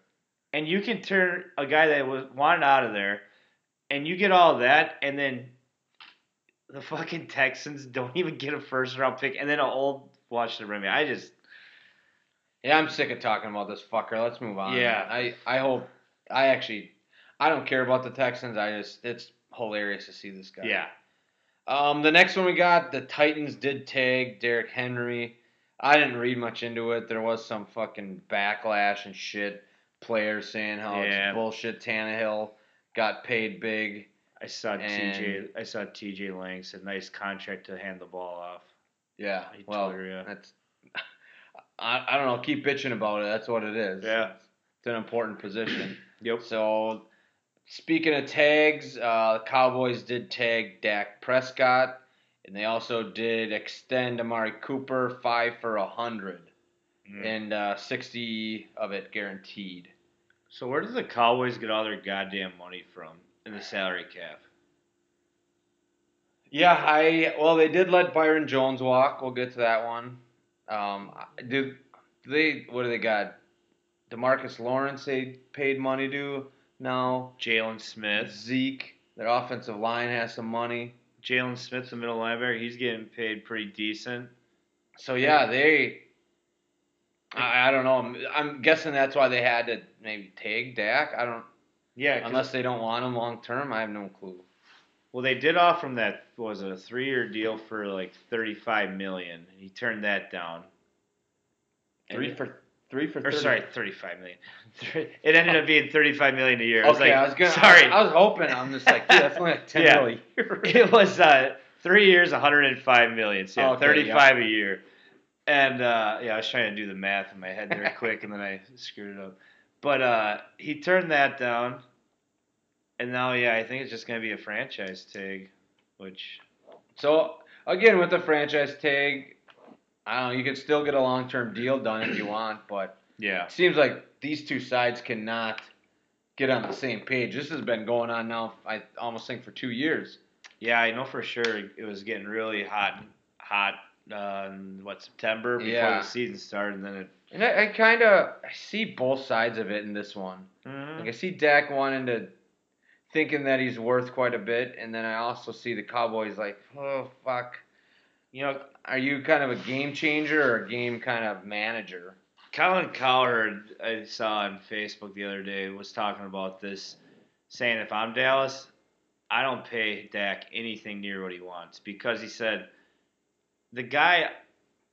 and 0.52 0.68
you 0.68 0.80
can 0.82 1.00
turn 1.02 1.44
a 1.58 1.66
guy 1.66 1.88
that 1.88 2.06
was 2.06 2.24
wanted 2.34 2.62
out 2.64 2.84
of 2.84 2.92
there, 2.92 3.22
and 3.90 4.06
you 4.06 4.16
get 4.16 4.30
all 4.32 4.58
that, 4.58 4.94
and 5.02 5.18
then 5.18 5.48
the 6.72 6.80
fucking 6.80 7.26
Texans 7.28 7.84
don't 7.86 8.16
even 8.16 8.36
get 8.36 8.54
a 8.54 8.60
first 8.60 8.98
round 8.98 9.18
pick, 9.18 9.36
and 9.38 9.48
then 9.48 9.58
an 9.58 9.66
old 9.66 10.08
Washington 10.30 10.68
Remy. 10.68 10.88
I 10.88 11.06
just 11.06 11.30
Yeah, 12.64 12.78
I'm 12.78 12.88
sick 12.88 13.10
of 13.10 13.20
talking 13.20 13.50
about 13.50 13.68
this 13.68 13.82
fucker. 13.92 14.22
Let's 14.22 14.40
move 14.40 14.58
on. 14.58 14.76
Yeah. 14.76 15.06
I 15.10 15.34
I 15.46 15.58
hope 15.58 15.88
I 16.30 16.46
actually 16.48 16.92
I 17.38 17.48
don't 17.48 17.66
care 17.66 17.82
about 17.82 18.02
the 18.04 18.10
Texans. 18.10 18.56
I 18.56 18.78
just 18.78 19.04
it's 19.04 19.30
hilarious 19.54 20.06
to 20.06 20.12
see 20.12 20.30
this 20.30 20.50
guy. 20.50 20.62
yeah. 20.64 20.86
Um, 21.66 22.02
the 22.02 22.10
next 22.10 22.36
one 22.36 22.46
we 22.46 22.54
got 22.54 22.90
the 22.90 23.02
Titans 23.02 23.54
did 23.54 23.86
tag 23.86 24.40
Derrick 24.40 24.70
Henry. 24.70 25.36
I 25.78 25.94
didn't 25.96 26.16
read 26.16 26.38
much 26.38 26.62
into 26.62 26.92
it. 26.92 27.08
There 27.08 27.20
was 27.20 27.44
some 27.44 27.66
fucking 27.66 28.22
backlash 28.30 29.04
and 29.06 29.14
shit. 29.14 29.62
Players 30.00 30.48
saying 30.50 30.78
how 30.78 31.00
Yeah. 31.02 31.28
it's 31.30 31.34
bullshit. 31.34 31.80
Tannehill 31.80 32.50
got 32.94 33.22
paid 33.24 33.60
big. 33.60 34.08
I 34.42 34.46
saw 34.46 34.72
And- 34.74 34.82
TJ. 35.14 35.48
I 35.56 35.62
saw 35.62 35.84
TJ 35.84 36.36
Lang 36.38 36.64
a 36.74 36.84
nice 36.84 37.08
contract 37.08 37.66
to 37.66 37.78
hand 37.78 38.00
the 38.00 38.06
ball 38.06 38.34
off. 38.40 38.62
Yeah. 39.18 39.44
I 39.52 39.62
well, 39.66 39.94
yeah. 39.96 40.24
that's. 40.26 40.52
I, 41.78 42.04
I 42.08 42.16
don't 42.16 42.26
know. 42.26 42.42
Keep 42.42 42.64
bitching 42.66 42.92
about 42.92 43.22
it. 43.22 43.26
That's 43.26 43.48
what 43.48 43.62
it 43.62 43.76
is. 43.76 44.04
Yeah. 44.04 44.32
It's 44.78 44.86
an 44.86 44.96
important 44.96 45.38
position. 45.38 45.96
Yep. 46.24 46.42
So, 46.42 47.02
speaking 47.66 48.14
of 48.14 48.26
tags, 48.26 48.96
uh, 48.96 49.40
the 49.42 49.50
Cowboys 49.50 50.04
did 50.04 50.30
tag 50.30 50.80
Dak 50.82 51.20
Prescott, 51.20 51.98
and 52.44 52.54
they 52.54 52.64
also 52.64 53.02
did 53.10 53.50
extend 53.52 54.20
Amari 54.20 54.52
Cooper 54.62 55.18
five 55.20 55.54
for 55.60 55.78
a 55.78 55.86
hundred, 55.88 56.38
Mm. 57.12 57.26
and 57.26 57.52
uh, 57.52 57.76
sixty 57.76 58.68
of 58.76 58.92
it 58.92 59.10
guaranteed. 59.10 59.88
So 60.48 60.68
where 60.68 60.80
does 60.80 60.94
the 60.94 61.02
Cowboys 61.02 61.58
get 61.58 61.72
all 61.72 61.82
their 61.82 62.00
goddamn 62.00 62.52
money 62.56 62.84
from 62.94 63.08
in 63.46 63.52
the 63.52 63.62
salary 63.62 64.04
cap? 64.04 64.40
Yeah, 66.50 66.74
I 66.74 67.34
well 67.40 67.56
they 67.56 67.68
did 67.68 67.90
let 67.90 68.12
Byron 68.12 68.46
Jones 68.46 68.82
walk. 68.82 69.22
We'll 69.22 69.30
get 69.30 69.52
to 69.52 69.58
that 69.58 69.86
one. 69.86 70.18
Um, 70.68 71.12
do 71.48 71.74
they? 72.28 72.66
What 72.68 72.82
do 72.82 72.90
they 72.90 72.98
got? 72.98 73.36
Demarcus 74.10 74.58
Lawrence 74.58 75.06
they 75.06 75.38
paid 75.54 75.80
money 75.80 76.10
to 76.10 76.46
now. 76.78 77.32
Jaylon 77.40 77.80
Smith. 77.80 78.30
Zeke, 78.30 78.94
their 79.16 79.28
offensive 79.28 79.78
line 79.78 80.10
has 80.10 80.34
some 80.34 80.46
money. 80.46 80.94
Jaylon 81.22 81.56
Smith, 81.56 81.88
the 81.88 81.96
middle 81.96 82.18
linebacker, 82.18 82.60
he's 82.60 82.76
getting 82.76 83.06
paid 83.06 83.44
pretty 83.46 83.66
decent. 83.66 84.28
So 84.98 85.14
yeah, 85.14 85.46
they. 85.46 86.00
I, 87.34 87.68
I 87.68 87.70
don't 87.70 87.84
know. 87.84 87.96
I'm, 87.96 88.16
I'm 88.34 88.62
guessing 88.62 88.92
that's 88.92 89.16
why 89.16 89.28
they 89.28 89.40
had 89.40 89.68
to 89.68 89.80
maybe 90.02 90.34
tag 90.36 90.76
Dak. 90.76 91.12
I 91.16 91.24
don't 91.24 91.44
Yeah, 91.94 92.26
unless 92.26 92.50
they 92.52 92.62
don't 92.62 92.80
want 92.80 93.04
him 93.04 93.14
long 93.14 93.42
term. 93.42 93.72
I 93.72 93.80
have 93.80 93.90
no 93.90 94.08
clue. 94.20 94.36
well, 95.12 95.22
they 95.22 95.34
did 95.34 95.56
offer 95.56 95.86
him 95.86 95.96
that 95.96 96.24
what 96.36 96.48
was 96.48 96.62
it 96.62 96.72
a 96.72 96.76
three-year 96.76 97.28
deal 97.28 97.58
for 97.58 97.86
like 97.86 98.12
thirty-five 98.30 98.92
million. 98.92 99.46
He 99.56 99.68
turned 99.68 100.04
that 100.04 100.30
down. 100.30 100.62
Three 102.10 102.28
it- 102.30 102.36
for 102.36 102.60
three 102.90 103.06
for. 103.06 103.20
or 103.26 103.32
sorry, 103.32 103.62
thirty-five 103.72 104.18
million. 104.20 104.38
it 105.22 105.34
ended 105.34 105.56
up 105.56 105.66
being 105.66 105.90
thirty-five 105.90 106.34
million 106.34 106.60
a 106.60 106.64
year. 106.64 106.84
I 106.84 106.88
was 106.88 106.96
Okay, 106.98 107.10
like, 107.10 107.18
I 107.18 107.24
was 107.24 107.34
gonna. 107.34 107.50
sorry, 107.50 107.84
I 107.86 108.02
was 108.02 108.12
hoping. 108.12 108.48
I'm 108.50 108.72
just 108.72 108.86
like, 108.86 109.08
dude, 109.08 109.20
that's 109.20 109.36
only 109.36 109.52
like 109.52 109.66
ten 109.66 109.82
Yeah. 109.86 109.94
mil 109.96 110.06
a 110.06 110.10
year. 110.10 110.60
it 110.64 110.92
was 110.92 111.20
uh, 111.20 111.56
three 111.82 112.06
years, 112.10 112.32
105 112.32 113.12
million. 113.12 113.46
So 113.48 113.60
yeah, 113.60 113.70
Okay, 113.72 113.86
35 113.86 114.38
a 114.38 114.44
year. 114.44 114.80
And 115.46 115.82
uh, 115.82 116.20
yeah, 116.22 116.34
I 116.34 116.36
was 116.36 116.48
trying 116.48 116.74
to 116.74 116.76
do 116.80 116.86
the 116.86 116.94
math 116.94 117.32
in 117.34 117.40
my 117.40 117.48
head 117.48 117.68
there 117.68 117.92
quick, 117.98 118.22
and 118.24 118.32
then 118.32 118.40
I 118.40 118.60
screwed 118.76 119.16
it 119.16 119.22
up. 119.22 119.36
But 119.82 120.00
uh, 120.00 120.38
he 120.56 120.80
turned 120.80 121.10
that 121.10 121.38
down, 121.38 121.80
and 122.98 123.12
now 123.12 123.32
yeah, 123.34 123.56
I 123.56 123.64
think 123.64 123.82
it's 123.82 123.90
just 123.90 124.06
gonna 124.06 124.20
be 124.20 124.32
a 124.32 124.38
franchise 124.38 125.04
tag, 125.04 125.50
which 125.98 126.40
So 126.96 127.34
again, 127.66 127.98
with 127.98 128.10
the 128.10 128.20
franchise 128.20 128.76
tag, 128.80 129.36
I 130.06 130.20
don't 130.20 130.32
know. 130.32 130.38
You 130.38 130.44
could 130.44 130.56
still 130.56 130.84
get 130.84 130.94
a 130.94 131.00
long 131.00 131.28
term 131.28 131.52
deal 131.52 131.78
done 131.78 132.08
if 132.08 132.16
you 132.16 132.26
want, 132.26 132.60
but 132.68 132.96
Yeah. 133.18 133.44
It 133.44 133.52
seems 133.52 133.76
like 133.76 134.20
these 134.20 134.46
two 134.46 134.60
sides 134.60 135.00
cannot 135.00 135.60
get 136.36 136.48
on 136.48 136.62
the 136.62 136.72
same 136.72 137.00
page. 137.00 137.34
This 137.34 137.50
has 137.50 137.60
been 137.60 137.84
going 137.84 138.10
on 138.10 138.28
now. 138.28 138.54
I 138.64 138.82
almost 138.98 139.26
think 139.26 139.44
for 139.44 139.50
two 139.50 139.70
years. 139.70 140.18
Yeah, 140.60 140.80
I 140.80 140.92
know 140.92 141.04
for 141.04 141.22
sure 141.22 141.70
it 141.76 141.84
was 141.84 142.04
getting 142.04 142.26
really 142.26 142.62
hot, 142.62 143.04
hot. 143.38 143.74
Uh, 144.10 144.48
in, 144.50 144.80
what 144.82 145.00
September 145.00 145.58
before 145.58 145.72
Yeah. 145.72 145.98
the 146.00 146.04
season 146.04 146.36
started, 146.36 146.74
and 146.76 146.84
then 146.84 146.94
it. 146.96 147.10
And 147.30 147.42
I, 147.44 147.62
I 147.62 147.66
kind 147.68 148.02
of 148.02 148.30
I 148.44 148.52
see 148.52 148.84
both 148.84 149.24
sides 149.24 149.58
of 149.58 149.70
it 149.70 149.84
in 149.84 149.92
this 149.92 150.16
one. 150.16 150.46
Mhm. 150.66 150.98
Like 150.98 151.08
I 151.08 151.12
see 151.12 151.30
Dak 151.30 151.70
wanting 151.70 152.06
to, 152.06 152.28
thinking 153.12 153.44
that 153.44 153.60
he's 153.60 153.78
worth 153.78 154.12
quite 154.12 154.34
a 154.34 154.38
bit, 154.38 154.74
and 154.78 154.92
then 154.94 155.04
I 155.04 155.14
also 155.14 155.52
see 155.52 155.74
the 155.74 155.82
Cowboys 155.84 156.36
like, 156.36 156.58
oh 156.76 157.10
fuck, 157.24 157.58
You 158.32 158.42
know, 158.42 158.60
are 158.86 158.98
you 158.98 159.22
kind 159.22 159.42
of 159.44 159.50
a 159.50 159.56
game 159.64 159.92
changer 159.94 160.42
or 160.42 160.64
a 160.64 160.68
game 160.68 160.98
kind 161.00 161.24
of 161.24 161.44
manager? 161.44 162.16
Colin 162.52 162.88
Cowherd, 162.90 163.76
I 163.82 164.04
saw 164.04 164.40
on 164.40 164.58
Facebook 164.70 165.14
the 165.14 165.24
other 165.24 165.42
day, 165.42 165.68
was 165.68 165.92
talking 165.92 166.26
about 166.26 166.60
this, 166.60 166.96
saying 167.48 167.78
if 167.78 167.92
I'm 167.92 168.12
Dallas, 168.14 168.66
I 169.30 169.42
don't 169.42 169.64
pay 169.64 170.08
Dak 170.12 170.46
anything 170.52 171.00
near 171.00 171.22
what 171.22 171.32
he 171.32 171.40
wants 171.40 171.78
because 171.78 172.20
he 172.20 172.28
said 172.28 172.68
the 173.72 173.82
guy 173.82 174.30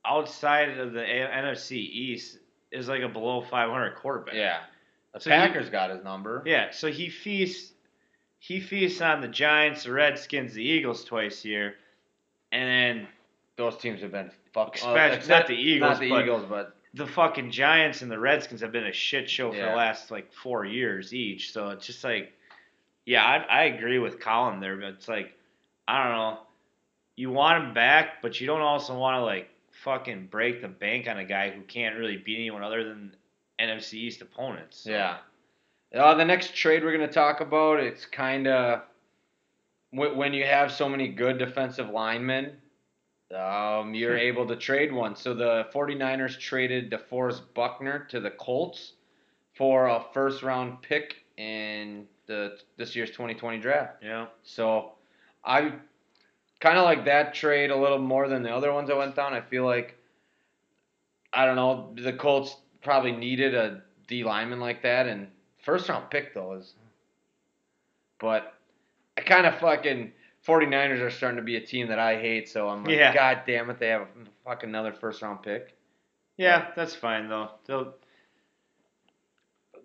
outside 0.04 0.78
of 0.78 0.92
the 0.92 1.00
NFC 1.00 1.72
East 1.76 2.38
is 2.70 2.88
like 2.88 3.02
a 3.02 3.08
below 3.08 3.40
500 3.42 3.96
quarterback. 3.96 4.34
Yeah, 4.34 4.60
the 5.12 5.20
So 5.20 5.30
he- 5.30 5.36
Packers 5.36 5.68
got 5.70 5.90
his 5.90 6.02
number. 6.04 6.42
Yeah, 6.46 6.70
so 6.70 6.88
he 6.90 7.08
feasts 7.08 7.72
he 8.38 8.58
feasts 8.60 9.02
on 9.02 9.20
the 9.20 9.28
Giants, 9.28 9.84
the 9.84 9.92
Redskins, 9.92 10.54
the 10.54 10.62
Eagles 10.64 11.04
twice 11.04 11.44
a 11.44 11.48
year, 11.48 11.74
and 12.52 12.68
then 12.98 13.08
Those 13.56 13.76
teams 13.76 14.00
have 14.00 14.12
been 14.12 14.30
fucking. 14.54 14.82
Uh, 14.82 14.88
Especially- 14.94 15.16
it's 15.18 15.28
not 15.28 15.46
the 15.46 15.54
Eagles, 15.54 15.90
not 15.90 16.00
the 16.00 16.08
but- 16.08 16.22
Eagles, 16.22 16.44
but 16.48 16.76
the 16.94 17.06
fucking 17.06 17.50
Giants 17.50 18.00
and 18.00 18.10
the 18.10 18.18
Redskins 18.18 18.62
have 18.62 18.72
been 18.72 18.86
a 18.86 18.92
shit 18.92 19.28
show 19.28 19.50
for 19.50 19.58
Yeah. 19.58 19.70
the 19.70 19.76
last 19.76 20.10
like 20.10 20.32
four 20.32 20.64
years 20.64 21.12
each. 21.12 21.52
So 21.52 21.68
it's 21.68 21.86
just 21.86 22.02
like, 22.02 22.32
yeah, 23.04 23.22
I, 23.22 23.36
I 23.36 23.62
agree 23.64 23.98
with 23.98 24.18
Colin 24.18 24.58
there, 24.60 24.76
but 24.76 24.86
it's 24.94 25.06
like, 25.08 25.34
I 25.86 26.02
don't 26.02 26.12
know, 26.12 26.38
you 27.16 27.30
want 27.30 27.62
him 27.64 27.74
back, 27.74 28.22
but 28.22 28.40
you 28.40 28.46
don't 28.46 28.60
also 28.60 28.96
want 28.96 29.16
to 29.16 29.24
like 29.24 29.48
fucking 29.84 30.28
break 30.30 30.60
the 30.60 30.68
bank 30.68 31.08
on 31.08 31.18
a 31.18 31.24
guy 31.24 31.50
who 31.50 31.62
can't 31.62 31.96
really 31.96 32.16
beat 32.16 32.36
anyone 32.36 32.62
other 32.62 32.84
than 32.84 33.14
NFC 33.60 33.94
East 33.94 34.22
opponents. 34.22 34.84
So, 34.84 34.90
Yeah. 34.90 35.18
Uh, 35.94 36.14
the 36.14 36.24
next 36.24 36.54
trade 36.54 36.84
we're 36.84 36.96
going 36.96 37.06
to 37.06 37.12
talk 37.12 37.40
about, 37.40 37.80
it's 37.80 38.06
kind 38.06 38.46
of 38.46 38.82
when 39.92 40.32
you 40.32 40.44
have 40.44 40.70
so 40.70 40.88
many 40.88 41.08
good 41.08 41.38
defensive 41.38 41.90
linemen, 41.90 42.52
um, 43.34 43.94
you're 43.94 44.16
able 44.16 44.46
to 44.46 44.56
trade 44.56 44.92
one. 44.92 45.16
So 45.16 45.34
the 45.34 45.66
49ers 45.74 46.38
traded 46.38 46.90
DeForest 46.90 47.42
Buckner 47.54 48.06
to 48.10 48.20
the 48.20 48.30
Colts 48.30 48.92
for 49.56 49.88
a 49.88 50.04
first 50.12 50.42
round 50.42 50.80
pick 50.82 51.24
in 51.36 52.06
the 52.26 52.58
this 52.76 52.94
year's 52.94 53.10
2020 53.10 53.58
draft. 53.58 53.96
Yeah. 54.02 54.26
So 54.42 54.92
I 55.44 55.72
kind 56.60 56.78
of 56.78 56.84
like 56.84 57.06
that 57.06 57.34
trade 57.34 57.70
a 57.70 57.76
little 57.76 57.98
more 57.98 58.28
than 58.28 58.42
the 58.42 58.54
other 58.54 58.72
ones 58.72 58.88
that 58.88 58.96
went 58.96 59.16
down. 59.16 59.32
I 59.32 59.40
feel 59.40 59.64
like 59.64 59.96
I 61.32 61.44
don't 61.46 61.56
know 61.56 61.94
the 61.96 62.12
Colts 62.12 62.56
probably 62.82 63.12
needed 63.12 63.54
a 63.54 63.82
D 64.06 64.24
lineman 64.24 64.60
like 64.60 64.82
that, 64.82 65.06
and 65.06 65.28
first 65.64 65.88
round 65.88 66.10
pick 66.10 66.34
though 66.34 66.54
is. 66.54 66.74
But 68.18 68.54
I 69.16 69.22
kind 69.22 69.46
of 69.46 69.58
fucking 69.58 70.12
49ers 70.46 71.00
are 71.00 71.10
starting 71.10 71.38
to 71.38 71.42
be 71.42 71.56
a 71.56 71.60
team 71.60 71.88
that 71.88 71.98
I 71.98 72.20
hate, 72.20 72.48
so 72.48 72.68
I'm 72.68 72.84
like, 72.84 72.94
Yeah. 72.94 73.14
God 73.14 73.42
damn 73.46 73.70
it, 73.70 73.78
they 73.78 73.88
have 73.88 74.02
a 74.02 74.06
fucking 74.44 74.68
another 74.68 74.92
first 74.92 75.22
round 75.22 75.42
pick. 75.42 75.74
Yeah, 76.36 76.68
that's 76.76 76.94
fine 76.94 77.28
though. 77.28 77.50
They'll, 77.66 77.94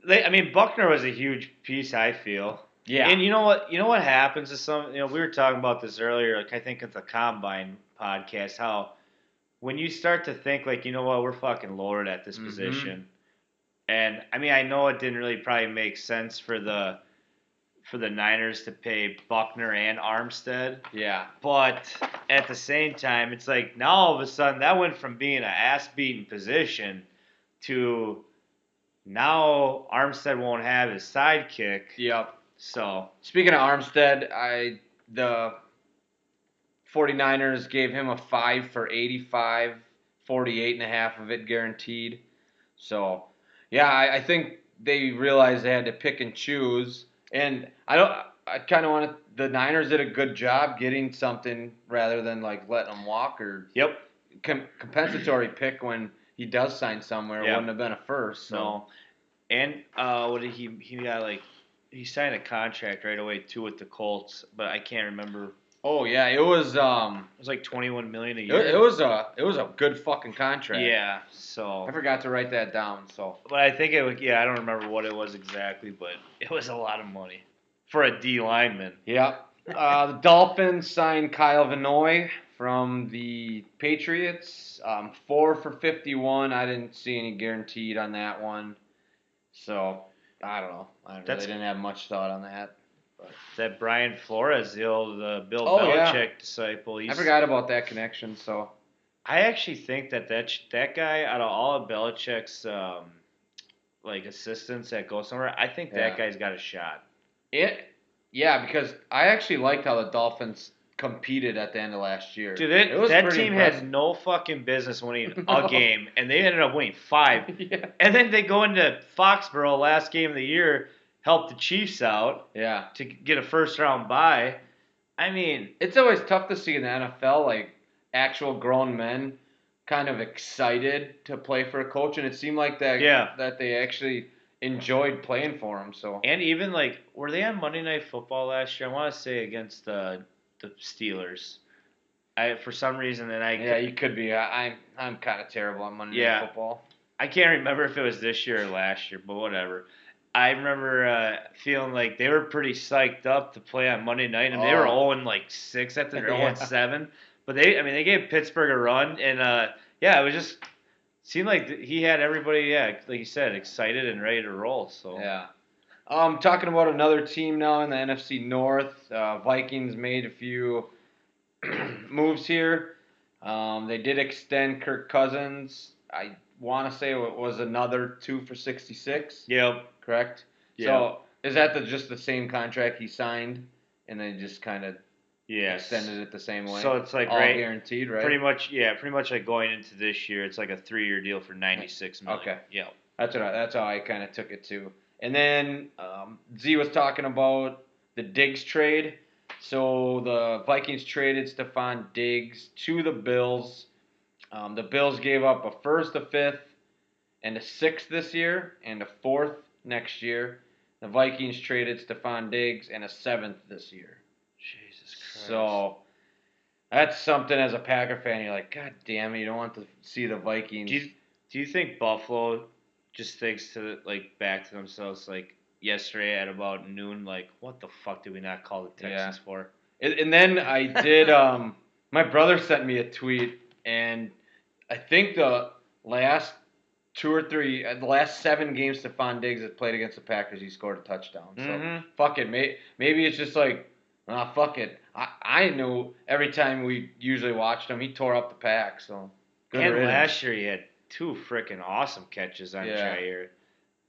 they, 0.08 0.24
I 0.24 0.30
mean, 0.30 0.52
Buckner 0.54 0.90
was 0.90 1.04
a 1.04 1.12
huge 1.12 1.52
piece. 1.64 1.94
I 1.94 2.12
feel. 2.14 2.65
Yeah. 2.86 3.10
And 3.10 3.22
you 3.22 3.30
know 3.32 3.42
what? 3.42 3.72
You 3.72 3.80
know 3.80 3.88
what 3.88 4.02
happens 4.04 4.50
to 4.50 4.58
some. 4.58 4.92
You 4.94 5.00
know, 5.00 5.08
we 5.08 5.20
were 5.20 5.30
talking 5.30 5.60
about 5.60 5.82
this 5.82 6.00
earlier. 6.00 6.38
Like 6.38 6.54
I 6.54 6.60
think 6.60 6.84
at 6.84 6.94
the 6.94 7.02
combine 7.02 7.78
podcast, 8.00 8.58
how 8.58 8.92
when 9.60 9.78
you 9.78 9.90
start 9.90 10.26
to 10.26 10.34
think 10.34 10.66
like, 10.66 10.86
you 10.86 10.92
know 10.92 11.04
what, 11.04 11.24
we're 11.24 11.34
fucking 11.34 11.76
lowered 11.78 12.08
at 12.08 12.24
this 12.26 12.38
Mhm. 12.38 12.46
position. 12.46 13.08
And 13.88 14.24
I 14.34 14.38
mean, 14.38 14.52
I 14.52 14.62
know 14.64 14.88
it 14.88 15.00
didn't 15.00 15.18
really 15.18 15.38
probably 15.38 15.68
make 15.68 15.98
sense 15.98 16.38
for 16.40 16.60
the 16.60 17.00
for 17.84 18.00
the 18.00 18.10
Niners 18.10 18.64
to 18.64 18.72
pay 18.72 19.16
Buckner 19.30 19.72
and 19.74 20.00
Armstead, 20.00 20.80
yeah. 20.92 21.28
but 21.42 21.96
at 22.32 22.48
the 22.48 22.56
same 22.56 22.96
time, 22.96 23.32
it's 23.32 23.48
like 23.48 23.78
now 23.78 23.92
all 23.94 24.16
of 24.16 24.22
a 24.22 24.26
sudden 24.28 24.60
that 24.62 24.78
went 24.80 24.98
from 24.98 25.18
being 25.18 25.38
an 25.38 25.44
ass 25.44 25.88
beating 25.96 26.26
position 26.26 27.06
to 27.62 28.26
now 29.06 29.86
Armstead 29.94 30.40
won't 30.40 30.64
have 30.64 30.90
his 30.90 31.04
sidekick. 31.04 31.84
Yep. 31.98 32.36
So 32.58 33.10
Speaking 33.22 33.54
of 33.54 33.60
Armstead, 33.60 34.32
I 34.32 34.80
the 35.12 35.54
49ers 36.94 37.70
gave 37.70 37.92
him 37.92 38.10
a 38.10 38.18
5 38.18 38.72
for 38.72 38.90
85, 38.90 39.76
48 40.26 40.74
and 40.76 40.84
a 40.84 40.88
half 40.88 41.20
of 41.20 41.30
it 41.32 41.46
guaranteed. 41.46 42.20
So, 42.78 43.26
yeah, 43.72 43.88
I, 43.90 44.16
I 44.16 44.22
think 44.22 44.54
they 44.82 45.12
realized 45.12 45.64
they 45.64 45.72
had 45.72 45.86
to 45.86 45.92
pick 45.92 46.22
and 46.22 46.34
choose. 46.34 47.06
And 47.32 47.68
I 47.88 47.96
don't 47.98 48.12
I 48.48 48.60
kind 48.60 48.86
of 48.86 48.92
want 48.92 49.18
the 49.38 49.50
Niners 49.50 49.90
did 49.90 50.00
a 50.00 50.06
good 50.06 50.36
job 50.36 50.78
getting 50.80 51.12
something 51.12 51.72
rather 51.90 52.22
than 52.22 52.42
like 52.42 52.70
letting 52.70 52.94
him 52.96 53.06
walk 53.06 53.42
or 53.42 53.70
Yep. 53.74 53.98
com- 54.44 54.68
compensatory 54.80 55.50
pick 55.50 55.82
when 55.84 56.12
he 56.38 56.46
does 56.46 56.78
sign 56.78 57.02
somewhere 57.02 57.44
Yeah. 57.44 57.52
wouldn't 57.52 57.68
have 57.70 57.78
been 57.78 57.92
a 57.92 58.00
first. 58.08 58.48
So. 58.48 58.56
No. 58.56 58.88
And 59.50 59.84
uh, 59.98 60.28
what 60.30 60.42
did 60.42 60.52
he 60.52 60.70
he 60.82 60.98
got 60.98 61.22
like 61.22 61.42
he 61.96 62.04
signed 62.06 62.36
a 62.36 62.40
contract 62.40 63.04
right 63.06 63.18
away 63.20 63.40
too 63.40 63.62
with 63.62 63.78
the 63.78 63.86
Colts, 63.86 64.44
but 64.56 64.68
I 64.68 64.80
can't 64.80 65.06
remember. 65.06 65.54
Oh 65.84 66.04
yeah, 66.06 66.28
it 66.28 66.44
was 66.44 66.76
um 66.76 67.28
It 67.38 67.40
was 67.40 67.48
like 67.48 67.64
twenty 67.64 67.90
one 67.90 68.12
million 68.12 68.38
a 68.38 68.42
year. 68.42 68.60
it 68.66 68.80
was 68.80 69.00
a 69.00 69.28
it 69.38 69.44
was 69.44 69.58
a 69.58 69.70
good 69.78 69.98
fucking 70.00 70.34
contract. 70.34 70.82
yeah. 70.84 71.20
So 71.32 71.86
I 71.88 71.92
forgot 71.92 72.22
to 72.22 72.30
write 72.30 72.52
that 72.52 72.74
down. 72.74 73.08
So 73.14 73.38
but 73.50 73.60
I 73.60 73.72
think 73.72 73.94
it 73.94 74.02
was 74.02 74.20
yeah. 74.20 74.42
I 74.42 74.46
don't 74.46 74.60
remember 74.60 74.90
what 74.90 75.06
it 75.06 75.16
was 75.16 75.36
exactly, 75.36 75.92
but 75.92 76.14
it 76.40 76.50
was 76.50 76.70
a 76.70 76.76
lot 76.76 77.00
of 77.00 77.06
money 77.08 77.44
for 77.88 78.04
a 78.04 78.20
D 78.20 78.42
lineman. 78.42 78.94
yeah, 79.06 79.36
uh, 79.74 80.08
the 80.08 80.18
Dolphins 80.20 80.90
signed 80.90 81.32
Kyle 81.32 81.68
Van 81.68 81.82
Noy 81.84 82.32
from 82.58 83.10
the 83.12 83.64
Patriots. 83.78 84.82
Um, 84.84 85.12
four 85.28 85.54
for 85.56 85.72
fifty-one. 85.72 86.52
I 86.52 86.66
didn't 86.66 86.96
see 86.96 87.18
any 87.20 87.36
guaranteed 87.36 87.96
on 87.98 88.12
that 88.14 88.42
one. 88.42 88.76
So 89.52 90.02
I 90.44 90.60
don't 90.62 90.72
know. 90.72 90.88
I 91.06 91.14
really 91.14 91.26
That's- 91.26 91.46
didn't 91.46 91.62
have 91.62 91.78
much 91.78 92.08
thought 92.08 92.32
on 92.32 92.42
that. 92.44 92.76
That 93.58 93.80
Brian 93.80 94.18
Flores, 94.18 94.74
the 94.74 94.84
old 94.84 95.22
uh, 95.22 95.40
Bill 95.50 95.68
Oh, 95.68 95.88
yeah. 95.88 96.14
Belichick 96.14 96.40
disciple. 96.40 96.98
He's, 96.98 97.10
I 97.10 97.14
forgot 97.14 97.44
about 97.44 97.68
that 97.70 97.88
connection. 97.88 98.36
So 98.36 98.70
I 99.26 99.42
actually 99.42 99.78
think 99.78 100.10
that 100.12 100.28
that 100.28 100.52
that 100.72 100.96
guy 100.96 101.24
out 101.24 101.42
of 101.42 101.50
all 101.50 101.82
of 101.82 101.90
Belichick's 101.90 102.66
um, 102.66 103.06
like 104.04 104.26
assistants 104.26 104.90
that 104.92 105.08
go 105.08 105.24
somewhere, 105.24 105.56
I 105.58 105.68
think 105.68 105.92
that 105.94 106.12
Yeah. 106.12 106.18
guy's 106.18 106.36
got 106.36 106.54
a 106.54 106.58
shot. 106.58 107.04
it, 107.52 107.86
yeah, 108.32 108.66
because 108.66 108.94
I 109.10 109.28
actually 109.28 109.58
liked 109.58 109.86
how 109.86 109.96
the 110.04 110.12
Dolphins 110.12 110.72
competed 110.98 111.58
at 111.58 111.74
the 111.74 111.80
end 111.82 111.94
of 111.94 112.00
last 112.02 112.38
year. 112.38 112.56
Dude, 112.56 112.72
it, 112.72 113.08
that 113.10 113.32
team 113.32 113.54
impressive. 113.54 113.82
had 113.82 113.90
no 113.92 114.14
fucking 114.14 114.64
business 114.64 115.02
winning 115.04 115.34
No. 115.48 115.66
a 115.66 115.70
game, 115.70 116.08
and 116.16 116.30
they 116.30 116.40
ended 116.40 116.62
up 116.62 116.74
winning 116.74 116.94
five. 116.94 117.54
yeah. 117.60 117.88
And 118.00 118.16
then 118.16 118.32
they 118.32 118.44
go 118.44 118.64
into 118.64 119.00
Foxborough 119.18 119.78
last 119.80 120.12
game 120.12 120.30
of 120.30 120.36
the 120.36 120.46
year, 120.46 120.90
help 121.22 121.50
the 121.50 121.56
Chiefs 121.56 122.02
out 122.02 122.48
Yeah. 122.54 122.86
to 122.96 123.04
get 123.06 123.38
a 123.38 123.42
first 123.42 123.78
round 123.80 124.08
bye. 124.08 124.56
I 125.18 125.32
mean, 125.32 125.70
It's 125.80 125.98
always 125.98 126.20
tough 126.28 126.48
to 126.50 126.56
see 126.56 126.76
in 126.76 126.82
the 126.84 126.88
NFL 126.88 127.46
like 127.46 127.72
actual 128.14 128.54
grown 128.54 128.96
men 128.96 129.38
kind 129.88 130.08
of 130.10 130.20
excited 130.22 131.24
to 131.26 131.38
play 131.38 131.64
for 131.64 131.82
a 131.82 131.86
coach, 131.90 132.18
and 132.18 132.26
it 132.26 132.36
seemed 132.36 132.58
like 132.58 132.80
that 132.80 133.02
Yeah. 133.02 133.32
that 133.38 133.58
they 133.60 133.76
actually 133.76 134.28
enjoyed 134.62 135.22
playing 135.22 135.58
for 135.60 135.78
him. 135.80 135.94
So 135.94 136.22
and 136.24 136.42
even 136.42 136.72
like, 136.72 137.02
were 137.14 137.30
they 137.30 137.44
on 137.44 137.58
Monday 137.60 137.82
Night 137.82 138.04
Football 138.06 138.48
last 138.48 138.80
year? 138.80 138.88
I 138.90 138.94
want 138.94 139.14
to 139.14 139.20
say 139.20 139.44
against 139.44 139.84
the 139.86 140.24
the 140.66 140.76
Steelers. 140.82 141.58
I 142.38 142.56
for 142.56 142.72
some 142.72 142.98
reason, 142.98 143.32
and 143.32 143.44
I 143.44 143.54
yeah, 143.54 143.78
you 143.78 143.94
could 143.94 144.16
be. 144.16 144.34
I, 144.34 144.66
I'm 144.68 144.74
I'm 144.98 145.18
kind 145.18 145.42
of 145.42 145.50
terrible 145.50 145.84
on 145.84 145.94
Monday 145.96 146.18
Yeah. 146.18 146.40
Night 146.40 146.48
Football. 146.48 146.84
I 147.20 147.28
can't 147.28 147.58
remember 147.60 147.86
if 147.86 147.98
it 147.98 148.02
was 148.02 148.20
this 148.20 148.46
year 148.46 148.64
or 148.64 148.68
last 148.68 149.10
year, 149.10 149.22
but 149.26 149.36
whatever. 149.36 149.86
I 150.34 150.50
remember 150.50 151.08
uh, 151.08 151.38
feeling 151.64 151.94
like 151.94 152.18
they 152.18 152.28
were 152.28 152.42
pretty 152.42 152.74
psyched 152.74 153.26
up 153.26 153.54
to 153.54 153.62
play 153.62 153.88
on 153.88 154.04
Monday 154.04 154.28
night, 154.28 154.52
and 154.52 154.62
they 154.62 154.74
were 154.74 154.86
Oh. 154.86 155.14
0 155.14 155.24
like 155.24 155.44
six 155.48 155.98
after 155.98 156.20
they're 156.20 156.30
Yeah. 156.38 156.54
0 156.56 156.68
seven. 156.68 157.08
But 157.46 157.56
they, 157.56 157.80
I 157.80 157.84
mean, 157.84 157.94
they 157.94 158.04
gave 158.04 158.30
Pittsburgh 158.30 158.70
a 158.72 158.78
run, 158.78 159.18
and 159.22 159.40
uh, 159.40 159.68
yeah, 160.02 160.20
it 160.20 160.26
was 160.26 160.34
just 160.34 160.58
seemed 161.24 161.48
like 161.48 161.70
he 161.80 162.02
had 162.04 162.20
everybody, 162.20 162.64
yeah, 162.64 162.98
like 163.08 163.20
you 163.20 163.24
said, 163.24 163.56
excited 163.56 164.10
and 164.10 164.22
ready 164.22 164.42
to 164.42 164.52
roll. 164.52 164.90
So 164.90 165.18
Yeah. 165.20 165.46
Um, 166.08 166.38
talking 166.38 166.70
about 166.70 166.88
another 166.88 167.26
team 167.26 167.58
now 167.58 167.82
in 167.82 167.90
the 167.90 167.96
NFC 167.96 168.46
North, 168.46 169.12
uh, 169.12 169.40
Vikings 169.40 169.96
made 169.96 170.26
a 170.26 170.30
few 170.30 170.90
moves 172.10 172.46
here. 172.46 172.96
Um, 173.42 173.88
they 173.88 173.98
did 173.98 174.20
extend 174.20 174.82
Kirk 174.82 175.10
Cousins. 175.10 175.92
I 176.14 176.36
want 176.60 176.92
to 176.92 176.98
say 176.98 177.12
it 177.12 177.38
was 177.38 177.60
another 177.60 178.18
two 178.22 178.46
for 178.46 178.56
sixty 178.56 178.94
six. 178.94 179.46
Yep. 179.48 179.86
Correct. 180.02 180.46
Yeah. 180.78 180.86
So 180.86 181.20
is 181.44 181.56
that 181.56 181.74
the 181.74 181.82
just 181.82 182.10
the 182.10 182.18
same 182.18 182.50
contract 182.50 183.00
he 183.00 183.08
signed, 183.08 183.68
and 184.08 184.20
then 184.20 184.40
just 184.40 184.62
kind 184.62 184.86
of 184.86 184.96
extended 185.48 186.20
it 186.20 186.32
the 186.32 186.40
same 186.40 186.66
way? 186.66 186.82
So 186.82 186.98
it's 186.98 187.14
like 187.14 187.30
all 187.30 187.38
right, 187.38 187.56
guaranteed, 187.58 188.10
right? 188.10 188.22
pretty 188.22 188.40
much. 188.40 188.72
Yeah, 188.72 188.94
pretty 188.94 189.14
much 189.14 189.32
like 189.32 189.46
going 189.46 189.72
into 189.72 189.96
this 189.96 190.30
year, 190.30 190.46
it's 190.46 190.58
like 190.58 190.70
a 190.70 190.78
three-year 190.78 191.22
deal 191.22 191.40
for 191.40 191.54
ninety-six 191.54 192.22
million. 192.22 192.42
Okay. 192.42 192.58
Yeah. 192.72 192.88
That's 193.18 193.34
what 193.34 193.44
I, 193.44 193.52
that's 193.52 193.74
how 193.76 193.86
I 193.86 194.00
kind 194.00 194.24
of 194.24 194.32
took 194.32 194.52
it 194.52 194.64
too. 194.64 194.92
And 195.26 195.34
then 195.34 195.90
um, 195.98 196.38
Z 196.56 196.76
was 196.76 196.90
talking 196.90 197.26
about 197.26 197.82
the 198.16 198.22
Diggs 198.22 198.64
trade. 198.64 199.16
So 199.60 200.22
the 200.24 200.64
Vikings 200.68 201.04
traded 201.04 201.48
Stefon 201.48 202.14
Diggs 202.14 202.70
to 202.86 203.02
the 203.02 203.12
Bills. 203.12 203.88
Um, 204.52 204.76
the 204.76 204.84
Bills 204.84 205.20
gave 205.20 205.44
up 205.44 205.66
a 205.66 205.72
first, 205.82 206.16
a 206.16 206.28
fifth, 206.28 206.60
and 207.42 207.58
a 207.58 207.62
sixth 207.62 208.08
this 208.08 208.36
year, 208.36 208.74
and 208.84 209.02
a 209.02 209.08
fourth 209.24 209.58
next 209.84 210.22
year. 210.22 210.60
The 211.00 211.08
Vikings 211.08 211.60
traded 211.60 212.08
Stefon 212.08 212.52
Diggs 212.52 212.90
and 212.94 213.04
a 213.04 213.10
seventh 213.10 213.58
this 213.68 213.92
year. 213.92 214.18
Jesus 214.60 215.16
Christ. 215.16 215.48
So 215.48 215.98
that's 216.92 217.18
something 217.18 217.58
as 217.58 217.74
a 217.74 217.80
Packer 217.80 218.22
fan, 218.22 218.44
you're 218.44 218.54
like, 218.54 218.70
God 218.70 218.94
damn 219.06 219.34
it, 219.34 219.40
you 219.40 219.46
don't 219.48 219.58
want 219.58 219.74
to 219.74 219.88
see 220.04 220.28
the 220.28 220.38
Vikings. 220.38 220.92
Do 220.92 220.98
you, 220.98 221.10
do 221.50 221.58
you 221.58 221.66
think 221.66 221.98
Buffalo 221.98 222.66
just 223.16 223.40
thinks 223.40 223.74
to 223.74 223.98
like 224.06 224.38
back 224.40 224.68
to 224.70 224.76
themselves 224.76 225.28
like 225.28 225.56
yesterday 225.82 226.38
at 226.38 226.48
about 226.48 226.90
noon, 226.90 227.26
like 227.26 227.50
what 227.62 227.80
the 227.80 227.88
fuck 228.04 228.24
did 228.24 228.34
we 228.34 228.42
not 228.42 228.64
call 228.64 228.84
the 228.84 228.90
Texans 229.02 229.38
for? 229.44 229.70
And, 230.02 230.14
and 230.14 230.32
then 230.34 230.60
I 230.60 230.88
did. 230.88 231.30
Um, 231.42 231.76
my 232.12 232.24
brother 232.24 232.58
sent 232.60 232.86
me 232.86 233.00
a 233.00 233.10
tweet, 233.10 233.60
and 233.86 234.32
I 234.90 234.96
think 234.98 235.36
the 235.36 235.72
last 236.06 236.54
two 237.14 237.34
or 237.34 237.44
three, 237.44 237.86
uh, 237.86 237.96
the 237.96 238.06
last 238.06 238.42
seven 238.42 238.74
games 238.74 239.02
Stefon 239.02 239.42
Diggs 239.42 239.62
has 239.62 239.72
played 239.72 239.96
against 239.96 240.16
the 240.16 240.22
Packers, 240.22 240.62
he 240.62 240.70
scored 240.70 240.98
a 241.00 241.02
touchdown. 241.02 241.50
So 241.58 241.64
Mhm. 241.64 242.04
fuck 242.16 242.38
it, 242.38 242.50
may, 242.50 242.78
maybe 243.00 243.26
it's 243.26 243.38
just 243.38 243.56
like, 243.56 243.90
ah, 244.28 244.52
fuck 244.54 244.78
it. 244.78 245.00
I 245.16 245.28
I 245.42 245.70
knew 245.70 246.14
every 246.28 246.52
time 246.52 246.84
we 246.84 247.12
usually 247.20 247.54
watched 247.54 247.90
him, 247.90 248.00
he 248.00 248.14
tore 248.14 248.36
up 248.36 248.50
the 248.50 248.56
pack. 248.56 249.00
So 249.02 249.32
good 249.70 249.82
and 249.82 250.06
last 250.06 250.42
year 250.44 250.54
he 250.54 250.64
had 250.66 250.84
two 251.16 251.36
freaking 251.50 251.82
awesome 251.82 252.26
catches 252.32 252.76
on 252.76 252.88
Yeah. 252.88 253.16
Jaire. 253.16 253.48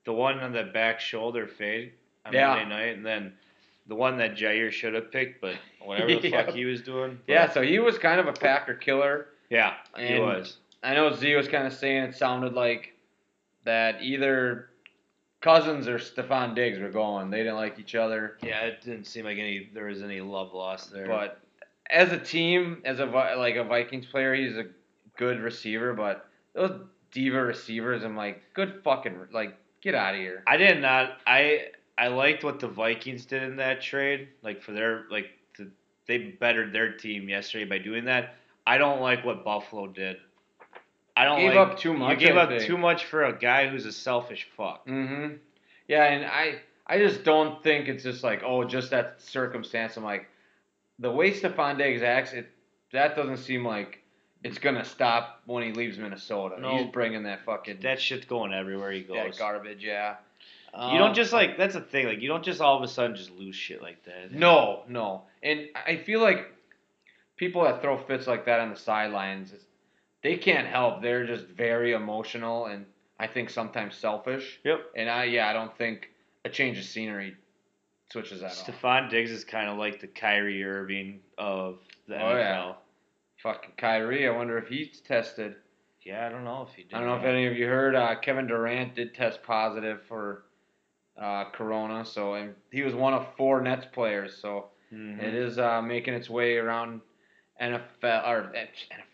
The 0.04 0.12
one 0.12 0.38
on 0.40 0.52
the 0.52 0.64
back 0.64 1.00
shoulder 1.00 1.46
fade 1.46 1.92
on 2.24 2.32
Yeah. 2.32 2.48
Monday 2.48 2.68
night, 2.68 2.96
and 2.96 3.04
then 3.06 3.32
the 3.86 3.94
one 3.94 4.16
that 4.18 4.34
Jaire 4.34 4.70
should 4.72 4.94
have 4.94 5.12
picked, 5.12 5.40
but 5.40 5.54
whatever 5.80 6.16
the 6.20 6.28
Yep. 6.28 6.46
fuck 6.46 6.54
he 6.54 6.64
was 6.64 6.82
doing. 6.82 7.20
but- 7.26 7.32
Yeah, 7.32 7.48
so 7.50 7.62
he 7.62 7.78
was 7.78 7.98
kind 7.98 8.18
of 8.20 8.26
a 8.26 8.32
Packer 8.32 8.74
killer. 8.74 9.28
yeah, 9.50 9.74
he 9.96 10.14
And- 10.14 10.24
was. 10.24 10.58
I 10.82 10.94
know 10.94 11.12
Z 11.12 11.34
was 11.34 11.48
kind 11.48 11.66
of 11.66 11.72
saying 11.72 12.02
it 12.04 12.14
sounded 12.14 12.52
like 12.54 12.94
that 13.64 14.02
either 14.02 14.70
Cousins 15.40 15.88
or 15.88 15.98
Stefon 15.98 16.54
Diggs 16.54 16.78
were 16.78 16.90
going. 16.90 17.30
They 17.30 17.38
didn't 17.38 17.56
like 17.56 17.78
each 17.78 17.94
other. 17.94 18.36
Yeah, 18.42 18.60
it 18.62 18.82
didn't 18.82 19.04
seem 19.06 19.24
like 19.24 19.38
any 19.38 19.68
there 19.72 19.86
was 19.86 20.02
any 20.02 20.20
love 20.20 20.52
lost 20.54 20.92
there. 20.92 21.06
But 21.06 21.40
as 21.90 22.12
a 22.12 22.18
team, 22.18 22.82
as 22.84 23.00
a 23.00 23.06
like 23.06 23.56
a 23.56 23.64
Vikings 23.64 24.06
player, 24.06 24.34
he's 24.34 24.56
a 24.56 24.66
good 25.16 25.40
receiver. 25.40 25.92
But 25.92 26.28
those 26.52 26.80
diva 27.16 27.42
receivers, 27.42 28.04
I'm 28.04 28.14
like, 28.14 28.42
good 28.52 28.82
fucking 28.84 29.28
like, 29.32 29.56
get 29.80 29.94
out 29.94 30.14
of 30.14 30.20
here. 30.20 30.44
I 30.46 30.58
did 30.58 30.82
not. 30.82 31.18
I 31.26 31.68
I 31.96 32.08
liked 32.08 32.44
what 32.44 32.60
the 32.60 32.68
Vikings 32.68 33.24
did 33.24 33.42
in 33.42 33.56
that 33.56 33.80
trade. 33.80 34.28
Like 34.42 34.62
for 34.62 34.72
their 34.72 35.06
like 35.10 35.30
to, 35.54 35.70
they 36.06 36.36
bettered 36.38 36.74
their 36.74 36.92
team 36.92 37.28
yesterday 37.30 37.64
by 37.64 37.78
doing 37.78 38.04
that. 38.04 38.34
I 38.66 38.76
don't 38.76 39.00
like 39.00 39.24
what 39.24 39.44
Buffalo 39.44 39.86
did. 39.86 40.18
I 41.16 41.24
don't 41.24 41.40
Gave 41.40 41.54
like 41.54 41.70
up 41.70 41.78
too 41.78 41.94
much, 41.94 42.20
You 42.20 42.26
gave 42.26 42.36
I 42.36 42.42
up 42.42 42.48
think. 42.50 42.64
too 42.64 42.76
much 42.76 43.06
for 43.06 43.24
a 43.24 43.32
guy 43.38 43.68
who's 43.68 43.86
a 43.86 43.92
selfish 43.92 44.46
fuck. 44.54 44.86
Mm-hmm. 44.86 45.36
Yeah, 45.88 46.04
and 46.04 46.26
I 46.26 46.60
I 46.86 46.98
just 46.98 47.24
don't 47.24 47.62
think 47.62 47.88
it's 47.88 48.02
just 48.02 48.22
like 48.22 48.42
oh, 48.44 48.64
just 48.64 48.90
that 48.90 49.22
circumstance. 49.22 49.96
I'm 49.96 50.04
like, 50.04 50.28
the 50.98 51.10
way 51.10 51.32
Stefon 51.32 51.78
Diggs 51.78 52.02
acts, 52.02 52.34
it 52.34 52.50
that 52.92 53.16
doesn't 53.16 53.38
seem 53.38 53.64
like 53.64 54.02
it's 54.46 54.58
gonna 54.58 54.84
stop 54.84 55.40
when 55.46 55.62
he 55.64 55.72
leaves 55.72 55.98
Minnesota. 55.98 56.60
No. 56.60 56.76
He's 56.78 56.90
bringing 56.90 57.24
that 57.24 57.44
fucking 57.44 57.78
That 57.80 58.00
shit's 58.00 58.26
going 58.26 58.52
everywhere 58.52 58.92
he 58.92 59.02
goes. 59.02 59.16
that 59.16 59.38
garbage. 59.38 59.82
Yeah. 59.84 60.16
you 60.74 60.98
don't 60.98 61.08
Um, 61.10 61.14
just 61.14 61.32
like 61.32 61.56
that's 61.56 61.74
the 61.74 61.80
thing. 61.80 62.06
Like 62.06 62.20
you 62.20 62.28
don't 62.28 62.44
just 62.44 62.60
all 62.60 62.76
of 62.76 62.82
a 62.82 62.88
sudden 62.88 63.16
just 63.16 63.30
lose 63.32 63.56
shit 63.56 63.82
like 63.82 64.02
that. 64.04 64.32
No, 64.32 64.82
no. 64.88 65.22
And 65.42 65.68
I 65.74 65.96
feel 65.96 66.20
like 66.20 66.46
people 67.36 67.64
that 67.64 67.82
throw 67.82 67.96
fits 67.98 68.26
like 68.26 68.46
that 68.46 68.60
on 68.60 68.70
the 68.70 68.76
sidelines, 68.76 69.52
they 70.22 70.36
can't 70.36 70.66
help. 70.66 71.02
They're 71.02 71.26
just 71.26 71.46
very 71.46 71.92
emotional 71.92 72.66
and 72.66 72.86
I 73.18 73.26
think 73.26 73.50
sometimes 73.50 73.94
selfish. 73.96 74.60
Yep. 74.64 74.80
And 74.96 75.08
I, 75.08 75.24
yeah, 75.24 75.48
I 75.48 75.52
don't 75.54 75.76
think 75.78 76.10
a 76.44 76.48
change 76.50 76.78
of 76.78 76.84
scenery 76.84 77.34
switches 78.12 78.40
that 78.42 78.50
off. 78.52 78.66
Stefon 78.66 79.08
Diggs 79.10 79.30
is 79.30 79.44
kind 79.44 79.68
of 79.70 79.78
like 79.78 80.00
the 80.00 80.06
Kyrie 80.06 80.62
Irving 80.62 81.20
of 81.38 81.78
the 82.06 82.16
Oh, 82.16 82.26
NFL. 82.34 82.38
yeah. 82.38 82.72
Fucking 83.46 83.74
Kyrie, 83.76 84.26
I 84.26 84.30
wonder 84.32 84.58
if 84.58 84.66
he's 84.66 85.00
tested. 85.06 85.54
Yeah, 86.04 86.26
I 86.26 86.30
don't 86.30 86.42
know 86.42 86.66
if 86.68 86.74
he 86.74 86.82
did. 86.82 86.94
I 86.94 86.98
don't 86.98 87.06
know 87.08 87.14
if 87.16 87.22
any 87.24 87.46
of 87.46 87.56
you 87.56 87.66
heard. 87.66 87.94
Uh, 87.94 88.16
Kevin 88.18 88.48
Durant 88.48 88.96
did 88.96 89.14
test 89.14 89.40
positive 89.44 90.00
for 90.08 90.46
uh, 91.16 91.44
Corona, 91.52 92.04
so 92.04 92.34
and 92.34 92.54
he 92.72 92.82
was 92.82 92.92
one 92.94 93.14
of 93.14 93.24
four 93.36 93.60
Nets 93.60 93.86
players. 93.92 94.36
So 94.36 94.66
Mhm. 94.92 95.22
It 95.22 95.34
is 95.34 95.58
uh, 95.58 95.80
making 95.80 96.14
its 96.14 96.28
way 96.28 96.56
around 96.56 97.00
NFL 97.60 98.26
or 98.28 98.52
eh, 98.54 98.66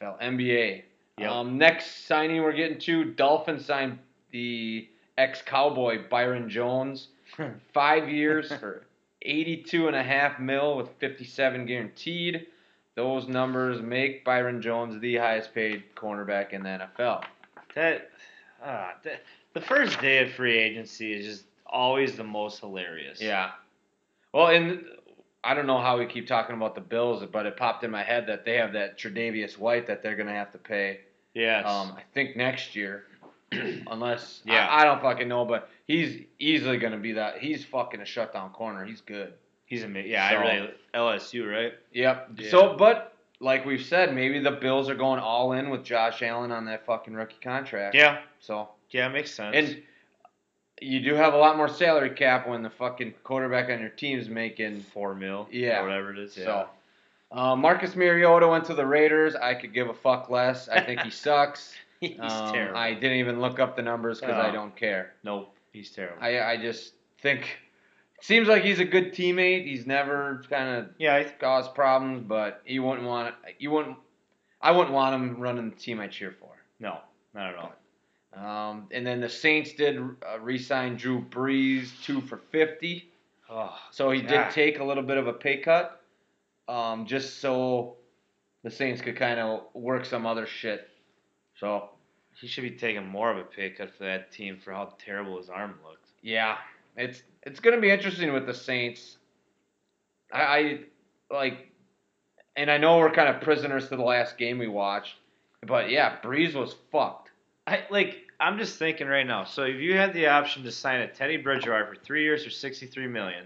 NFL 0.02 0.20
NBA. 0.22 0.82
Yep. 1.18 1.30
Um, 1.30 1.58
next 1.58 2.06
signing 2.06 2.42
we're 2.42 2.52
getting 2.52 2.78
to 2.80 3.04
Dolphins 3.04 3.66
signed 3.66 3.98
the 4.30 4.88
ex 5.18 5.42
Cowboy 5.42 6.08
Byron 6.08 6.48
Jones, 6.48 7.08
five 7.74 8.08
years 8.08 8.50
for 8.60 8.86
eighty-two 9.22 9.88
and 9.88 9.96
a 9.96 10.02
half 10.02 10.38
mil 10.40 10.76
with 10.76 10.88
fifty-seven 10.98 11.66
guaranteed. 11.66 12.46
Those 12.94 13.26
numbers 13.26 13.80
make 13.80 14.24
Byron 14.24 14.60
Jones 14.60 15.00
the 15.00 15.16
highest 15.16 15.54
paid 15.54 15.84
cornerback 15.96 16.50
in 16.50 16.62
the 16.62 16.68
NFL. 16.98 17.24
That, 17.74 18.10
ah, 18.62 18.94
that 19.04 19.22
the 19.54 19.60
first 19.60 20.00
day 20.00 20.18
of 20.18 20.32
free 20.32 20.58
agency 20.58 21.12
is 21.14 21.26
just 21.26 21.44
always 21.66 22.16
the 22.16 22.24
most 22.24 22.60
hilarious. 22.60 23.20
Yeah. 23.20 23.52
Well, 24.32 24.48
and 24.48 24.84
I 25.44 25.54
don't 25.54 25.66
know 25.66 25.78
how 25.78 25.98
we 25.98 26.06
keep 26.06 26.26
talking 26.26 26.54
about 26.54 26.74
the 26.74 26.80
Bills, 26.80 27.24
but 27.32 27.46
it 27.46 27.56
popped 27.56 27.82
in 27.82 27.90
my 27.90 28.02
head 28.02 28.26
that 28.26 28.44
they 28.44 28.56
have 28.56 28.74
that 28.74 28.98
Tre'Davious 28.98 29.58
White 29.58 29.86
that 29.86 30.02
they're 30.02 30.16
gonna 30.16 30.34
have 30.34 30.52
to 30.52 30.58
pay. 30.58 31.00
Yes. 31.34 31.66
Um, 31.66 31.92
I 31.96 32.02
think 32.12 32.36
next 32.36 32.76
year, 32.76 33.04
unless 33.52 34.42
Yeah. 34.44 34.66
I, 34.66 34.82
I 34.82 34.84
don't 34.84 35.00
fucking 35.00 35.28
know, 35.28 35.44
but 35.44 35.70
he's 35.86 36.24
easily 36.38 36.76
gonna 36.78 36.98
be 36.98 37.12
that. 37.12 37.38
He's 37.38 37.64
fucking 37.64 38.00
a 38.00 38.04
shutdown 38.04 38.50
corner. 38.50 38.84
He's 38.84 39.00
good. 39.00 39.32
He's 39.72 39.84
amazing. 39.84 40.10
Yeah, 40.10 40.28
so- 40.30 40.36
I 40.36 40.40
really 40.56 40.70
LSU, 40.92 41.50
right? 41.50 41.72
Yep. 41.94 42.28
Yeah. 42.36 42.50
So, 42.50 42.76
but 42.76 43.14
like 43.40 43.64
we've 43.64 43.82
said, 43.82 44.14
maybe 44.14 44.38
the 44.38 44.50
Bills 44.50 44.90
are 44.90 44.94
going 44.94 45.18
all 45.18 45.52
in 45.52 45.70
with 45.70 45.82
Josh 45.82 46.22
Allen 46.22 46.52
on 46.52 46.66
that 46.66 46.84
fucking 46.84 47.14
rookie 47.14 47.36
contract. 47.42 47.94
Yeah. 47.94 48.18
So 48.40 48.68
Yeah, 48.90 49.06
it 49.06 49.12
makes 49.14 49.30
sense. 49.32 49.56
and 49.56 49.82
you 50.82 51.00
do 51.00 51.14
have 51.14 51.32
a 51.32 51.36
lot 51.38 51.56
more 51.56 51.68
salary 51.68 52.10
cap 52.10 52.46
when 52.46 52.62
the 52.62 52.68
fucking 52.68 53.14
quarterback 53.24 53.70
on 53.70 53.80
your 53.80 53.88
team's 53.88 54.28
making 54.28 54.80
four 54.92 55.14
mil. 55.14 55.48
Yeah. 55.50 55.80
Or 55.80 55.84
whatever 55.86 56.10
it 56.12 56.18
is. 56.18 56.36
Yeah. 56.36 56.44
So, 56.44 56.68
uh, 57.32 57.56
Marcus 57.56 57.96
Mariota 57.96 58.46
went 58.46 58.66
to 58.66 58.74
the 58.74 58.84
Raiders. 58.84 59.34
I 59.34 59.54
could 59.54 59.72
give 59.72 59.88
a 59.88 59.94
fuck 59.94 60.28
less. 60.28 60.68
I 60.68 60.82
think 60.82 61.00
he 61.00 61.08
sucks. 61.26 61.72
he's 62.00 62.20
Um, 62.20 62.52
terrible. 62.52 62.76
I 62.76 62.92
didn't 62.92 63.16
even 63.16 63.40
look 63.40 63.58
up 63.58 63.74
the 63.76 63.82
numbers 63.82 64.20
because 64.20 64.36
I 64.36 64.50
don't 64.50 64.76
care. 64.76 65.14
nope. 65.24 65.48
He's 65.72 65.90
terrible. 65.90 66.18
I 66.20 66.38
I 66.40 66.56
just 66.58 66.92
think 67.22 67.56
seems 68.22 68.48
like 68.48 68.62
he's 68.62 68.80
a 68.80 68.84
good 68.84 69.12
teammate. 69.12 69.66
He's 69.66 69.86
never 69.86 70.42
kind 70.48 70.76
of 70.76 70.90
yeah. 70.98 71.16
I, 71.16 71.24
caused 71.24 71.74
problems, 71.74 72.24
but 72.26 72.62
you 72.64 72.82
wouldn't 72.82 73.06
want 73.06 73.34
you 73.58 73.70
wouldn't. 73.70 73.96
I 74.60 74.70
wouldn't 74.70 74.94
want 74.94 75.14
him 75.14 75.38
running 75.40 75.70
the 75.70 75.76
team 75.76 76.00
I 76.00 76.06
cheer 76.06 76.34
for. 76.38 76.50
no, 76.78 76.98
not 77.34 77.48
at 77.48 77.56
all. 77.56 77.72
Um, 78.34 78.86
and 78.92 79.06
then 79.06 79.20
the 79.20 79.28
Saints 79.28 79.72
did 79.74 79.98
uh, 79.98 80.40
re-sign 80.40 80.96
Drew 80.96 81.20
Brees 81.20 81.90
two 82.04 82.20
for 82.22 82.38
fifty. 82.50 83.10
Oh, 83.50 83.76
So 83.90 84.10
he 84.10 84.22
did 84.22 84.50
take 84.50 84.78
a 84.78 84.84
little 84.84 85.02
bit 85.02 85.18
of 85.18 85.26
a 85.26 85.32
pay 85.34 85.58
cut, 85.58 86.00
um, 86.68 87.04
just 87.04 87.40
so 87.40 87.96
the 88.62 88.70
Saints 88.70 89.02
could 89.02 89.16
kind 89.16 89.38
of 89.38 89.64
work 89.74 90.06
some 90.06 90.24
other 90.24 90.46
shit. 90.46 90.88
So 91.60 91.90
he 92.40 92.46
should 92.46 92.62
be 92.62 92.70
taking 92.70 93.06
more 93.06 93.30
of 93.30 93.36
a 93.36 93.44
pay 93.44 93.68
cut 93.70 93.90
for 93.98 94.04
that 94.04 94.32
team 94.32 94.58
for 94.64 94.72
how 94.72 94.94
terrible 95.04 95.36
his 95.36 95.50
arm 95.50 95.74
looked. 95.86 96.06
yeah, 96.22 96.56
it's 96.96 97.22
it's 97.42 97.60
gonna 97.60 97.80
be 97.80 97.90
interesting 97.90 98.32
with 98.32 98.46
the 98.46 98.54
Saints. 98.54 99.16
I, 100.32 100.42
I 100.42 100.80
like, 101.30 101.72
and 102.56 102.70
I 102.70 102.78
know 102.78 102.98
we're 102.98 103.10
kind 103.10 103.28
of 103.28 103.42
prisoners 103.42 103.88
to 103.88 103.96
the 103.96 104.02
last 104.02 104.38
game 104.38 104.58
we 104.58 104.68
watched, 104.68 105.16
but 105.66 105.90
yeah, 105.90 106.16
Brees 106.22 106.54
was 106.54 106.74
fucked. 106.90 107.30
I 107.66 107.84
like. 107.90 108.18
I'm 108.40 108.58
just 108.58 108.78
thinking 108.78 109.06
right 109.06 109.26
now. 109.26 109.44
So 109.44 109.62
if 109.62 109.76
you 109.76 109.96
had 109.96 110.14
the 110.14 110.26
option 110.26 110.64
to 110.64 110.72
sign 110.72 111.00
a 111.00 111.08
Teddy 111.08 111.36
Bridgewater 111.36 111.86
for 111.86 111.94
three 111.94 112.24
years 112.24 112.42
for 112.42 112.50
63 112.50 113.06
million, 113.06 113.44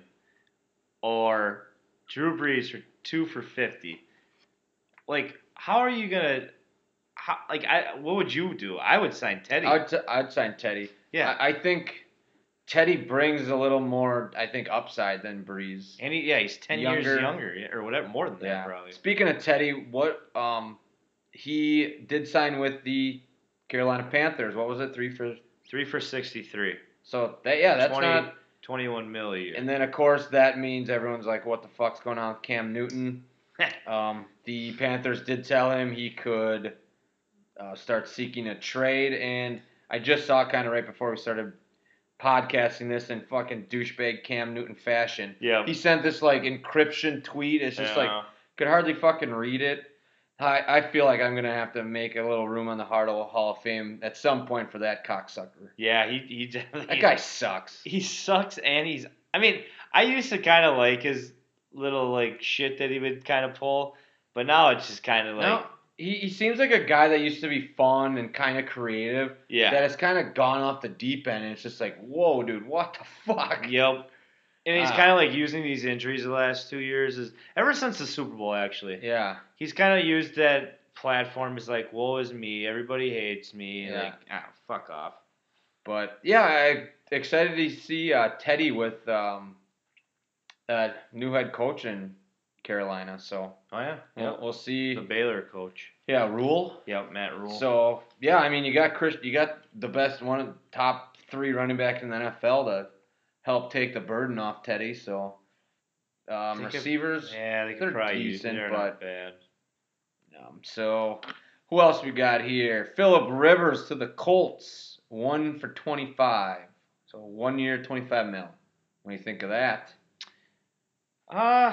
or 1.02 1.66
Drew 2.08 2.38
Brees 2.38 2.70
for 2.70 2.78
two 3.02 3.26
for 3.26 3.42
50, 3.42 4.00
like 5.06 5.34
how 5.54 5.78
are 5.78 5.90
you 5.90 6.08
gonna? 6.08 6.48
how, 7.26 7.38
like 7.48 7.64
I 7.64 7.96
what 8.00 8.16
would 8.16 8.32
you 8.32 8.54
do? 8.54 8.78
I 8.78 8.98
would 8.98 9.12
sign 9.12 9.42
Teddy. 9.42 9.66
I'd, 9.66 9.88
t- 9.88 9.96
I'd 10.08 10.32
sign 10.32 10.56
Teddy. 10.56 10.90
yeah, 11.12 11.36
I, 11.38 11.48
I 11.48 11.52
think 11.52 12.05
Teddy 12.66 12.96
brings 12.96 13.48
a 13.48 13.54
little 13.56 13.80
more, 13.80 14.32
I 14.36 14.46
think, 14.46 14.68
upside 14.68 15.22
than 15.22 15.44
Brees. 15.44 15.96
and 16.00 16.12
he, 16.12 16.20
yeah, 16.22 16.40
he's 16.40 16.56
ten 16.56 16.80
years 16.80 17.04
Younger. 17.04 17.20
younger 17.20 17.70
or 17.72 17.82
whatever, 17.84 18.08
more 18.08 18.28
than 18.28 18.38
that 18.40 18.44
Yeah. 18.46 18.64
probably. 18.64 18.92
Speaking 18.92 19.28
of 19.28 19.38
Teddy, 19.38 19.70
what 19.90 20.30
um 20.34 20.78
he 21.30 22.04
did 22.08 22.26
sign 22.26 22.58
with 22.58 22.82
the 22.82 23.20
Carolina 23.68 24.08
Panthers. 24.10 24.54
What 24.54 24.68
was 24.68 24.80
it? 24.80 24.94
Three 24.94 25.10
for 25.10 25.36
Three 25.68 25.84
for 25.84 26.00
sixty 26.00 26.42
three. 26.42 26.76
so 27.02 27.36
that 27.44 27.58
yeah, 27.58 27.76
that's 27.76 27.92
20 27.92 28.06
not 28.06 28.34
21 28.62 29.10
mil 29.12 29.34
a 29.34 29.38
year. 29.38 29.54
and 29.56 29.68
then 29.68 29.80
of 29.82 29.92
course 29.92 30.26
that 30.28 30.58
means 30.58 30.90
everyone's 30.90 31.26
like, 31.26 31.46
What 31.46 31.62
the 31.62 31.68
fuck's 31.68 32.00
going 32.00 32.18
on 32.18 32.34
with 32.34 32.42
Cam 32.42 32.72
Newton? 32.72 33.24
um, 33.86 34.26
the 34.44 34.72
Panthers 34.74 35.22
did 35.22 35.44
tell 35.44 35.70
him 35.70 35.92
he 35.92 36.10
could 36.10 36.74
uh, 37.58 37.74
start 37.74 38.08
seeking 38.08 38.48
a 38.48 38.54
trade 38.58 39.12
and 39.14 39.60
I 39.88 39.98
just 40.00 40.26
saw 40.26 40.44
kind 40.48 40.66
of 40.66 40.72
right 40.72 40.84
before 40.86 41.10
we 41.12 41.16
started 41.16 41.52
podcasting 42.20 42.88
this 42.88 43.10
in 43.10 43.20
fucking 43.22 43.64
douchebag 43.64 44.24
Cam 44.24 44.54
Newton 44.54 44.74
fashion. 44.74 45.36
yeah. 45.40 45.64
He 45.66 45.74
sent 45.74 46.02
this 46.02 46.22
like 46.22 46.42
encryption 46.42 47.22
tweet. 47.22 47.62
It's 47.62 47.76
just 47.76 47.96
like 47.96 48.10
could 48.56 48.68
hardly 48.68 48.94
fucking 48.94 49.30
read 49.30 49.60
it. 49.60 49.84
I, 50.38 50.62
I 50.68 50.80
feel 50.90 51.06
like 51.06 51.20
I'm 51.22 51.34
gonna 51.34 51.52
have 51.54 51.72
to 51.74 51.82
make 51.84 52.16
a 52.16 52.22
little 52.22 52.46
room 52.48 52.68
on 52.68 52.76
the 52.78 52.84
Hardle 52.84 53.24
Hall 53.24 53.52
of 53.52 53.62
Fame 53.62 54.00
at 54.02 54.16
some 54.18 54.46
point 54.46 54.70
for 54.70 54.78
that 54.80 55.06
cocksucker. 55.06 55.70
yeah, 55.76 56.10
he 56.10 56.18
he 56.18 56.46
definitely 56.46 56.86
That 56.94 57.00
guy 57.00 57.16
sucks. 57.16 57.80
he 57.84 58.00
sucks 58.00 58.58
and 58.58 58.86
he's 58.86 59.06
I 59.32 59.38
mean, 59.38 59.62
I 59.92 60.02
used 60.02 60.30
to 60.30 60.38
kind 60.38 60.64
of 60.66 60.76
like 60.76 61.02
his 61.02 61.32
little 61.72 62.10
like 62.10 62.42
shit 62.42 62.78
that 62.78 62.90
he 62.90 62.98
would 62.98 63.24
kind 63.24 63.44
of 63.44 63.54
pull, 63.54 63.96
but 64.34 64.46
now 64.46 64.70
it's 64.70 64.86
just 64.88 65.02
kind 65.02 65.26
of 65.28 65.36
like 65.36 65.46
no, 65.46 65.66
he, 65.96 66.12
he 66.14 66.28
seems 66.30 66.58
like 66.58 66.70
a 66.72 66.84
guy 66.84 67.08
that 67.08 67.20
used 67.20 67.40
to 67.42 67.48
be 67.48 67.68
fun 67.76 68.18
and 68.18 68.32
kind 68.34 68.58
of 68.58 68.66
creative. 68.66 69.36
yeah. 69.48 69.70
That 69.70 69.82
has 69.82 69.96
kind 69.96 70.18
of 70.18 70.34
gone 70.34 70.60
off 70.62 70.82
the 70.82 70.88
deep 70.88 71.26
end, 71.26 71.44
and 71.44 71.52
it's 71.52 71.62
just 71.62 71.80
like, 71.80 71.98
whoa, 72.00 72.42
dude, 72.42 72.66
what 72.66 72.98
the 72.98 73.32
fuck? 73.34 73.66
Yep. 73.68 74.10
And 74.66 74.76
he's 74.80 74.90
Ah. 74.90 74.96
kind 74.96 75.10
of 75.12 75.16
like 75.16 75.32
using 75.32 75.62
these 75.62 75.84
injuries 75.84 76.24
the 76.24 76.30
last 76.30 76.68
two 76.70 76.78
years 76.80 77.16
is 77.18 77.32
ever 77.56 77.72
since 77.72 77.98
the 77.98 78.06
Super 78.06 78.34
Bowl 78.34 78.52
actually. 78.52 78.98
Yeah, 79.02 79.36
He's 79.56 79.72
kind 79.72 79.98
of 79.98 80.04
used 80.04 80.34
that 80.36 80.80
platform 80.96 81.56
as 81.56 81.68
like, 81.68 81.92
woe 81.92 82.16
is 82.18 82.32
me, 82.32 82.66
everybody 82.66 83.10
hates 83.10 83.54
me, 83.54 83.88
Yeah. 83.88 84.02
like 84.02 84.14
ah, 84.30 84.46
fuck 84.66 84.90
off. 84.90 85.14
but 85.84 86.18
yeah, 86.24 86.42
I 86.42 86.88
excited 87.12 87.54
to 87.56 87.70
see 87.76 88.12
uh, 88.12 88.30
Teddy 88.40 88.72
with 88.72 89.08
um, 89.08 89.54
uh, 90.68 90.88
new 91.12 91.32
head 91.32 91.52
coach 91.52 91.84
in 91.84 92.16
Carolina. 92.66 93.18
So 93.18 93.54
Oh 93.72 93.78
yeah, 93.78 93.98
we'll, 94.16 94.38
we'll 94.42 94.52
see. 94.52 94.94
The 94.94 95.00
Baylor 95.00 95.42
coach. 95.52 95.92
Yeah, 96.08 96.28
Rhule. 96.28 96.82
Yep, 96.86 97.12
Matt 97.12 97.38
Rhule. 97.38 97.58
So 97.58 98.02
yeah, 98.20 98.38
I 98.38 98.48
mean, 98.48 98.64
you 98.64 98.74
got 98.74 98.94
Chris, 98.94 99.16
you 99.22 99.32
got 99.32 99.58
the 99.78 99.88
best 99.88 100.20
one, 100.20 100.40
of 100.40 100.46
the 100.48 100.54
top 100.72 101.16
three 101.30 101.52
running 101.52 101.76
backs 101.76 102.02
in 102.02 102.10
the 102.10 102.16
NFL 102.16 102.66
to 102.66 102.88
help 103.42 103.72
take 103.72 103.94
the 103.94 104.00
burden 104.00 104.38
off 104.38 104.64
Teddy. 104.64 104.94
So 104.94 105.36
um, 106.28 106.64
receivers. 106.64 107.32
yeah, 107.32 107.66
they 107.66 107.74
could 107.74 107.94
they're 107.94 108.14
decent, 108.14 108.56
they're 108.56 108.70
but- 108.70 108.76
not 108.76 109.00
bad. 109.00 109.32
Um, 110.38 110.60
so 110.62 111.20
who 111.70 111.80
else 111.80 112.02
we 112.02 112.10
got 112.10 112.42
here? 112.42 112.92
Philip 112.96 113.28
Rivers 113.30 113.86
to 113.88 113.94
the 113.94 114.08
Colts, 114.08 115.00
one 115.08 115.58
for 115.58 115.68
twenty-five. 115.68 116.62
So 117.06 117.18
one 117.18 117.58
year, 117.58 117.82
twenty-five 117.82 118.26
mil. 118.26 118.48
What 119.02 119.12
do 119.12 119.16
you 119.16 119.22
think 119.22 119.42
of 119.42 119.50
that? 119.50 119.92
Uh, 121.30 121.72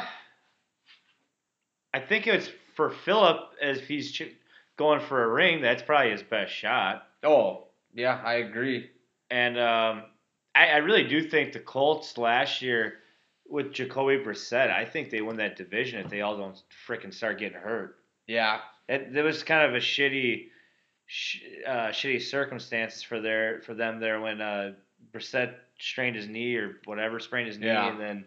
I 1.94 2.00
think 2.00 2.28
it's 2.28 2.50
for 2.76 2.90
Philip 2.90 3.38
as 3.62 3.78
if 3.80 3.88
he's 3.88 4.12
ch- 4.12 4.32
going 4.78 5.00
for 5.00 5.24
a 5.24 5.28
ring. 5.28 5.62
That's 5.62 5.84
probably 5.84 6.12
his 6.12 6.24
best 6.24 6.52
shot. 6.54 7.04
Oh, 7.24 7.68
yeah, 7.94 8.20
I 8.24 8.36
agree. 8.36 8.90
And 9.30 9.58
um, 9.60 10.04
I, 10.56 10.68
I 10.70 10.78
really 10.78 11.04
do 11.08 11.28
think 11.30 11.54
the 11.54 11.60
Colts 11.60 12.18
last 12.18 12.62
year 12.62 12.96
with 13.48 13.74
Jacoby 13.74 14.18
Brissett, 14.18 14.72
I 14.72 14.86
think 14.86 15.10
they 15.12 15.22
win 15.22 15.38
that 15.38 15.56
division 15.56 16.00
if 16.04 16.10
they 16.10 16.22
all 16.22 16.38
don't 16.38 16.62
freaking 16.88 17.14
start 17.14 17.40
getting 17.40 17.58
hurt. 17.58 17.98
Yeah, 18.26 18.60
It, 18.88 19.14
there 19.14 19.24
was 19.24 19.44
kind 19.44 19.68
of 19.68 19.76
a 19.76 19.80
shitty, 19.84 20.46
sh- 21.06 21.42
uh, 21.68 21.88
shitty 21.90 22.22
circumstances 22.22 23.04
for 23.04 23.20
their 23.20 23.62
for 23.62 23.74
them 23.74 24.00
there 24.00 24.20
when 24.22 24.42
uh, 24.42 24.72
Brissett 25.14 25.54
strained 25.78 26.16
his 26.16 26.28
knee 26.28 26.56
or 26.56 26.78
whatever, 26.86 27.20
sprained 27.20 27.48
his 27.50 27.60
knee, 27.60 27.68
Yeah. 27.68 27.90
and 27.92 28.00
then 28.00 28.26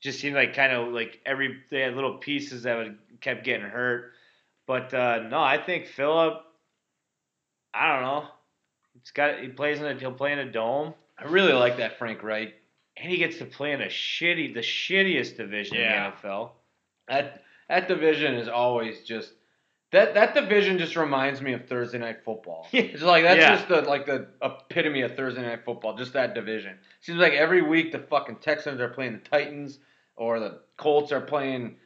just 0.00 0.20
seemed 0.20 0.34
like 0.36 0.54
kind 0.54 0.72
of 0.72 0.92
like 0.92 1.20
every 1.26 1.58
they 1.70 1.80
had 1.80 1.94
little 1.94 2.18
pieces 2.18 2.62
that 2.64 2.76
would 2.76 2.98
kept 3.20 3.44
getting 3.44 3.66
hurt. 3.66 4.12
But 4.66 4.92
uh, 4.92 5.20
no, 5.28 5.40
I 5.40 5.58
think 5.62 5.86
Philip. 5.86 6.42
I 7.74 7.92
don't 7.92 8.02
know. 8.02 8.28
It's 8.96 9.10
got 9.10 9.40
he 9.40 9.48
plays 9.48 9.78
in 9.80 9.86
a 9.86 9.94
he'll 9.94 10.12
play 10.12 10.32
in 10.32 10.38
a 10.38 10.50
dome 10.50 10.94
I 11.18 11.24
really 11.24 11.52
like 11.52 11.76
that 11.78 11.98
Frank 11.98 12.22
Reich. 12.22 12.54
and 12.96 13.10
he 13.10 13.18
gets 13.18 13.38
to 13.38 13.44
play 13.44 13.72
in 13.72 13.82
a 13.82 13.86
shitty 13.86 14.54
the 14.54 14.60
shittiest 14.60 15.36
division 15.36 15.76
Yeah. 15.76 16.06
in 16.06 16.12
the 16.22 16.28
NFL. 16.28 16.50
That 17.08 17.42
that 17.68 17.88
division 17.88 18.34
is 18.34 18.48
always 18.48 19.02
just 19.04 19.32
that 19.92 20.14
that 20.14 20.34
division 20.34 20.78
just 20.78 20.96
reminds 20.96 21.40
me 21.40 21.52
of 21.52 21.66
Thursday 21.68 21.98
night 21.98 22.24
football. 22.24 22.66
It's 22.72 23.02
like 23.02 23.24
that's 23.24 23.38
Yeah. 23.38 23.56
just 23.56 23.68
the 23.68 23.82
like 23.82 24.06
the 24.06 24.28
epitome 24.42 25.02
of 25.02 25.16
Thursday 25.16 25.42
night 25.42 25.64
football. 25.64 25.96
Just 25.96 26.12
that 26.14 26.34
division. 26.34 26.78
Seems 27.00 27.18
like 27.18 27.32
every 27.34 27.62
week 27.62 27.92
the 27.92 27.98
fucking 28.00 28.36
Texans 28.36 28.80
are 28.80 28.88
playing 28.88 29.12
the 29.12 29.18
Titans 29.28 29.78
or 30.16 30.40
the 30.40 30.60
Colts 30.76 31.12
are 31.12 31.20
playing 31.20 31.76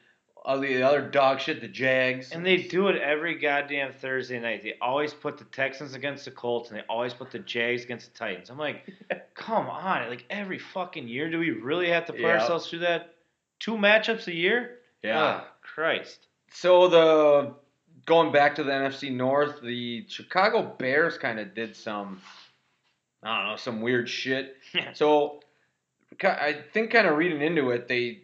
all 0.43 0.59
the 0.59 0.83
other 0.83 1.03
dog 1.03 1.39
shit, 1.39 1.61
the 1.61 1.69
Jags. 1.69 2.33
And 2.33 2.47
they 2.47 2.57
do 2.57 2.89
it 2.89 2.97
every 2.97 3.35
goddamn 3.39 3.93
Thursday 3.93 4.41
night. 4.41 4.63
They 4.63 4.75
always 4.81 5.13
put 5.13 5.37
the 5.37 5.45
Texans 5.45 5.93
against 5.95 6.25
the 6.25 6.31
Colts, 6.31 6.71
and 6.71 6.79
they 6.79 6.85
always 6.89 7.13
put 7.13 7.31
the 7.31 7.41
Jags 7.41 7.85
against 7.85 8.11
the 8.11 8.19
Titans. 8.19 8.49
I'm 8.49 8.57
like, 8.57 8.87
come 9.35 9.67
on! 9.69 10.09
Like 10.09 10.25
every 10.31 10.59
fucking 10.59 11.07
year, 11.09 11.31
do 11.31 11.39
we 11.39 11.51
really 11.51 11.91
have 11.91 12.07
to 12.07 12.13
put 12.13 12.23
Yeah. 12.23 12.39
ourselves 12.41 12.69
through 12.71 12.79
that? 12.81 13.15
Two 13.59 13.77
matchups 13.77 14.29
a 14.29 14.35
year? 14.35 14.79
yeah. 15.03 15.23
Ugh, 15.23 15.45
Christ. 15.61 16.27
So 16.53 16.89
the 16.89 17.55
going 18.11 18.33
back 18.33 18.57
to 18.57 18.65
the 18.65 18.73
NFC 18.73 19.13
North, 19.13 19.61
the 19.63 20.05
Chicago 20.09 20.75
Bears 20.77 21.17
kind 21.17 21.39
of 21.39 21.55
did 21.55 21.77
some 21.77 22.21
I 23.23 23.39
don't 23.39 23.51
know, 23.51 23.57
some 23.57 23.81
weird 23.83 24.09
shit. 24.09 24.57
So 24.95 25.41
I 26.25 26.57
think 26.73 26.91
kind 26.91 27.07
of 27.07 27.17
reading 27.17 27.41
into 27.41 27.71
it, 27.71 27.87
they 27.87 28.23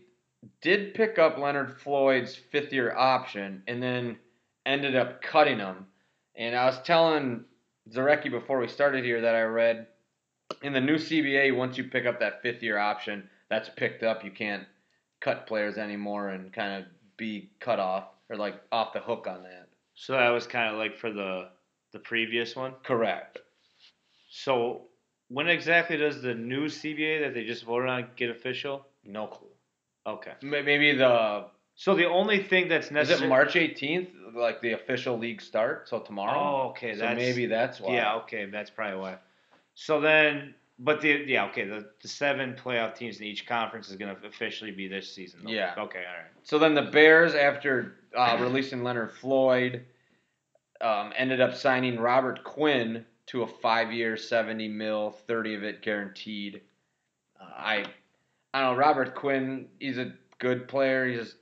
did 0.61 0.95
pick 0.95 1.21
up 1.21 1.39
Leonard 1.39 1.79
Floyd's 1.81 2.35
fifth 2.35 2.73
year 2.73 2.93
option 2.97 3.63
and 3.69 3.81
then 3.81 4.19
ended 4.67 4.97
up 4.97 5.23
cutting 5.23 5.61
him. 5.61 5.87
And 6.35 6.57
I 6.57 6.67
was 6.67 6.81
telling 6.83 7.45
Zarecki 7.89 8.29
before 8.29 8.59
we 8.59 8.67
started 8.67 9.05
here 9.05 9.21
that 9.21 9.37
I 9.37 9.43
read 9.43 9.87
in 10.63 10.73
the 10.73 10.81
new 10.81 10.97
CBA, 10.97 11.57
once 11.57 11.79
you 11.79 11.85
pick 11.85 12.07
up 12.07 12.19
that 12.19 12.43
fifth 12.43 12.65
year 12.65 12.77
option, 12.77 13.31
that's 13.49 13.71
picked 13.77 14.03
up. 14.03 14.25
You 14.25 14.33
can't 14.33 14.65
cut 15.21 15.47
players 15.47 15.79
anymore 15.79 16.31
and 16.31 16.53
kind 16.53 16.83
of 16.83 16.89
be 17.17 17.51
cut 17.61 17.79
off 17.79 18.07
or 18.29 18.37
like 18.37 18.61
off 18.73 18.93
the 18.93 19.01
hook 19.01 19.29
on 19.29 19.45
that. 19.45 19.66
So 19.97 20.13
that 20.13 20.29
was 20.29 20.47
kind 20.47 20.71
of 20.73 20.79
like 20.79 20.97
for 20.97 21.11
the 21.11 21.49
the 21.93 21.99
previous 21.99 22.55
one. 22.55 22.75
Correct. 22.85 23.39
So 24.31 24.83
when 25.29 25.49
exactly 25.49 25.97
does 25.97 26.23
the 26.23 26.35
new 26.35 26.67
CBA 26.67 27.21
that 27.23 27.35
they 27.35 27.45
just 27.45 27.65
voted 27.65 27.89
on 27.89 28.07
get 28.17 28.31
official? 28.31 28.87
No 29.05 29.27
clue. 29.27 29.49
Okay. 30.07 30.33
M- 30.43 30.51
Maybe 30.51 30.95
the 30.97 31.47
So 31.75 31.95
the 31.95 32.07
only 32.09 32.43
thing 32.43 32.69
that's 32.69 32.91
necessary. 32.91 33.27
is 33.27 33.31
necessary. 33.31 34.03
it 34.03 34.05
March 34.05 34.15
18th, 34.35 34.35
like 34.35 34.61
the 34.61 34.73
official 34.73 35.19
league 35.19 35.41
start? 35.41 35.89
So 35.89 35.99
tomorrow. 36.01 36.39
Oh, 36.39 36.69
okay. 36.71 36.95
so 36.95 37.01
that's, 37.01 37.17
maybe 37.17 37.47
that's 37.47 37.81
why. 37.81 37.95
Yeah, 37.95 38.17
okay, 38.17 38.47
that's 38.47 38.71
probably 38.71 38.99
why. 39.01 39.17
So 39.75 40.01
then, 40.01 40.55
but 40.79 41.01
the 41.01 41.25
yeah, 41.27 41.47
okay, 41.47 41.65
the, 41.67 41.91
the 42.03 42.09
seven 42.09 42.55
playoff 42.55 42.95
teams 42.95 43.19
in 43.19 43.25
each 43.25 43.47
conference 43.47 43.89
is 43.91 43.97
going 43.97 44.15
to 44.15 44.27
officially 44.27 44.71
be 44.71 44.89
this 44.89 45.13
season. 45.13 45.41
though. 45.45 45.51
Yeah. 45.51 45.75
Okay, 45.79 46.05
all 46.07 46.15
right. 46.23 46.31
So 46.45 46.59
then 46.59 46.75
the 46.75 46.83
Bears, 46.83 47.35
after 47.35 47.97
uh, 48.17 48.37
releasing 48.41 48.83
Leonard 48.83 49.13
Floyd, 49.13 49.85
um, 50.81 51.13
ended 51.17 51.41
up 51.41 51.55
signing 51.55 51.99
Robert 51.99 52.43
Quinn 52.45 53.05
to 53.27 53.43
a 53.43 53.47
five-year, 53.47 54.17
seventy 54.17 54.69
mil, 54.69 55.11
thirty 55.27 55.55
of 55.55 55.63
it 55.65 55.83
guaranteed. 55.83 56.61
Uh, 57.41 57.45
I, 57.57 57.85
I 58.55 58.61
don't 58.63 58.73
know. 58.73 58.79
Robert 58.79 59.15
Quinn, 59.15 59.69
he's 59.81 59.99
a 59.99 60.13
good 60.39 60.69
player. 60.69 61.07
He's 61.09 61.35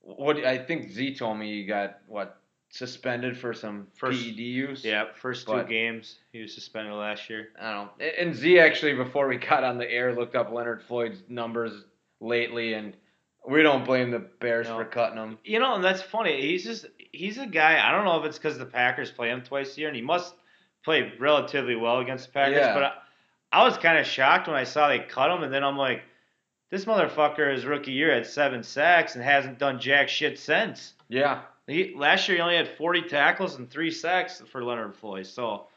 what 0.00 0.38
I 0.44 0.58
think 0.58 0.90
Z 0.90 1.16
told 1.16 1.38
me 1.38 1.52
he 1.60 1.64
got 1.66 1.98
what 2.06 2.40
suspended 2.70 3.36
for 3.36 3.52
some 3.54 3.86
First- 3.94 4.22
PED 4.22 4.38
use. 4.38 4.84
Yeah, 4.84 5.06
first 5.14 5.46
two 5.46 5.54
But- 5.54 5.68
games 5.68 6.16
he 6.32 6.42
was 6.42 6.54
suspended 6.54 6.92
last 6.94 7.28
year. 7.30 7.48
I 7.60 7.72
don't 7.72 7.98
know. 8.00 8.06
And 8.18 8.34
Z 8.34 8.58
actually, 8.60 8.94
before 8.94 9.26
we 9.26 9.36
got 9.36 9.64
on 9.64 9.78
the 9.78 9.90
air, 9.90 10.14
looked 10.14 10.36
up 10.36 10.52
Leonard 10.52 10.82
Floyd's 10.82 11.22
numbers 11.28 11.84
lately, 12.20 12.74
and 12.74 12.94
we 13.48 13.62
don't 13.62 13.84
blame 13.84 14.10
the 14.10 14.18
Bears 14.18 14.66
No. 14.68 14.76
for 14.76 14.84
cutting 14.84 15.16
him. 15.18 15.38
You 15.44 15.58
know, 15.58 15.74
and 15.74 15.82
that's 15.84 16.02
funny. 16.02 16.40
He's 16.40 16.64
just 16.64 16.86
he's 17.12 17.38
a 17.38 17.46
guy. 17.46 17.80
I 17.86 17.92
don't 17.92 18.04
know 18.04 18.18
if 18.20 18.24
it's 18.26 18.38
because 18.38 18.58
the 18.58 18.66
Packers 18.66 19.10
play 19.10 19.30
him 19.30 19.42
twice 19.42 19.76
a 19.76 19.80
year, 19.80 19.88
and 19.88 19.96
he 19.96 20.02
must 20.02 20.34
play 20.84 21.12
relatively 21.18 21.76
well 21.76 21.98
against 22.00 22.26
the 22.26 22.32
Packers. 22.32 22.56
Yeah. 22.58 22.74
But 22.74 22.82
I, 22.84 22.92
I 23.52 23.64
was 23.64 23.76
kind 23.78 23.98
of 23.98 24.06
shocked 24.06 24.46
when 24.46 24.56
I 24.56 24.64
saw 24.64 24.88
they 24.88 24.98
cut 25.00 25.30
him, 25.30 25.42
and 25.42 25.52
then 25.52 25.64
I'm 25.64 25.76
like, 25.76 26.02
this 26.70 26.84
motherfucker 26.84 27.52
his 27.52 27.64
rookie 27.64 27.92
year 27.92 28.12
had 28.14 28.26
seven 28.26 28.62
sacks 28.62 29.14
and 29.14 29.24
hasn't 29.24 29.58
done 29.58 29.80
jack 29.80 30.08
shit 30.10 30.38
since. 30.38 30.92
Yeah, 31.08 31.40
He, 31.66 31.94
last 31.96 32.28
year 32.28 32.36
he 32.36 32.42
only 32.42 32.56
had 32.56 32.68
40 32.76 33.02
tackles 33.02 33.56
and 33.56 33.70
three 33.70 33.90
sacks 33.90 34.42
for 34.52 34.62
Leonard 34.62 34.94
Floyd. 34.94 35.26
So, 35.26 35.68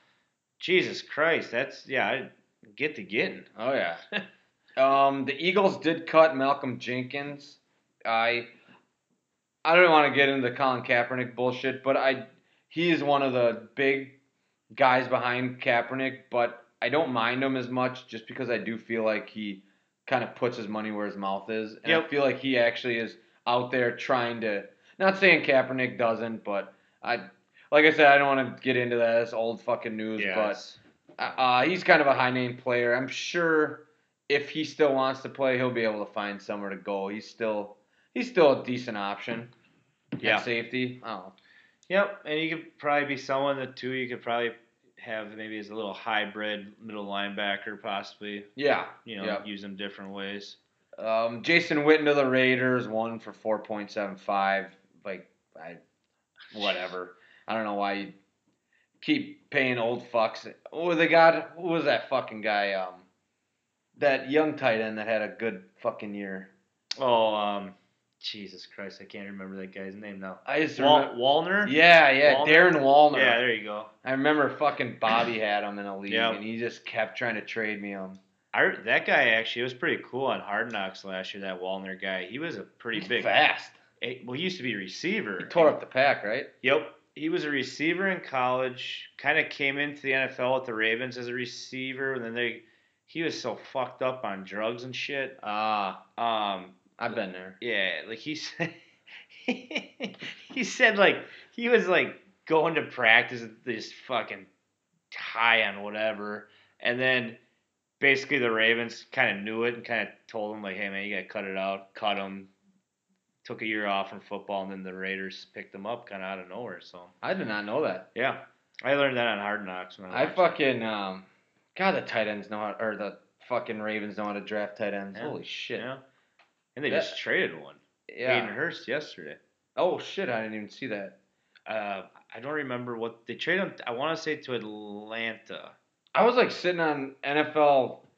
Jesus 0.60 1.02
Christ, 1.02 1.52
that's 1.52 1.88
yeah, 1.88 2.06
I 2.08 2.30
get 2.76 2.96
to 2.96 3.04
getting. 3.04 3.46
Oh 3.58 3.72
yeah. 3.74 3.96
um, 5.08 5.24
the 5.24 5.34
Eagles 5.34 5.78
did 5.80 6.06
cut 6.08 6.36
Malcolm 6.36 6.78
Jenkins. 6.80 7.58
I 8.06 8.48
I 9.64 9.76
don't 9.76 9.92
want 9.92 10.12
to 10.12 10.16
get 10.16 10.30
into 10.30 10.48
the 10.50 10.56
Colin 10.56 10.84
Kaepernick 10.84 11.36
bullshit, 11.36 11.84
but 11.84 11.98
I 11.98 12.28
he 12.70 12.90
is 12.90 13.04
one 13.04 13.22
of 13.22 13.34
the 13.34 13.68
big 13.76 14.12
guys 14.76 15.08
behind 15.08 15.62
Kaepernick, 15.62 16.20
but 16.32 16.66
I 16.82 16.90
don't 16.90 17.12
mind 17.12 17.44
him 17.44 17.58
as 17.58 17.70
much 17.70 18.08
just 18.08 18.28
because 18.28 18.50
I 18.50 18.58
do 18.58 18.78
feel 18.78 19.04
like 19.04 19.30
he 19.30 19.64
kind 20.08 20.24
of 20.24 20.36
puts 20.36 20.58
his 20.58 20.68
money 20.68 20.92
where 20.92 21.06
his 21.06 21.18
mouth 21.18 21.50
is, 21.50 21.76
and 21.84 21.94
I 21.94 22.08
feel 22.08 22.24
like 22.24 22.40
he 22.40 22.58
actually 22.58 22.98
is 22.98 23.16
out 23.46 23.72
there 23.72 23.96
trying 23.96 24.42
to. 24.42 24.64
Not 24.98 25.18
saying 25.18 25.46
Kaepernick 25.46 25.98
doesn't, 25.98 26.44
but 26.44 26.74
I 27.04 27.22
like 27.72 27.86
I 27.86 27.92
said 27.92 28.08
I 28.08 28.18
don't 28.18 28.36
want 28.36 28.58
to 28.58 28.64
get 28.64 28.78
into 28.78 28.98
that. 28.98 29.22
It's 29.22 29.34
old 29.34 29.62
fucking 29.62 29.96
news, 29.96 30.22
yes. 30.24 30.78
but 31.18 31.38
uh, 31.38 31.64
he's 31.64 31.84
kind 31.84 32.02
of 32.02 32.08
a 32.08 32.14
high 32.14 32.32
name 32.32 32.58
player. 32.58 32.96
I'm 32.96 33.08
sure 33.08 33.84
if 34.30 34.50
he 34.50 34.64
still 34.64 34.94
wants 34.94 35.22
to 35.22 35.30
play, 35.30 35.58
he'll 35.58 35.72
be 35.72 35.84
able 35.84 36.06
to 36.06 36.12
find 36.12 36.42
somewhere 36.42 36.70
to 36.70 36.78
go. 36.78 37.10
He's 37.10 37.30
still 37.30 37.78
he's 38.14 38.30
still 38.30 38.62
a 38.62 38.66
decent 38.66 38.98
option. 38.98 39.50
Yeah. 40.20 40.38
At 40.38 40.46
safety. 40.46 41.02
Oh. 41.06 41.32
Yep, 41.90 42.22
and 42.26 42.40
you 42.40 42.50
could 42.56 42.78
probably 42.78 43.08
be 43.08 43.18
someone 43.18 43.58
that 43.58 43.76
too. 43.76 43.92
You 43.92 44.08
could 44.08 44.22
probably 44.22 44.52
have 44.98 45.36
maybe 45.36 45.58
as 45.58 45.70
a 45.70 45.76
little 45.76 45.94
hybrid 45.94 46.74
middle 46.82 47.06
linebacker, 47.06 47.82
possibly. 47.82 48.46
Yeah. 48.56 48.86
You 49.06 49.18
know, 49.18 49.26
Yep. 49.26 49.48
use 49.48 49.62
them 49.62 49.76
different 49.76 50.12
ways. 50.12 50.58
Um, 51.00 51.42
Jason 51.44 51.80
Witten 51.80 52.06
to 52.06 52.14
the 52.14 52.26
Raiders, 52.26 52.88
one 52.88 53.20
for 53.20 53.34
four 53.34 53.60
point 53.60 53.90
seven 53.92 54.16
five. 54.16 54.68
Like 55.04 55.30
I, 55.60 55.78
whatever. 56.54 57.16
I 57.48 57.56
don't 57.56 57.64
know 57.64 57.74
why 57.76 57.94
you 57.94 58.14
keep 59.02 59.50
paying 59.50 59.78
old 59.78 60.10
fucks. 60.12 60.54
Oh, 60.72 60.94
they 60.94 61.08
got 61.08 61.52
who 61.56 61.70
was 61.70 61.86
that 61.86 62.10
fucking 62.10 62.42
guy? 62.42 62.74
Um, 62.74 62.94
that 63.98 64.30
young 64.30 64.56
tight 64.56 64.82
end 64.82 64.98
that 64.98 65.08
had 65.08 65.22
a 65.22 65.30
good 65.30 65.64
fucking 65.82 66.14
year. 66.14 66.52
Oh, 67.00 67.34
um, 67.34 67.74
Jesus 68.22 68.68
Christ, 68.68 69.00
I 69.02 69.06
can't 69.06 69.28
remember 69.30 69.58
that 69.58 69.74
guy's 69.74 69.96
name 69.96 70.20
now. 70.20 70.40
I 70.46 70.62
just 70.62 70.80
Wal- 70.80 71.00
remember. 71.00 71.20
Walner. 71.22 71.72
Yeah, 71.72 72.12
yeah, 72.12 72.36
Wallner? 72.36 72.48
Darren 72.48 72.74
Walner. 72.76 73.18
Yeah, 73.18 73.38
there 73.38 73.54
you 73.54 73.64
go. 73.64 73.86
I 74.06 74.12
remember 74.12 74.50
fucking 74.58 74.98
Bobby 75.02 75.40
had 75.40 75.64
him 75.64 75.80
in 75.80 75.86
a 75.86 75.98
league, 75.98 76.14
Yep. 76.14 76.36
and 76.36 76.44
he 76.44 76.58
just 76.60 76.86
kept 76.86 77.18
trying 77.18 77.36
to 77.36 77.42
trade 77.42 77.82
me 77.82 77.90
him. 77.90 78.20
I, 78.54 78.74
that 78.86 79.06
guy 79.06 79.30
actually 79.30 79.62
it 79.62 79.64
was 79.66 79.74
pretty 79.74 80.04
cool 80.10 80.26
on 80.26 80.40
Hard 80.42 80.72
Knocks 80.72 81.04
last 81.06 81.34
year. 81.34 81.42
That 81.42 81.62
Walner 81.62 82.00
guy, 82.00 82.26
he 82.26 82.38
was 82.38 82.58
a 82.58 82.64
pretty 82.64 83.00
He's 83.00 83.08
big. 83.10 83.24
fast. 83.24 83.72
eh, 84.02 84.16
Well, 84.26 84.36
he 84.38 84.44
used 84.44 84.58
to 84.58 84.64
be 84.64 84.74
a 84.74 84.78
receiver. 84.78 85.38
He 85.40 85.46
tore 85.46 85.70
up 85.70 85.80
the 85.80 85.86
pack, 85.86 86.24
right? 86.24 86.48
Yep. 86.62 86.94
He 87.16 87.30
was 87.30 87.44
a 87.46 87.50
receiver 87.50 88.08
in 88.08 88.22
college. 88.22 89.10
Kind 89.18 89.40
of 89.40 89.50
came 89.50 89.78
into 89.78 90.02
the 90.02 90.12
NFL 90.12 90.56
with 90.60 90.66
the 90.66 90.74
Ravens 90.74 91.18
as 91.18 91.28
a 91.28 91.34
receiver, 91.34 92.14
and 92.14 92.24
then 92.24 92.34
they 92.34 92.62
he 93.08 93.24
was 93.24 93.40
so 93.42 93.58
fucked 93.74 94.02
up 94.02 94.24
on 94.24 94.44
drugs 94.46 94.84
and 94.86 94.96
shit. 94.96 95.38
Ah, 95.44 96.04
Um, 96.18 96.72
I've 97.02 97.16
been 97.16 97.32
there. 97.32 97.58
yeah, 97.62 98.02
like 98.08 98.20
he 98.20 98.36
said, 98.36 98.74
he 99.46 100.64
said 100.64 100.98
like 100.98 101.18
he 101.52 101.68
was 101.70 101.88
like 101.88 102.16
going 102.48 102.76
to 102.76 102.84
practice 102.84 103.44
this 103.66 103.92
fucking 104.08 104.46
high 105.16 105.64
on 105.64 105.84
whatever, 105.84 106.48
and 106.80 107.00
then 107.00 107.38
basically 108.00 108.40
the 108.40 108.52
Ravens 108.52 109.06
kind 109.12 109.38
of 109.38 109.44
knew 109.44 109.64
it 109.64 109.76
and 109.76 109.84
kind 109.86 110.08
of 110.08 110.14
told 110.28 110.56
him 110.56 110.64
like, 110.64 110.78
hey 110.78 110.90
man, 110.90 111.06
you 111.06 111.16
gotta 111.16 111.28
cut 111.28 111.44
it 111.46 111.58
out, 111.58 111.94
cut 111.94 112.18
him. 112.18 112.48
Took 113.44 113.64
a 113.64 113.66
year 113.66 113.88
off 113.88 114.12
from 114.12 114.20
football, 114.20 114.62
and 114.62 114.72
then 114.72 114.84
the 114.84 114.94
Raiders 114.94 115.48
picked 115.56 115.74
him 115.74 115.88
up 115.88 116.08
kind 116.08 116.22
of 116.22 116.28
out 116.28 116.38
of 116.38 116.48
nowhere. 116.48 116.80
So 116.80 117.00
I 117.24 117.34
did 117.34 117.48
not 117.48 117.66
know 117.66 117.82
that. 117.82 118.12
yeah, 118.14 118.38
I 118.84 118.94
learned 118.94 119.18
that 119.18 119.26
on 119.28 119.40
Hard 119.40 119.66
Knocks. 119.66 119.98
When 119.98 120.12
I, 120.12 120.26
I 120.26 120.30
fucking 120.36 120.84
um, 120.84 121.24
God, 121.76 121.94
the 121.96 122.02
tight 122.02 122.28
ends 122.28 122.52
know 122.52 122.60
how, 122.60 122.76
or 122.80 122.96
the 122.96 123.18
fucking 123.50 123.80
Ravens 123.82 124.18
know 124.18 124.26
how 124.26 124.34
to 124.34 124.42
draft 124.42 124.78
tight 124.78 124.94
ends. 124.94 125.18
Yeah. 125.20 125.28
Holy 125.28 125.44
shit. 125.44 125.80
yeah, 125.80 125.98
and 126.76 126.84
they 126.86 126.90
That- 126.90 127.02
just 127.02 127.18
traded 127.20 127.60
one. 127.62 127.76
Yeah. 128.10 128.34
Hayden 128.34 128.50
Hurst 128.56 128.88
yesterday. 128.88 129.38
Oh 129.78 130.00
shit, 130.00 130.30
I 130.30 130.42
didn't 130.42 130.56
even 130.56 130.70
see 130.70 130.88
that. 130.88 131.20
Uh, 131.66 132.04
I 132.34 132.40
don't 132.42 132.54
remember 132.54 132.98
what 132.98 133.26
they 133.28 133.36
traded 133.36 133.64
him. 133.66 133.74
I 133.88 133.92
want 133.92 134.16
to 134.18 134.22
say 134.22 134.36
to 134.38 134.54
Atlanta. 134.56 135.72
I 136.14 136.26
was 136.26 136.36
like 136.36 136.52
sitting 136.52 136.82
on 136.82 137.16
NFL 137.24 137.56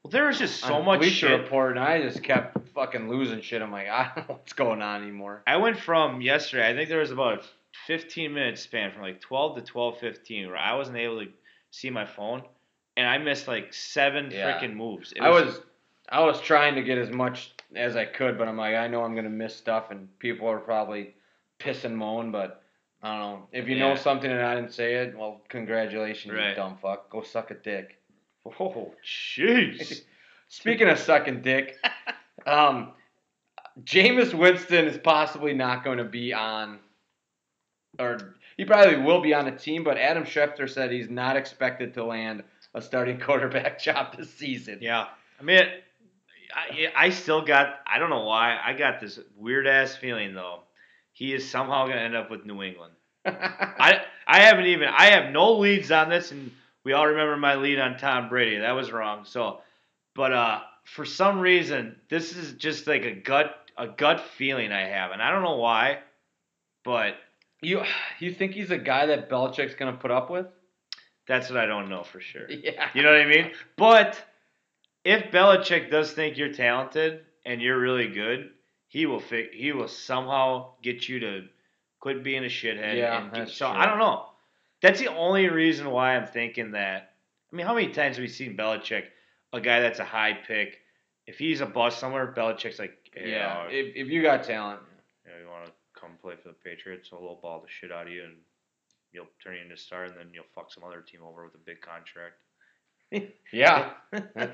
Well, 0.03 0.09
there 0.09 0.25
was 0.27 0.39
just 0.39 0.59
so 0.61 0.81
much 0.81 0.99
Bleacher 0.99 1.27
shit. 1.29 1.41
Report, 1.41 1.77
and 1.77 1.79
I 1.85 2.01
just 2.01 2.23
kept 2.23 2.57
fucking 2.69 3.07
losing 3.09 3.41
shit. 3.41 3.61
I'm 3.61 3.71
like, 3.71 3.87
I 3.89 4.11
don't 4.15 4.27
know 4.29 4.35
what's 4.35 4.53
going 4.53 4.81
on 4.81 5.03
anymore. 5.03 5.43
I 5.45 5.57
went 5.57 5.77
from 5.79 6.21
yesterday. 6.21 6.67
I 6.69 6.73
think 6.75 6.89
there 6.89 6.99
was 6.99 7.11
about 7.11 7.39
a 7.39 7.43
15 7.87 8.33
minute 8.33 8.57
span 8.57 8.91
from 8.91 9.01
like 9.03 9.21
12 9.21 9.57
to 9.63 9.73
12:15 9.73 10.47
where 10.47 10.57
I 10.57 10.73
wasn't 10.75 10.97
able 10.97 11.23
to 11.23 11.31
see 11.71 11.89
my 11.91 12.05
phone, 12.05 12.43
and 12.97 13.07
I 13.07 13.17
missed 13.19 13.47
like 13.47 13.73
seven 13.73 14.31
Yeah. 14.31 14.59
freaking 14.59 14.73
moves. 14.75 15.11
It 15.13 15.21
I 15.21 15.29
was 15.29 15.59
I 16.09 16.21
was 16.23 16.41
trying 16.41 16.75
to 16.75 16.81
get 16.83 16.97
as 16.97 17.09
much 17.11 17.51
as 17.75 17.95
I 17.95 18.05
could, 18.05 18.37
but 18.37 18.47
I'm 18.47 18.57
like, 18.57 18.75
I 18.75 18.87
know 18.87 19.03
I'm 19.03 19.15
gonna 19.15 19.29
miss 19.29 19.55
stuff, 19.55 19.91
and 19.91 20.07
people 20.19 20.47
are 20.47 20.59
probably 20.59 21.15
piss 21.59 21.83
and 21.83 21.97
moan, 21.97 22.31
but 22.31 22.63
I 23.01 23.17
don't 23.17 23.19
know. 23.19 23.47
If 23.51 23.67
you 23.67 23.77
know 23.77 23.95
something 23.95 24.31
and 24.31 24.41
I 24.41 24.55
didn't 24.55 24.73
say 24.73 24.95
it, 24.95 25.17
well, 25.17 25.41
congratulations, 25.49 26.33
you 26.33 26.55
dumb 26.55 26.77
fuck. 26.81 27.09
Go 27.09 27.21
suck 27.21 27.51
a 27.51 27.55
dick. 27.55 27.97
Oh, 28.45 28.93
jeez. 29.05 30.01
Speaking 30.47 30.87
of 30.87 30.99
sucking 30.99 31.41
dick, 31.41 31.77
um, 32.45 32.91
Jameis 33.83 34.33
Winston 34.33 34.85
is 34.85 34.97
possibly 34.97 35.53
not 35.53 35.83
going 35.83 35.97
to 35.97 36.03
be 36.03 36.33
on, 36.33 36.79
or 37.99 38.35
he 38.57 38.65
probably 38.65 38.97
will 38.97 39.21
be 39.21 39.33
on 39.33 39.47
a 39.47 39.57
team, 39.57 39.83
but 39.83 39.97
Adam 39.97 40.23
Schefter 40.23 40.69
said 40.69 40.91
he's 40.91 41.09
not 41.09 41.35
expected 41.35 41.93
to 41.95 42.03
land 42.03 42.43
a 42.73 42.81
starting 42.81 43.19
quarterback 43.19 43.81
job 43.81 44.15
this 44.17 44.33
season. 44.33 44.79
Yeah, 44.81 45.07
I 45.39 45.43
mean, 45.43 45.63
I, 46.55 46.91
I 46.95 47.09
still 47.09 47.41
got. 47.41 47.79
I 47.85 47.99
don't 47.99 48.09
know 48.09 48.23
why. 48.25 48.59
I 48.63 48.73
got 48.73 48.99
this 48.99 49.19
weird 49.37 49.67
ass 49.67 49.95
feeling 49.95 50.33
though. 50.33 50.61
He 51.11 51.33
is 51.33 51.49
somehow 51.49 51.87
gonna 51.87 52.01
end 52.01 52.15
up 52.15 52.29
with 52.31 52.45
New 52.45 52.63
England. 52.63 52.93
I 53.25 54.03
I 54.27 54.39
haven't 54.41 54.65
even. 54.65 54.87
I 54.89 55.07
have 55.07 55.31
no 55.31 55.53
leads 55.53 55.91
on 55.91 56.09
this, 56.09 56.31
and 56.31 56.51
we 56.83 56.93
all 56.93 57.07
remember 57.07 57.37
my 57.37 57.55
lead 57.55 57.79
on 57.79 57.97
Tom 57.97 58.29
Brady. 58.29 58.59
That 58.59 58.71
was 58.71 58.91
wrong. 58.91 59.25
So, 59.25 59.61
but 60.15 60.33
uh, 60.33 60.61
for 60.83 61.05
some 61.05 61.39
reason, 61.39 61.95
this 62.09 62.35
is 62.35 62.53
just 62.53 62.87
like 62.87 63.03
a 63.03 63.13
gut 63.13 63.55
a 63.77 63.87
gut 63.87 64.21
feeling 64.37 64.71
I 64.71 64.87
have, 64.87 65.11
and 65.11 65.21
I 65.21 65.31
don't 65.31 65.43
know 65.43 65.57
why, 65.57 65.99
but 66.83 67.15
you 67.61 67.83
you 68.19 68.33
think 68.33 68.53
he's 68.53 68.71
a 68.71 68.77
guy 68.77 69.07
that 69.07 69.29
Belichick's 69.29 69.75
going 69.75 69.93
to 69.93 69.99
put 69.99 70.11
up 70.11 70.29
with? 70.29 70.47
that's 71.27 71.49
what 71.49 71.57
I 71.57 71.65
don't 71.65 71.89
know 71.89 72.03
for 72.03 72.19
sure. 72.19 72.47
Yeah. 72.49 72.89
You 72.93 73.01
know 73.01 73.11
what 73.11 73.21
I 73.21 73.25
mean? 73.25 73.51
But 73.77 74.21
if 75.03 75.31
Belichick 75.31 75.89
does 75.91 76.11
think 76.11 76.37
you're 76.37 76.53
talented 76.53 77.21
and 77.45 77.61
you're 77.61 77.79
really 77.79 78.07
good, 78.07 78.51
he 78.87 79.05
will 79.05 79.19
fi- 79.19 79.49
he 79.51 79.71
will 79.71 79.87
somehow 79.87 80.73
get 80.81 81.07
you 81.09 81.19
to 81.19 81.45
quit 81.99 82.23
being 82.23 82.43
a 82.43 82.47
shithead. 82.47 82.97
Yeah, 82.97 83.23
and 83.23 83.31
that's 83.33 83.53
so 83.53 83.69
true. 83.69 83.77
I 83.79 83.85
don't 83.85 83.99
know. 83.99 84.25
That's 84.81 84.99
the 84.99 85.07
only 85.07 85.47
reason 85.49 85.89
why 85.89 86.15
I'm 86.15 86.27
thinking 86.27 86.71
that. 86.71 87.13
I 87.51 87.55
mean, 87.55 87.65
how 87.65 87.73
many 87.75 87.87
times 87.93 88.17
have 88.17 88.23
we 88.23 88.27
seen 88.27 88.57
Belichick, 88.57 89.05
a 89.53 89.61
guy 89.61 89.79
that's 89.79 89.99
a 89.99 90.03
high 90.05 90.33
pick, 90.47 90.79
if 91.27 91.37
he's 91.37 91.61
a 91.61 91.65
bust 91.65 91.99
somewhere, 91.99 92.33
Belichick's 92.35 92.79
like, 92.79 92.97
hey, 93.13 93.31
Yeah. 93.31 93.63
uh, 93.65 93.69
If, 93.69 93.95
if 93.95 94.07
you 94.09 94.21
got 94.21 94.43
talent. 94.43 94.81
you, 95.25 95.31
know, 95.31 95.37
you 95.39 95.47
want 95.49 95.65
to 95.67 95.71
come 95.99 96.11
play 96.21 96.35
for 96.41 96.49
the 96.49 96.55
Patriots, 96.55 97.09
I'll 97.13 97.39
ball 97.41 97.61
the 97.61 97.67
shit 97.69 97.91
out 97.91 98.07
of 98.07 98.11
you, 98.13 98.23
and 98.23 98.33
you'll 99.13 99.27
turn 99.41 99.55
you 99.55 99.61
into 99.61 99.75
a 99.75 99.77
star, 99.77 100.03
and 100.05 100.15
then 100.17 100.27
you'll 100.33 100.43
fuck 100.53 100.71
some 100.71 100.83
other 100.83 100.99
team 101.01 101.21
over 101.23 101.45
with 101.45 101.55
a 101.55 101.59
big 101.59 101.79
contract. 101.81 102.35
Yeah. 103.53 103.91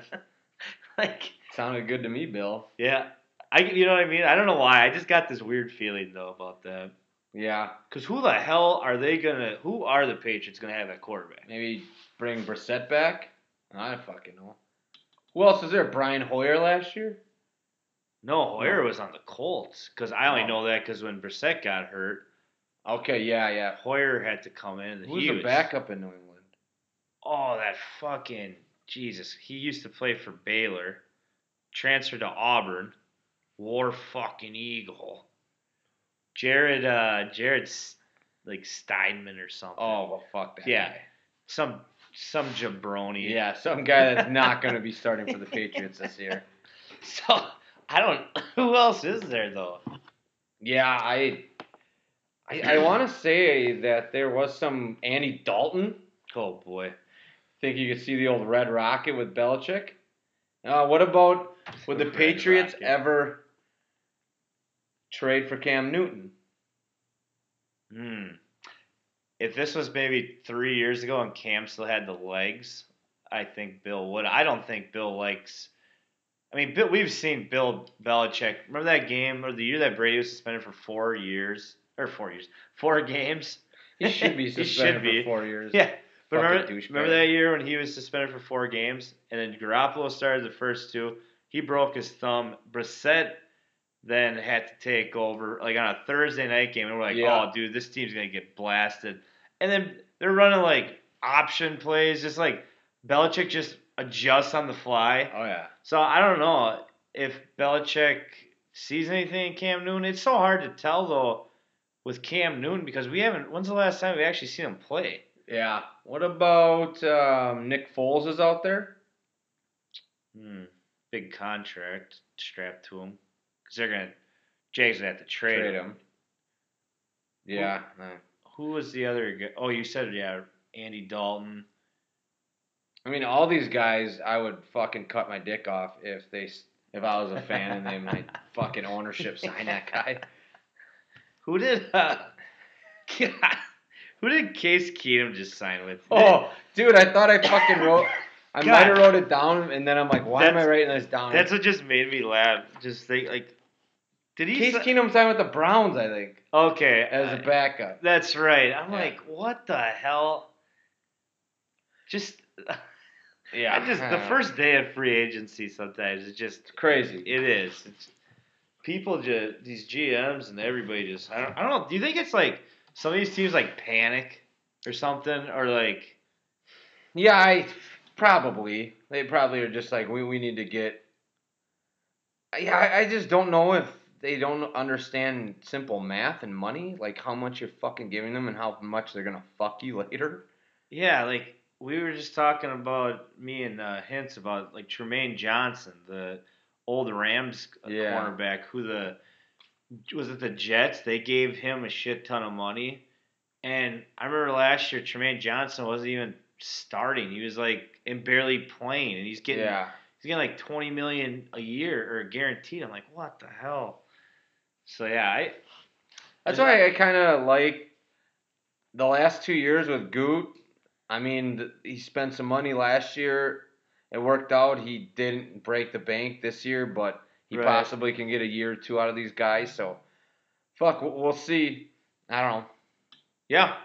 That's, 0.96 1.08
like, 1.10 1.32
sounded 1.54 1.88
good 1.88 2.02
to 2.02 2.08
me, 2.08 2.26
Bill. 2.26 2.68
yeah, 2.78 3.08
I 3.52 3.60
you 3.62 3.86
know 3.86 3.92
what 3.92 4.02
I 4.04 4.06
mean. 4.08 4.22
I 4.22 4.34
don't 4.34 4.46
know 4.46 4.56
why. 4.58 4.86
I 4.86 4.90
just 4.90 5.08
got 5.08 5.28
this 5.28 5.42
weird 5.42 5.72
feeling 5.72 6.12
though 6.14 6.28
about 6.30 6.62
that. 6.64 6.90
Yeah. 7.32 7.70
Cause 7.90 8.04
who 8.04 8.20
the 8.22 8.32
hell 8.32 8.80
are 8.84 8.96
they 8.96 9.16
gonna? 9.18 9.56
Who 9.62 9.84
are 9.84 10.06
the 10.06 10.14
Patriots 10.16 10.58
gonna 10.58 10.74
have 10.74 10.90
at 10.90 11.00
quarterback? 11.00 11.48
Maybe 11.48 11.84
bring 12.18 12.44
Brissett 12.44 12.88
back? 12.88 13.28
I 13.74 13.90
don't 13.92 14.04
fucking 14.04 14.34
know. 14.36 14.56
Who 15.34 15.44
else 15.44 15.62
was 15.62 15.70
there? 15.70 15.84
Brian 15.84 16.22
Hoyer 16.22 16.58
last 16.58 16.96
year? 16.96 17.18
No, 18.22 18.44
Hoyer 18.56 18.82
was 18.82 18.98
on 19.00 19.12
the 19.12 19.20
Colts. 19.26 19.90
Cause 19.96 20.10
I 20.12 20.26
only 20.28 20.42
Oh. 20.42 20.46
know 20.48 20.64
that 20.66 20.80
because 20.84 21.02
when 21.02 21.20
Brissett 21.20 21.62
got 21.62 21.86
hurt, 21.86 22.26
Okay, 22.86 23.22
yeah, 23.22 23.50
yeah. 23.50 23.76
Hoyer 23.76 24.20
had 24.22 24.42
to 24.44 24.50
come 24.50 24.80
in. 24.80 24.90
and 25.02 25.06
Who's 25.06 25.26
the 25.28 25.42
backup 25.42 25.90
in 25.90 26.00
New 26.00 26.06
England? 26.12 26.40
Oh, 27.22 27.56
that 27.58 27.76
fucking 28.00 28.56
Jesus! 28.90 29.34
He 29.40 29.54
used 29.54 29.82
to 29.84 29.88
play 29.88 30.14
for 30.14 30.32
Baylor, 30.32 30.98
transferred 31.72 32.20
to 32.20 32.26
Auburn, 32.26 32.92
war 33.56 33.92
fucking 34.12 34.54
Eagle. 34.54 35.26
Jared, 36.34 36.84
uh, 36.84 37.30
Jared's 37.32 37.96
like 38.44 38.64
Steinman 38.64 39.38
or 39.38 39.48
something. 39.48 39.78
Oh, 39.78 40.08
well, 40.10 40.24
fuck 40.32 40.56
that. 40.56 40.66
Yeah. 40.66 40.88
guy. 40.88 40.96
some 41.46 41.80
some 42.12 42.46
jabroni. 42.54 43.30
Yeah, 43.30 43.54
some 43.54 43.84
guy 43.84 44.14
that's 44.14 44.30
not 44.30 44.60
going 44.62 44.74
to 44.74 44.80
be 44.80 44.92
starting 44.92 45.32
for 45.32 45.38
the 45.38 45.46
Patriots 45.46 45.98
this 45.98 46.18
year. 46.18 46.42
So 47.02 47.46
I 47.88 48.00
don't. 48.00 48.20
Who 48.56 48.76
else 48.76 49.04
is 49.04 49.22
there 49.22 49.54
though? 49.54 49.78
Yeah, 50.60 50.86
I. 50.86 51.44
I, 52.46 52.60
I 52.74 52.78
want 52.78 53.08
to 53.08 53.14
say 53.20 53.80
that 53.80 54.12
there 54.12 54.28
was 54.28 54.58
some 54.58 54.98
Andy 55.02 55.40
Dalton. 55.42 55.94
Oh 56.36 56.60
boy. 56.62 56.92
Think 57.60 57.76
you 57.76 57.94
could 57.94 58.02
see 58.02 58.16
the 58.16 58.28
old 58.28 58.46
Red 58.46 58.70
Rocket 58.70 59.12
with 59.12 59.34
Belichick. 59.34 59.90
Uh, 60.64 60.86
what 60.86 61.02
about 61.02 61.56
would 61.86 61.98
the 61.98 62.06
Red 62.06 62.14
Patriots 62.14 62.74
Rocket. 62.74 62.86
ever 62.86 63.44
trade 65.12 65.48
for 65.48 65.56
Cam 65.56 65.92
Newton? 65.92 66.30
Hmm. 67.92 68.26
If 69.38 69.54
this 69.54 69.74
was 69.74 69.92
maybe 69.92 70.38
three 70.46 70.76
years 70.76 71.02
ago 71.02 71.20
and 71.20 71.34
Cam 71.34 71.66
still 71.66 71.86
had 71.86 72.06
the 72.06 72.12
legs, 72.12 72.84
I 73.32 73.44
think 73.44 73.82
Bill 73.82 74.12
would. 74.12 74.26
I 74.26 74.42
don't 74.42 74.66
think 74.66 74.92
Bill 74.92 75.16
likes. 75.16 75.68
I 76.52 76.56
mean, 76.56 76.74
Bill, 76.74 76.88
we've 76.90 77.12
seen 77.12 77.48
Bill 77.50 77.88
Belichick. 78.02 78.56
Remember 78.68 78.84
that 78.84 79.08
game 79.08 79.44
or 79.44 79.52
the 79.52 79.64
year 79.64 79.78
that 79.80 79.96
Brady 79.96 80.18
was 80.18 80.30
suspended 80.30 80.62
for 80.62 80.72
four 80.72 81.14
years 81.14 81.76
or 81.96 82.06
four 82.06 82.32
years, 82.32 82.48
four 82.76 83.00
games. 83.02 83.58
He 83.98 84.10
should 84.10 84.36
be 84.36 84.50
suspended 84.52 84.94
should 84.94 85.02
be. 85.02 85.22
for 85.22 85.30
four 85.30 85.46
years. 85.46 85.70
Yeah, 85.72 85.90
but 86.30 86.36
remember, 86.36 86.72
remember 86.88 87.10
that 87.10 87.28
year 87.28 87.52
when 87.52 87.66
he 87.66 87.76
was 87.76 87.94
suspended 87.94 88.30
for 88.30 88.38
four 88.38 88.68
games, 88.68 89.14
and 89.30 89.40
then 89.40 89.58
Garoppolo 89.60 90.10
started 90.10 90.44
the 90.44 90.50
first 90.50 90.92
two. 90.92 91.16
He 91.48 91.60
broke 91.60 91.96
his 91.96 92.08
thumb. 92.08 92.56
Brissett 92.70 93.32
then 94.04 94.36
had 94.36 94.68
to 94.68 94.74
take 94.80 95.14
over, 95.16 95.58
like 95.62 95.76
on 95.76 95.86
a 95.86 95.98
Thursday 96.06 96.46
night 96.48 96.72
game, 96.72 96.86
and 96.86 96.96
we're 96.96 97.02
like, 97.02 97.16
Yeah. 97.16 97.48
"Oh, 97.48 97.52
dude, 97.52 97.72
this 97.74 97.88
team's 97.88 98.14
gonna 98.14 98.28
get 98.28 98.56
blasted." 98.56 99.20
And 99.60 99.70
then 99.70 100.00
they're 100.18 100.32
running 100.32 100.62
like 100.62 101.00
option 101.22 101.76
plays, 101.76 102.22
just 102.22 102.38
like 102.38 102.64
Belichick 103.06 103.50
just 103.50 103.76
adjusts 103.98 104.54
on 104.54 104.66
the 104.66 104.72
fly. 104.72 105.30
Oh 105.34 105.44
yeah. 105.44 105.66
So 105.82 106.00
I 106.00 106.20
don't 106.20 106.38
know 106.38 106.84
if 107.14 107.38
Belichick 107.58 108.20
sees 108.72 109.10
anything 109.10 109.52
in 109.52 109.58
Cam 109.58 109.84
Newton. 109.84 110.04
It's 110.04 110.22
so 110.22 110.32
hard 110.34 110.62
to 110.62 110.68
tell 110.70 111.06
though 111.08 111.46
with 112.04 112.22
Cam 112.22 112.60
Newton 112.60 112.84
because 112.84 113.08
we 113.08 113.20
haven't. 113.20 113.50
When's 113.50 113.68
the 113.68 113.74
last 113.74 114.00
time 114.00 114.16
we 114.16 114.24
actually 114.24 114.48
seen 114.48 114.66
him 114.66 114.76
play? 114.76 115.24
Yeah. 115.50 115.80
What 116.04 116.22
about 116.22 117.02
um, 117.04 117.68
Nick 117.68 117.94
Foles 117.94 118.26
is 118.28 118.40
out 118.40 118.62
there? 118.62 118.96
Hmm. 120.38 120.64
Big 121.10 121.32
contract 121.32 122.14
strapped 122.36 122.86
to 122.86 123.00
him 123.00 123.18
because 123.64 123.76
they're 123.76 123.90
gonna. 123.90 124.10
Jags 124.72 124.98
gonna 124.98 125.08
have 125.10 125.18
to 125.18 125.24
trade, 125.24 125.56
Trade 125.58 125.74
him. 125.74 125.84
him. 125.86 125.96
Yeah. 127.44 127.80
uh, 128.00 128.04
Who 128.56 128.66
was 128.70 128.92
the 128.92 129.06
other 129.06 129.32
guy? 129.34 129.48
Oh, 129.56 129.70
you 129.70 129.82
said 129.82 130.14
yeah, 130.14 130.42
Andy 130.74 131.00
Dalton. 131.00 131.64
I 133.04 133.08
mean, 133.10 133.24
all 133.24 133.48
these 133.48 133.66
guys, 133.66 134.20
I 134.24 134.36
would 134.36 134.58
fucking 134.72 135.06
cut 135.06 135.28
my 135.28 135.38
dick 135.40 135.66
off 135.66 135.94
if 136.02 136.30
they, 136.30 136.48
if 136.92 137.02
I 137.02 137.22
was 137.22 137.32
a 137.32 137.40
fan 137.40 137.78
and 137.78 137.86
they 137.86 137.98
my 137.98 138.24
fucking 138.54 138.84
ownership 138.84 139.38
sign 139.38 139.66
that 139.66 139.90
guy. 139.90 140.20
Who 141.46 141.58
did? 141.58 141.86
Uh, 141.92 142.16
God, 143.18 143.56
who 144.20 144.28
did 144.28 144.54
Case 144.54 144.90
Keenum 144.90 145.34
just 145.34 145.56
sign 145.56 145.84
with? 145.86 146.00
Oh, 146.10 146.50
dude, 146.74 146.94
I 146.96 147.12
thought 147.12 147.30
I 147.30 147.40
fucking 147.40 147.80
wrote. 147.84 148.06
I 148.54 148.62
God. 148.62 148.70
might 148.72 148.86
have 148.88 148.96
wrote 148.98 149.14
it 149.14 149.28
down, 149.28 149.70
and 149.70 149.86
then 149.86 149.96
I'm 149.96 150.08
like, 150.08 150.26
why 150.26 150.46
am 150.46 150.56
I 150.56 150.66
writing 150.66 150.88
this 150.88 151.06
down? 151.06 151.32
That's 151.32 151.52
what 151.52 151.62
just 151.62 151.84
made 151.84 152.10
me 152.10 152.24
laugh. 152.24 152.64
Just 152.82 153.04
think 153.06 153.28
like, 153.28 153.54
did 154.36 154.48
he? 154.48 154.56
Case 154.56 154.74
si- 154.74 154.80
Keenum 154.80 155.12
signed 155.12 155.28
with 155.28 155.38
the 155.38 155.44
Browns, 155.52 155.96
I 155.96 156.08
think, 156.08 156.42
okay, 156.52 157.06
as 157.10 157.38
a 157.38 157.42
backup. 157.42 158.02
That's 158.02 158.34
right. 158.34 158.72
I'm 158.74 158.90
Yeah. 158.92 158.98
like, 158.98 159.20
what 159.28 159.66
the 159.68 159.78
hell? 159.78 160.50
Just, 162.08 162.34
Yeah, 163.54 163.76
I 163.76 163.84
just 163.86 164.00
the 164.00 164.20
first 164.28 164.56
day 164.56 164.76
of 164.76 164.92
free 164.94 165.12
agency 165.14 165.68
sometimes 165.68 166.26
it's 166.26 166.38
just 166.38 166.74
crazy. 166.76 167.18
it 167.26 167.42
is. 167.42 167.72
It's, 167.86 168.08
people 168.84 169.20
just 169.22 169.62
these 169.64 169.88
GMs 169.88 170.50
and 170.50 170.58
everybody 170.60 171.12
just 171.12 171.30
I 171.30 171.40
don't, 171.42 171.56
I 171.58 171.62
don't 171.62 171.70
know. 171.82 171.88
Do 171.88 171.94
you 171.94 172.00
think 172.00 172.16
it's 172.16 172.32
like 172.34 172.60
some 172.94 173.12
of 173.12 173.18
these 173.18 173.34
teams 173.34 173.52
like 173.54 173.78
panic 173.78 174.42
or 174.86 174.92
something 174.92 175.48
or 175.50 175.66
like 175.66 176.16
Yeah, 177.14 177.36
I 177.38 177.66
probably 178.16 178.96
they 179.10 179.24
probably 179.24 179.60
are 179.60 179.70
just 179.70 179.92
like 179.92 180.08
we 180.08 180.22
we 180.24 180.38
need 180.38 180.56
to 180.56 180.64
get. 180.64 181.02
Yeah, 182.58 182.76
I, 182.76 183.00
I 183.00 183.08
just 183.08 183.28
don't 183.28 183.50
know 183.50 183.74
if 183.74 183.88
they 184.20 184.36
don't 184.38 184.74
understand 184.74 185.54
simple 185.62 186.00
math 186.00 186.42
and 186.42 186.54
money, 186.54 186.96
like 186.98 187.18
how 187.18 187.34
much 187.34 187.60
you're 187.60 187.70
fucking 187.80 188.10
giving 188.10 188.34
them 188.34 188.48
and 188.48 188.56
how 188.56 188.76
much 188.82 189.12
they're 189.12 189.22
gonna 189.22 189.42
fuck 189.58 189.82
you 189.82 189.98
later. 190.10 190.46
yeah 190.90 191.24
like 191.24 191.54
we 191.80 191.98
were 192.02 192.12
just 192.12 192.34
talking 192.34 192.70
about 192.70 193.38
me 193.38 193.62
and 193.62 193.80
uh, 193.80 194.02
Hints 194.02 194.36
about 194.36 194.74
like 194.74 194.88
Trumaine 194.88 195.36
Johnson 195.36 195.92
the 196.08 196.40
old 196.86 197.12
Rams 197.12 197.68
Yeah. 197.86 198.10
cornerback 198.12 198.64
who 198.64 198.82
the 198.82 199.16
was 200.14 200.28
it 200.28 200.40
the 200.40 200.50
Jets 200.50 201.00
they 201.00 201.18
gave 201.18 201.56
him 201.56 201.84
a 201.84 201.88
shit 201.88 202.26
ton 202.26 202.42
of 202.42 202.52
money 202.52 203.04
and 203.62 204.02
I 204.16 204.26
remember 204.26 204.52
last 204.52 204.92
year 204.92 205.00
Trumaine 205.02 205.40
Johnson 205.40 205.86
wasn't 205.86 206.10
even 206.10 206.34
starting 206.58 207.30
he 207.30 207.42
was 207.42 207.56
like 207.56 207.82
and 208.06 208.24
barely 208.24 208.58
playing 208.58 209.16
and 209.16 209.26
he's 209.26 209.40
getting 209.40 209.64
Yeah, 209.64 209.88
he's 210.18 210.28
getting 210.28 210.38
like 210.38 210.58
20 210.58 210.90
million 210.90 211.48
a 211.52 211.60
year 211.60 212.18
or 212.18 212.24
guaranteed 212.24 212.82
I'm 212.82 212.90
like 212.90 213.04
what 213.12 213.40
the 213.40 213.46
hell 213.46 214.02
so 214.84 215.06
yeah 215.06 215.28
I 215.28 215.52
that's 216.44 216.58
why 216.58 216.86
I 216.86 216.90
kind 216.90 217.16
of 217.16 217.46
like 217.46 217.90
the 218.94 219.06
last 219.06 219.42
two 219.42 219.52
years 219.52 219.88
with 219.88 220.10
Gute. 220.10 220.48
I 221.08 221.18
mean, 221.18 221.70
he 221.82 221.98
spent 221.98 222.34
some 222.34 222.46
money 222.46 222.72
last 222.72 223.16
year. 223.16 223.62
It 224.12 224.18
worked 224.18 224.52
out. 224.52 224.80
He 224.80 225.10
didn't 225.14 225.62
break 225.62 225.92
the 225.92 225.98
bank 225.98 226.42
this 226.42 226.64
year, 226.64 226.86
but 226.86 227.20
he 227.50 227.58
Right. 227.58 227.66
possibly 227.66 228.12
can 228.14 228.28
get 228.28 228.40
a 228.40 228.46
year 228.46 228.72
or 228.72 228.76
two 228.76 228.98
out 228.98 229.10
of 229.10 229.16
these 229.16 229.32
guys. 229.32 229.74
So, 229.74 229.98
fuck, 230.76 231.02
we'll- 231.02 231.32
see. 231.32 231.90
I 232.30 232.40
don't 232.40 232.60
know. 232.62 232.70
Yeah, 233.48 233.76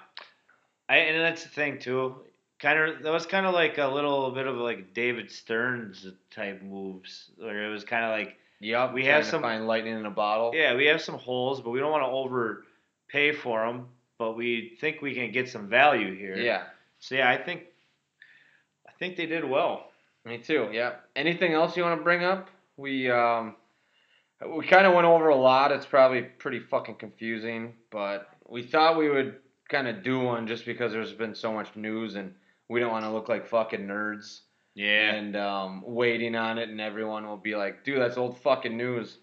I 0.87 0.97
and 0.97 1.19
that's 1.21 1.43
the 1.43 1.49
thing 1.49 1.79
too. 1.79 2.23
Kind 2.59 2.77
of 2.79 3.01
that 3.03 3.11
was 3.11 3.25
kind 3.25 3.45
of 3.45 3.53
like 3.53 3.77
a 3.79 3.87
little 3.87 4.31
bit 4.31 4.45
of 4.47 4.55
like 4.57 4.93
David 4.93 5.29
Stearns 5.31 6.07
type 6.31 6.61
moves, 6.61 7.31
where 7.37 7.65
it 7.65 7.69
was 7.69 7.83
kind 7.83 8.05
of 8.05 8.11
like, 8.11 8.37
Yep, 8.61 8.93
We 8.93 9.05
have 9.05 9.25
some- 9.25 9.41
find 9.41 9.67
lightning 9.67 9.95
in 9.99 10.05
a 10.05 10.11
bottle. 10.11 10.51
yeah, 10.55 10.75
we 10.75 10.85
have 10.85 11.01
some 11.01 11.17
holes, 11.17 11.59
but 11.61 11.71
we 11.71 11.79
don't 11.79 11.91
want 11.91 12.03
to 12.03 12.07
overpay 12.09 13.33
for 13.33 13.65
them, 13.65 13.89
but 14.17 14.33
we 14.37 14.75
think 14.79 15.01
we 15.01 15.13
can 15.13 15.31
get 15.31 15.49
some 15.49 15.67
value 15.67 16.13
here. 16.15 16.37
yeah, 16.37 16.63
So 16.99 17.15
yeah, 17.15 17.29
I 17.29 17.37
think, 17.37 17.63
I 18.87 18.91
think 18.93 19.17
they 19.17 19.25
did 19.25 19.43
well. 19.43 19.91
me 20.23 20.37
too. 20.37 20.69
Yeah. 20.71 20.95
Anything 21.15 21.51
else 21.53 21.75
you 21.75 21.83
want 21.83 21.99
to 21.99 22.03
bring 22.03 22.23
up? 22.23 22.49
We 22.77 23.09
um, 23.09 23.55
we 24.55 24.65
kind 24.67 24.85
of 24.85 24.93
went 24.93 25.07
over 25.07 25.29
a 25.29 25.35
lot. 25.35 25.71
It's 25.71 25.85
probably 25.85 26.21
pretty 26.23 26.59
fucking 26.59 26.95
confusing, 26.95 27.73
but 27.91 28.27
we 28.47 28.63
thought 28.63 28.97
we 28.97 29.09
would 29.09 29.37
kind 29.69 29.87
of 29.87 30.03
do 30.03 30.19
one 30.19 30.45
just 30.47 30.65
because 30.65 30.91
there's 30.91 31.13
been 31.13 31.33
so 31.35 31.51
much 31.53 31.75
news 31.75 32.15
and 32.15 32.33
we 32.69 32.79
don't 32.79 32.91
want 32.91 33.05
to 33.05 33.11
look 33.11 33.29
like 33.29 33.47
fucking 33.47 33.87
nerds 33.87 34.41
Yeah. 34.75 35.13
and 35.15 35.35
um, 35.35 35.83
waiting 35.85 36.35
on 36.35 36.57
it, 36.57 36.69
and 36.69 36.79
everyone 36.81 37.25
will 37.27 37.37
be 37.37 37.55
like, 37.55 37.83
"Dude, 37.83 37.99
that's 38.01 38.17
old 38.17 38.37
fucking 38.41 38.75
news." 38.75 39.17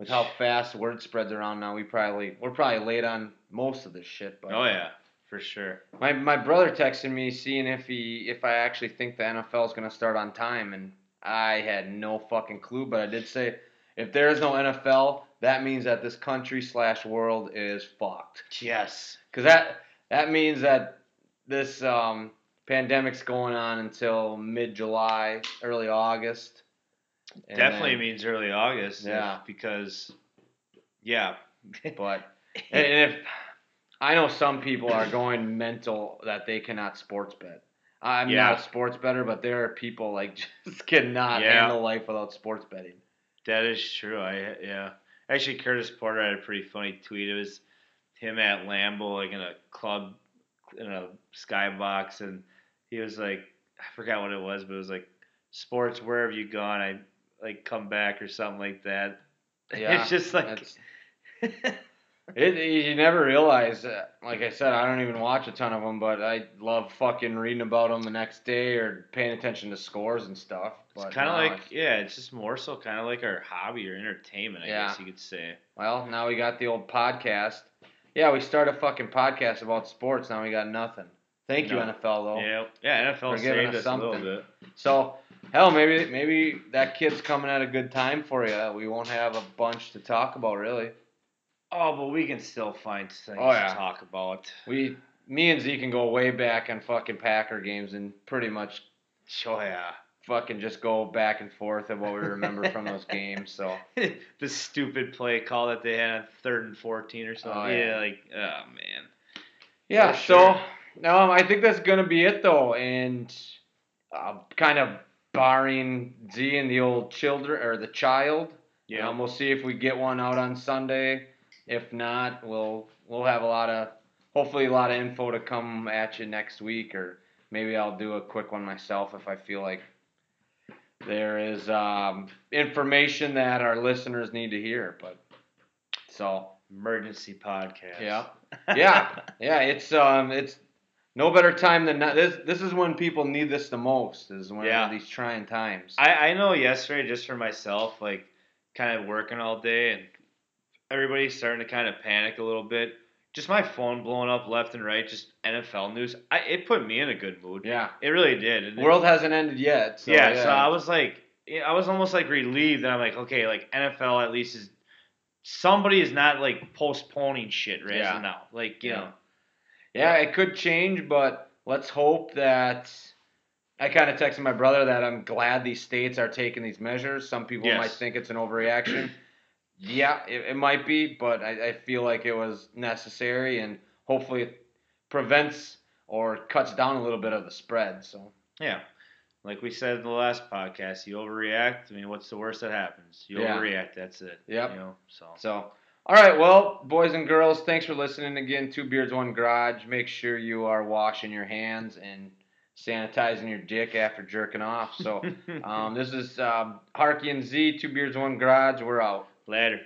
With 0.00 0.08
how 0.08 0.24
fast 0.38 0.74
word 0.74 1.00
spreads 1.02 1.30
around 1.32 1.60
now, 1.60 1.74
we 1.74 1.82
probably 1.84 2.36
we're 2.40 2.50
probably 2.50 2.84
late 2.84 3.04
on 3.04 3.32
most 3.50 3.86
of 3.86 3.92
this 3.92 4.06
shit. 4.06 4.40
But 4.40 4.52
oh 4.52 4.64
yeah, 4.64 4.88
for 5.28 5.38
sure. 5.38 5.82
My 6.00 6.12
my 6.12 6.36
brother 6.36 6.70
texted 6.70 7.10
me 7.12 7.30
seeing 7.30 7.66
if 7.66 7.86
he 7.86 8.26
if 8.28 8.44
I 8.44 8.54
actually 8.54 8.88
think 8.88 9.16
the 9.18 9.24
NFL 9.24 9.66
is 9.66 9.72
gonna 9.74 9.90
start 9.90 10.16
on 10.16 10.32
time, 10.32 10.72
and 10.74 10.90
I 11.24 11.60
had 11.60 11.90
no 11.92 12.18
fucking 12.18 12.60
clue. 12.60 12.86
But 12.86 13.00
I 13.00 13.06
did 13.06 13.26
say 13.26 13.56
if 13.96 14.12
there 14.12 14.28
is 14.28 14.40
no 14.40 14.52
NFL, 14.52 15.22
that 15.40 15.62
means 15.62 15.84
that 15.84 16.02
this 16.02 16.16
country 16.16 16.60
slash 16.62 17.04
world 17.04 17.50
is 17.54 17.84
fucked. 17.98 18.42
Yes. 18.60 19.18
Cause 19.32 19.44
that 19.44 19.78
that 20.10 20.30
means 20.30 20.60
that 20.60 20.98
this 21.46 21.82
um, 21.82 22.30
pandemic's 22.66 23.22
going 23.22 23.54
on 23.54 23.78
until 23.80 24.36
mid 24.36 24.74
July, 24.74 25.40
early 25.62 25.88
August. 25.88 26.62
Definitely 27.48 27.90
then- 27.90 27.98
means 28.00 28.24
early 28.24 28.50
August. 28.52 29.00
if- 29.02 29.06
Yeah. 29.08 29.38
because, 29.46 30.12
yeah. 31.02 31.36
But 31.96 32.24
and 32.70 33.12
if 33.12 33.16
I 34.00 34.14
know 34.14 34.28
some 34.28 34.60
people 34.60 34.92
are 34.92 35.08
going 35.08 35.56
mental 35.56 36.20
that 36.24 36.46
they 36.46 36.60
cannot 36.60 36.98
sports 36.98 37.34
bet. 37.34 37.62
I'm 38.04 38.28
Yeah. 38.28 38.50
not 38.50 38.60
a 38.60 38.62
sports 38.62 38.96
better, 38.98 39.24
but 39.24 39.42
there 39.42 39.64
are 39.64 39.70
people 39.70 40.12
like 40.12 40.36
just 40.64 40.86
cannot 40.86 41.40
Yeah. 41.42 41.62
handle 41.62 41.80
life 41.82 42.06
without 42.06 42.32
sports 42.32 42.64
betting. 42.70 42.94
That 43.46 43.64
is 43.64 43.92
true. 43.92 44.20
I 44.20 44.56
yeah. 44.62 44.90
Actually, 45.28 45.56
Curtis 45.58 45.90
Porter 45.90 46.22
had 46.22 46.34
a 46.34 46.42
pretty 46.42 46.62
funny 46.64 47.00
tweet. 47.02 47.28
It 47.30 47.34
was 47.34 47.60
him 48.14 48.38
at 48.38 48.66
Lambeau, 48.66 49.16
like 49.24 49.32
in 49.32 49.40
a 49.40 49.54
club, 49.70 50.14
in 50.78 50.90
a 50.92 51.08
skybox, 51.34 52.20
and 52.20 52.42
he 52.90 52.98
was 53.00 53.18
like, 53.18 53.40
I 53.80 53.84
forgot 53.96 54.20
what 54.22 54.32
it 54.32 54.40
was, 54.40 54.64
but 54.64 54.74
it 54.74 54.78
was 54.78 54.90
like, 54.90 55.08
"Sports, 55.50 56.02
where 56.02 56.26
have 56.26 56.36
you 56.36 56.46
gone? 56.48 56.80
I 56.82 57.00
like 57.42 57.64
come 57.64 57.88
back 57.88 58.20
or 58.22 58.28
something 58.28 58.58
like 58.60 58.84
that." 58.84 59.20
Yeah, 59.74 60.00
it's 60.02 60.10
just 60.10 60.34
like, 60.34 60.62
it, 62.34 62.86
you 62.86 62.94
never 62.94 63.24
realize. 63.24 63.84
Like 64.24 64.40
I 64.42 64.50
said, 64.50 64.72
I 64.72 64.86
don't 64.86 65.02
even 65.02 65.20
watch 65.20 65.46
a 65.46 65.52
ton 65.52 65.72
of 65.72 65.82
them, 65.82 66.00
but 66.00 66.22
I 66.22 66.44
love 66.60 66.90
fucking 66.98 67.36
reading 67.36 67.60
about 67.60 67.90
them 67.90 68.02
the 68.02 68.10
next 68.10 68.44
day 68.44 68.76
or 68.76 69.06
paying 69.12 69.32
attention 69.32 69.70
to 69.70 69.76
scores 69.76 70.26
and 70.26 70.36
stuff. 70.36 70.72
But 70.94 71.06
it's 71.08 71.14
kind 71.16 71.28
of 71.28 71.36
like 71.36 71.70
yeah, 71.70 71.96
it's 71.96 72.14
just 72.14 72.32
more 72.32 72.56
so 72.56 72.76
kind 72.76 72.98
of 72.98 73.06
like 73.06 73.22
our 73.22 73.42
hobby 73.48 73.88
or 73.88 73.96
entertainment, 73.96 74.64
I 74.64 74.68
Yeah. 74.68 74.88
guess 74.88 74.98
you 74.98 75.04
could 75.04 75.18
say. 75.18 75.56
Well, 75.76 76.06
now 76.06 76.26
we 76.28 76.36
got 76.36 76.58
the 76.58 76.66
old 76.68 76.88
podcast. 76.88 77.60
Yeah, 78.14 78.32
we 78.32 78.40
start 78.40 78.68
a 78.68 78.72
fucking 78.72 79.08
podcast 79.08 79.62
about 79.62 79.88
sports. 79.88 80.30
Now 80.30 80.42
we 80.42 80.50
got 80.50 80.68
nothing. 80.68 81.06
Thank 81.48 81.68
you, 81.70 81.76
NFL 81.76 82.00
though. 82.24 82.40
Yeah, 82.40 82.64
yeah. 82.82 83.12
NFL 83.12 83.36
For 83.36 83.42
giving 83.42 83.66
us 83.66 83.74
us 83.74 83.86
a 83.86 83.96
little 83.96 84.12
something. 84.14 84.38
So 84.76 85.16
hell, 85.52 85.70
maybe 85.70 86.10
maybe 86.10 86.62
that 86.72 86.96
kid's 86.96 87.20
coming 87.20 87.50
at 87.50 87.60
a 87.60 87.66
good 87.66 87.90
time 87.92 88.22
for 88.24 88.46
you. 88.46 88.72
We 88.74 88.88
won't 88.88 89.08
have 89.08 89.36
a 89.36 89.42
bunch 89.58 89.92
to 89.92 89.98
talk 89.98 90.36
about 90.36 90.54
really. 90.56 90.90
Oh, 91.76 91.96
but 91.96 92.06
we 92.08 92.26
can 92.26 92.38
still 92.38 92.72
find 92.72 93.10
things 93.10 93.38
Oh, 93.40 93.50
yeah. 93.50 93.68
to 93.68 93.74
talk 93.74 94.02
about. 94.02 94.50
We, 94.66 94.96
me 95.26 95.50
and 95.50 95.60
Z 95.60 95.76
can 95.78 95.90
go 95.90 96.08
way 96.10 96.30
back 96.30 96.70
on 96.70 96.80
fucking 96.80 97.16
Packer 97.16 97.60
games 97.60 97.94
and 97.94 98.12
pretty 98.26 98.48
much 98.48 98.84
Oh 99.46 99.58
yeah. 99.60 99.90
fucking 100.26 100.60
just 100.60 100.80
go 100.80 101.04
back 101.06 101.40
and 101.40 101.50
forth 101.52 101.90
of 101.90 101.98
what 101.98 102.12
we 102.12 102.20
remember 102.20 102.70
from 102.70 102.84
those 102.84 103.04
games. 103.10 103.50
So 103.50 103.74
the 103.96 104.48
stupid 104.48 105.14
play 105.14 105.40
call 105.40 105.68
that 105.68 105.82
they 105.82 105.96
had 105.96 106.10
on 106.12 106.24
third 106.42 106.66
and 106.66 106.76
fourteen 106.78 107.26
or 107.26 107.34
something. 107.34 107.60
Oh, 107.60 107.66
yeah. 107.66 107.86
yeah. 107.90 107.96
like 107.96 108.18
oh 108.34 108.38
man. 108.68 109.04
yeah, 109.88 110.12
For 110.12 110.18
so 110.18 110.54
sure. 111.02 111.10
um, 111.10 111.30
I 111.30 111.42
think 111.42 111.62
that's 111.62 111.80
gonna 111.80 112.06
be 112.06 112.24
it 112.24 112.42
though, 112.42 112.74
and 112.74 113.34
uh, 114.14 114.34
kind 114.56 114.78
of 114.78 114.90
barring 115.32 116.14
Z 116.32 116.56
and 116.58 116.70
the 116.70 116.80
old 116.80 117.10
children 117.10 117.60
or 117.62 117.76
the 117.78 117.88
child. 117.88 118.52
Yeah. 118.86 119.08
Um, 119.08 119.18
we'll 119.18 119.26
see 119.28 119.50
if 119.50 119.64
we 119.64 119.74
get 119.74 119.96
one 119.96 120.20
out 120.20 120.36
on 120.38 120.54
Sunday. 120.54 121.28
If 121.66 121.92
not, 121.92 122.46
we'll 122.46 122.88
we'll 123.06 123.24
have 123.24 123.42
a 123.42 123.46
lot 123.46 123.70
of 123.70 123.88
hopefully 124.34 124.66
a 124.66 124.70
lot 124.72 124.90
of 124.90 124.96
info 124.96 125.30
to 125.30 125.40
come 125.40 125.88
at 125.88 126.18
you 126.18 126.26
next 126.26 126.60
week, 126.60 126.94
or 126.94 127.20
maybe 127.50 127.76
I'll 127.76 127.96
do 127.96 128.14
a 128.14 128.20
quick 128.20 128.52
one 128.52 128.64
myself 128.64 129.14
if 129.14 129.28
I 129.28 129.36
feel 129.36 129.62
like 129.62 129.80
there 131.06 131.38
is 131.38 131.68
um, 131.68 132.28
information 132.52 133.34
that 133.34 133.60
our 133.60 133.76
listeners 133.82 134.32
need 134.32 134.50
to 134.50 134.60
hear. 134.60 134.96
But 135.00 135.18
so 136.08 136.48
Emergency 136.70 137.34
podcast. 137.34 138.00
yeah, 138.00 138.26
yeah, 138.74 139.20
yeah. 139.40 139.60
It's 139.60 139.92
um, 139.92 140.32
it's 140.32 140.56
no 141.14 141.30
better 141.30 141.52
time 141.52 141.84
than 141.84 141.98
now. 141.98 142.14
This 142.14 142.36
this 142.46 142.60
is 142.62 142.72
when 142.74 142.94
people 142.94 143.24
need 143.24 143.50
this 143.50 143.68
the 143.68 143.76
most. 143.78 144.30
Is 144.30 144.52
when 144.52 144.66
Yeah. 144.66 144.90
these 144.90 145.06
trying 145.08 145.46
times. 145.46 145.94
I, 145.98 146.12
I 146.30 146.34
know 146.34 146.52
yesterday 146.54 147.06
just 147.08 147.26
for 147.26 147.36
myself, 147.36 148.00
like 148.00 148.26
kind 148.74 148.98
of 148.98 149.06
working 149.06 149.38
all 149.38 149.60
day 149.60 149.92
and 149.92 150.02
everybody's 150.94 151.36
starting 151.36 151.58
to 151.60 151.70
kind 151.70 151.88
of 151.88 151.96
panic 152.02 152.38
a 152.38 152.42
little 152.42 152.62
bit. 152.64 152.94
Just 153.34 153.48
my 153.48 153.62
phone 153.62 154.04
blowing 154.04 154.30
up 154.30 154.46
left 154.48 154.74
and 154.74 154.84
right, 154.84 155.06
just 155.08 155.32
NFL 155.44 155.92
news. 155.92 156.14
I, 156.30 156.38
it 156.38 156.66
put 156.68 156.86
me 156.86 157.00
in 157.00 157.08
a 157.08 157.14
good 157.14 157.42
mood. 157.42 157.62
yeah, 157.64 157.88
It 158.00 158.10
really 158.10 158.36
did. 158.38 158.62
And 158.64 158.78
it- 158.78 158.82
world 158.82 159.04
hasn't 159.04 159.34
ended 159.34 159.58
yet. 159.58 159.98
So, 160.00 160.12
yeah, 160.12 160.40
so 160.42 160.48
I 160.48 160.68
was 160.68 160.86
like, 160.88 161.20
I 161.66 161.72
was 161.72 161.88
almost 161.88 162.14
like 162.14 162.28
relieved 162.28 162.84
that 162.84 162.92
I'm 162.92 163.00
like, 163.00 163.16
okay, 163.16 163.46
like 163.48 163.70
NFL 163.72 164.22
at 164.24 164.30
least 164.32 164.54
is 164.54 164.70
somebody 165.42 166.00
is 166.00 166.12
not 166.12 166.40
like 166.40 166.72
postponing 166.74 167.50
shit 167.50 167.84
right 167.84 167.96
Yeah. 167.98 168.18
now. 168.20 168.42
Like 168.52 168.82
you 168.84 168.90
Yeah. 168.90 168.96
know, 168.96 169.08
Yeah, 169.94 170.14
it 170.14 170.32
could 170.34 170.54
change, 170.56 171.08
but 171.08 171.50
let's 171.66 171.88
hope 171.88 172.34
that. 172.34 172.90
I 173.80 173.88
kind 173.88 174.08
of 174.08 174.16
texted 174.16 174.38
my 174.38 174.52
brother 174.52 174.84
that 174.84 175.02
I'm 175.02 175.24
glad 175.24 175.64
these 175.64 175.80
states 175.82 176.16
are 176.18 176.28
taking 176.28 176.62
these 176.62 176.78
measures. 176.80 177.28
Some 177.28 177.44
people 177.46 177.66
Yes. 177.66 177.78
might 177.78 177.90
think 177.90 178.14
it's 178.14 178.30
an 178.30 178.36
overreaction. 178.36 179.10
Yeah, 179.86 180.20
it, 180.26 180.46
it 180.50 180.56
might 180.56 180.86
be, 180.86 181.16
but 181.18 181.42
I, 181.42 181.68
I 181.68 181.72
feel 181.72 182.02
like 182.02 182.24
it 182.26 182.34
was 182.34 182.68
necessary, 182.74 183.60
and 183.60 183.78
hopefully 184.04 184.42
it 184.42 184.66
prevents 185.10 185.78
or 186.06 186.36
cuts 186.48 186.74
down 186.74 186.96
a 186.96 187.02
little 187.02 187.18
bit 187.20 187.32
of 187.32 187.44
the 187.44 187.50
spread. 187.50 188.04
So 188.04 188.32
yeah. 188.60 188.80
Like 189.44 189.60
we 189.60 189.70
said 189.70 189.98
in 189.98 190.02
the 190.04 190.08
last 190.08 190.50
podcast, 190.50 191.06
you 191.06 191.16
overreact. 191.16 191.90
I 191.90 191.94
mean, 191.94 192.08
what's 192.08 192.30
the 192.30 192.36
worst 192.38 192.62
that 192.62 192.70
happens? 192.70 193.26
You 193.28 193.42
Yeah. 193.42 193.58
overreact. 193.58 193.94
That's 193.94 194.22
it. 194.22 194.40
Yeah. 194.46 194.70
You 194.72 194.78
know, 194.78 194.94
so 195.08 195.26
So, 195.36 195.70
all 196.06 196.16
right, 196.16 196.38
well, 196.38 196.80
boys 196.84 197.12
and 197.12 197.28
girls, 197.28 197.60
thanks 197.62 197.84
for 197.84 197.94
listening 197.94 198.38
again. 198.38 198.70
Two 198.72 198.84
Beards, 198.88 199.12
One 199.12 199.34
Garage. 199.34 199.84
Make 199.86 200.08
sure 200.08 200.38
you 200.38 200.64
are 200.64 200.82
washing 200.82 201.30
your 201.30 201.44
hands 201.44 201.98
and 201.98 202.30
sanitizing 202.74 203.48
your 203.50 203.58
dick 203.58 203.94
after 203.94 204.22
jerking 204.22 204.62
off. 204.62 204.94
So, 204.96 205.22
um, 205.64 205.92
this 205.94 206.12
is 206.14 206.38
um, 206.38 206.80
Harky 206.94 207.30
and 207.30 207.44
Z, 207.44 207.78
Two 207.78 207.90
Beards, 207.92 208.16
One 208.16 208.38
Garage. 208.38 208.80
We're 208.82 209.02
out. 209.02 209.28
Later. 209.46 209.80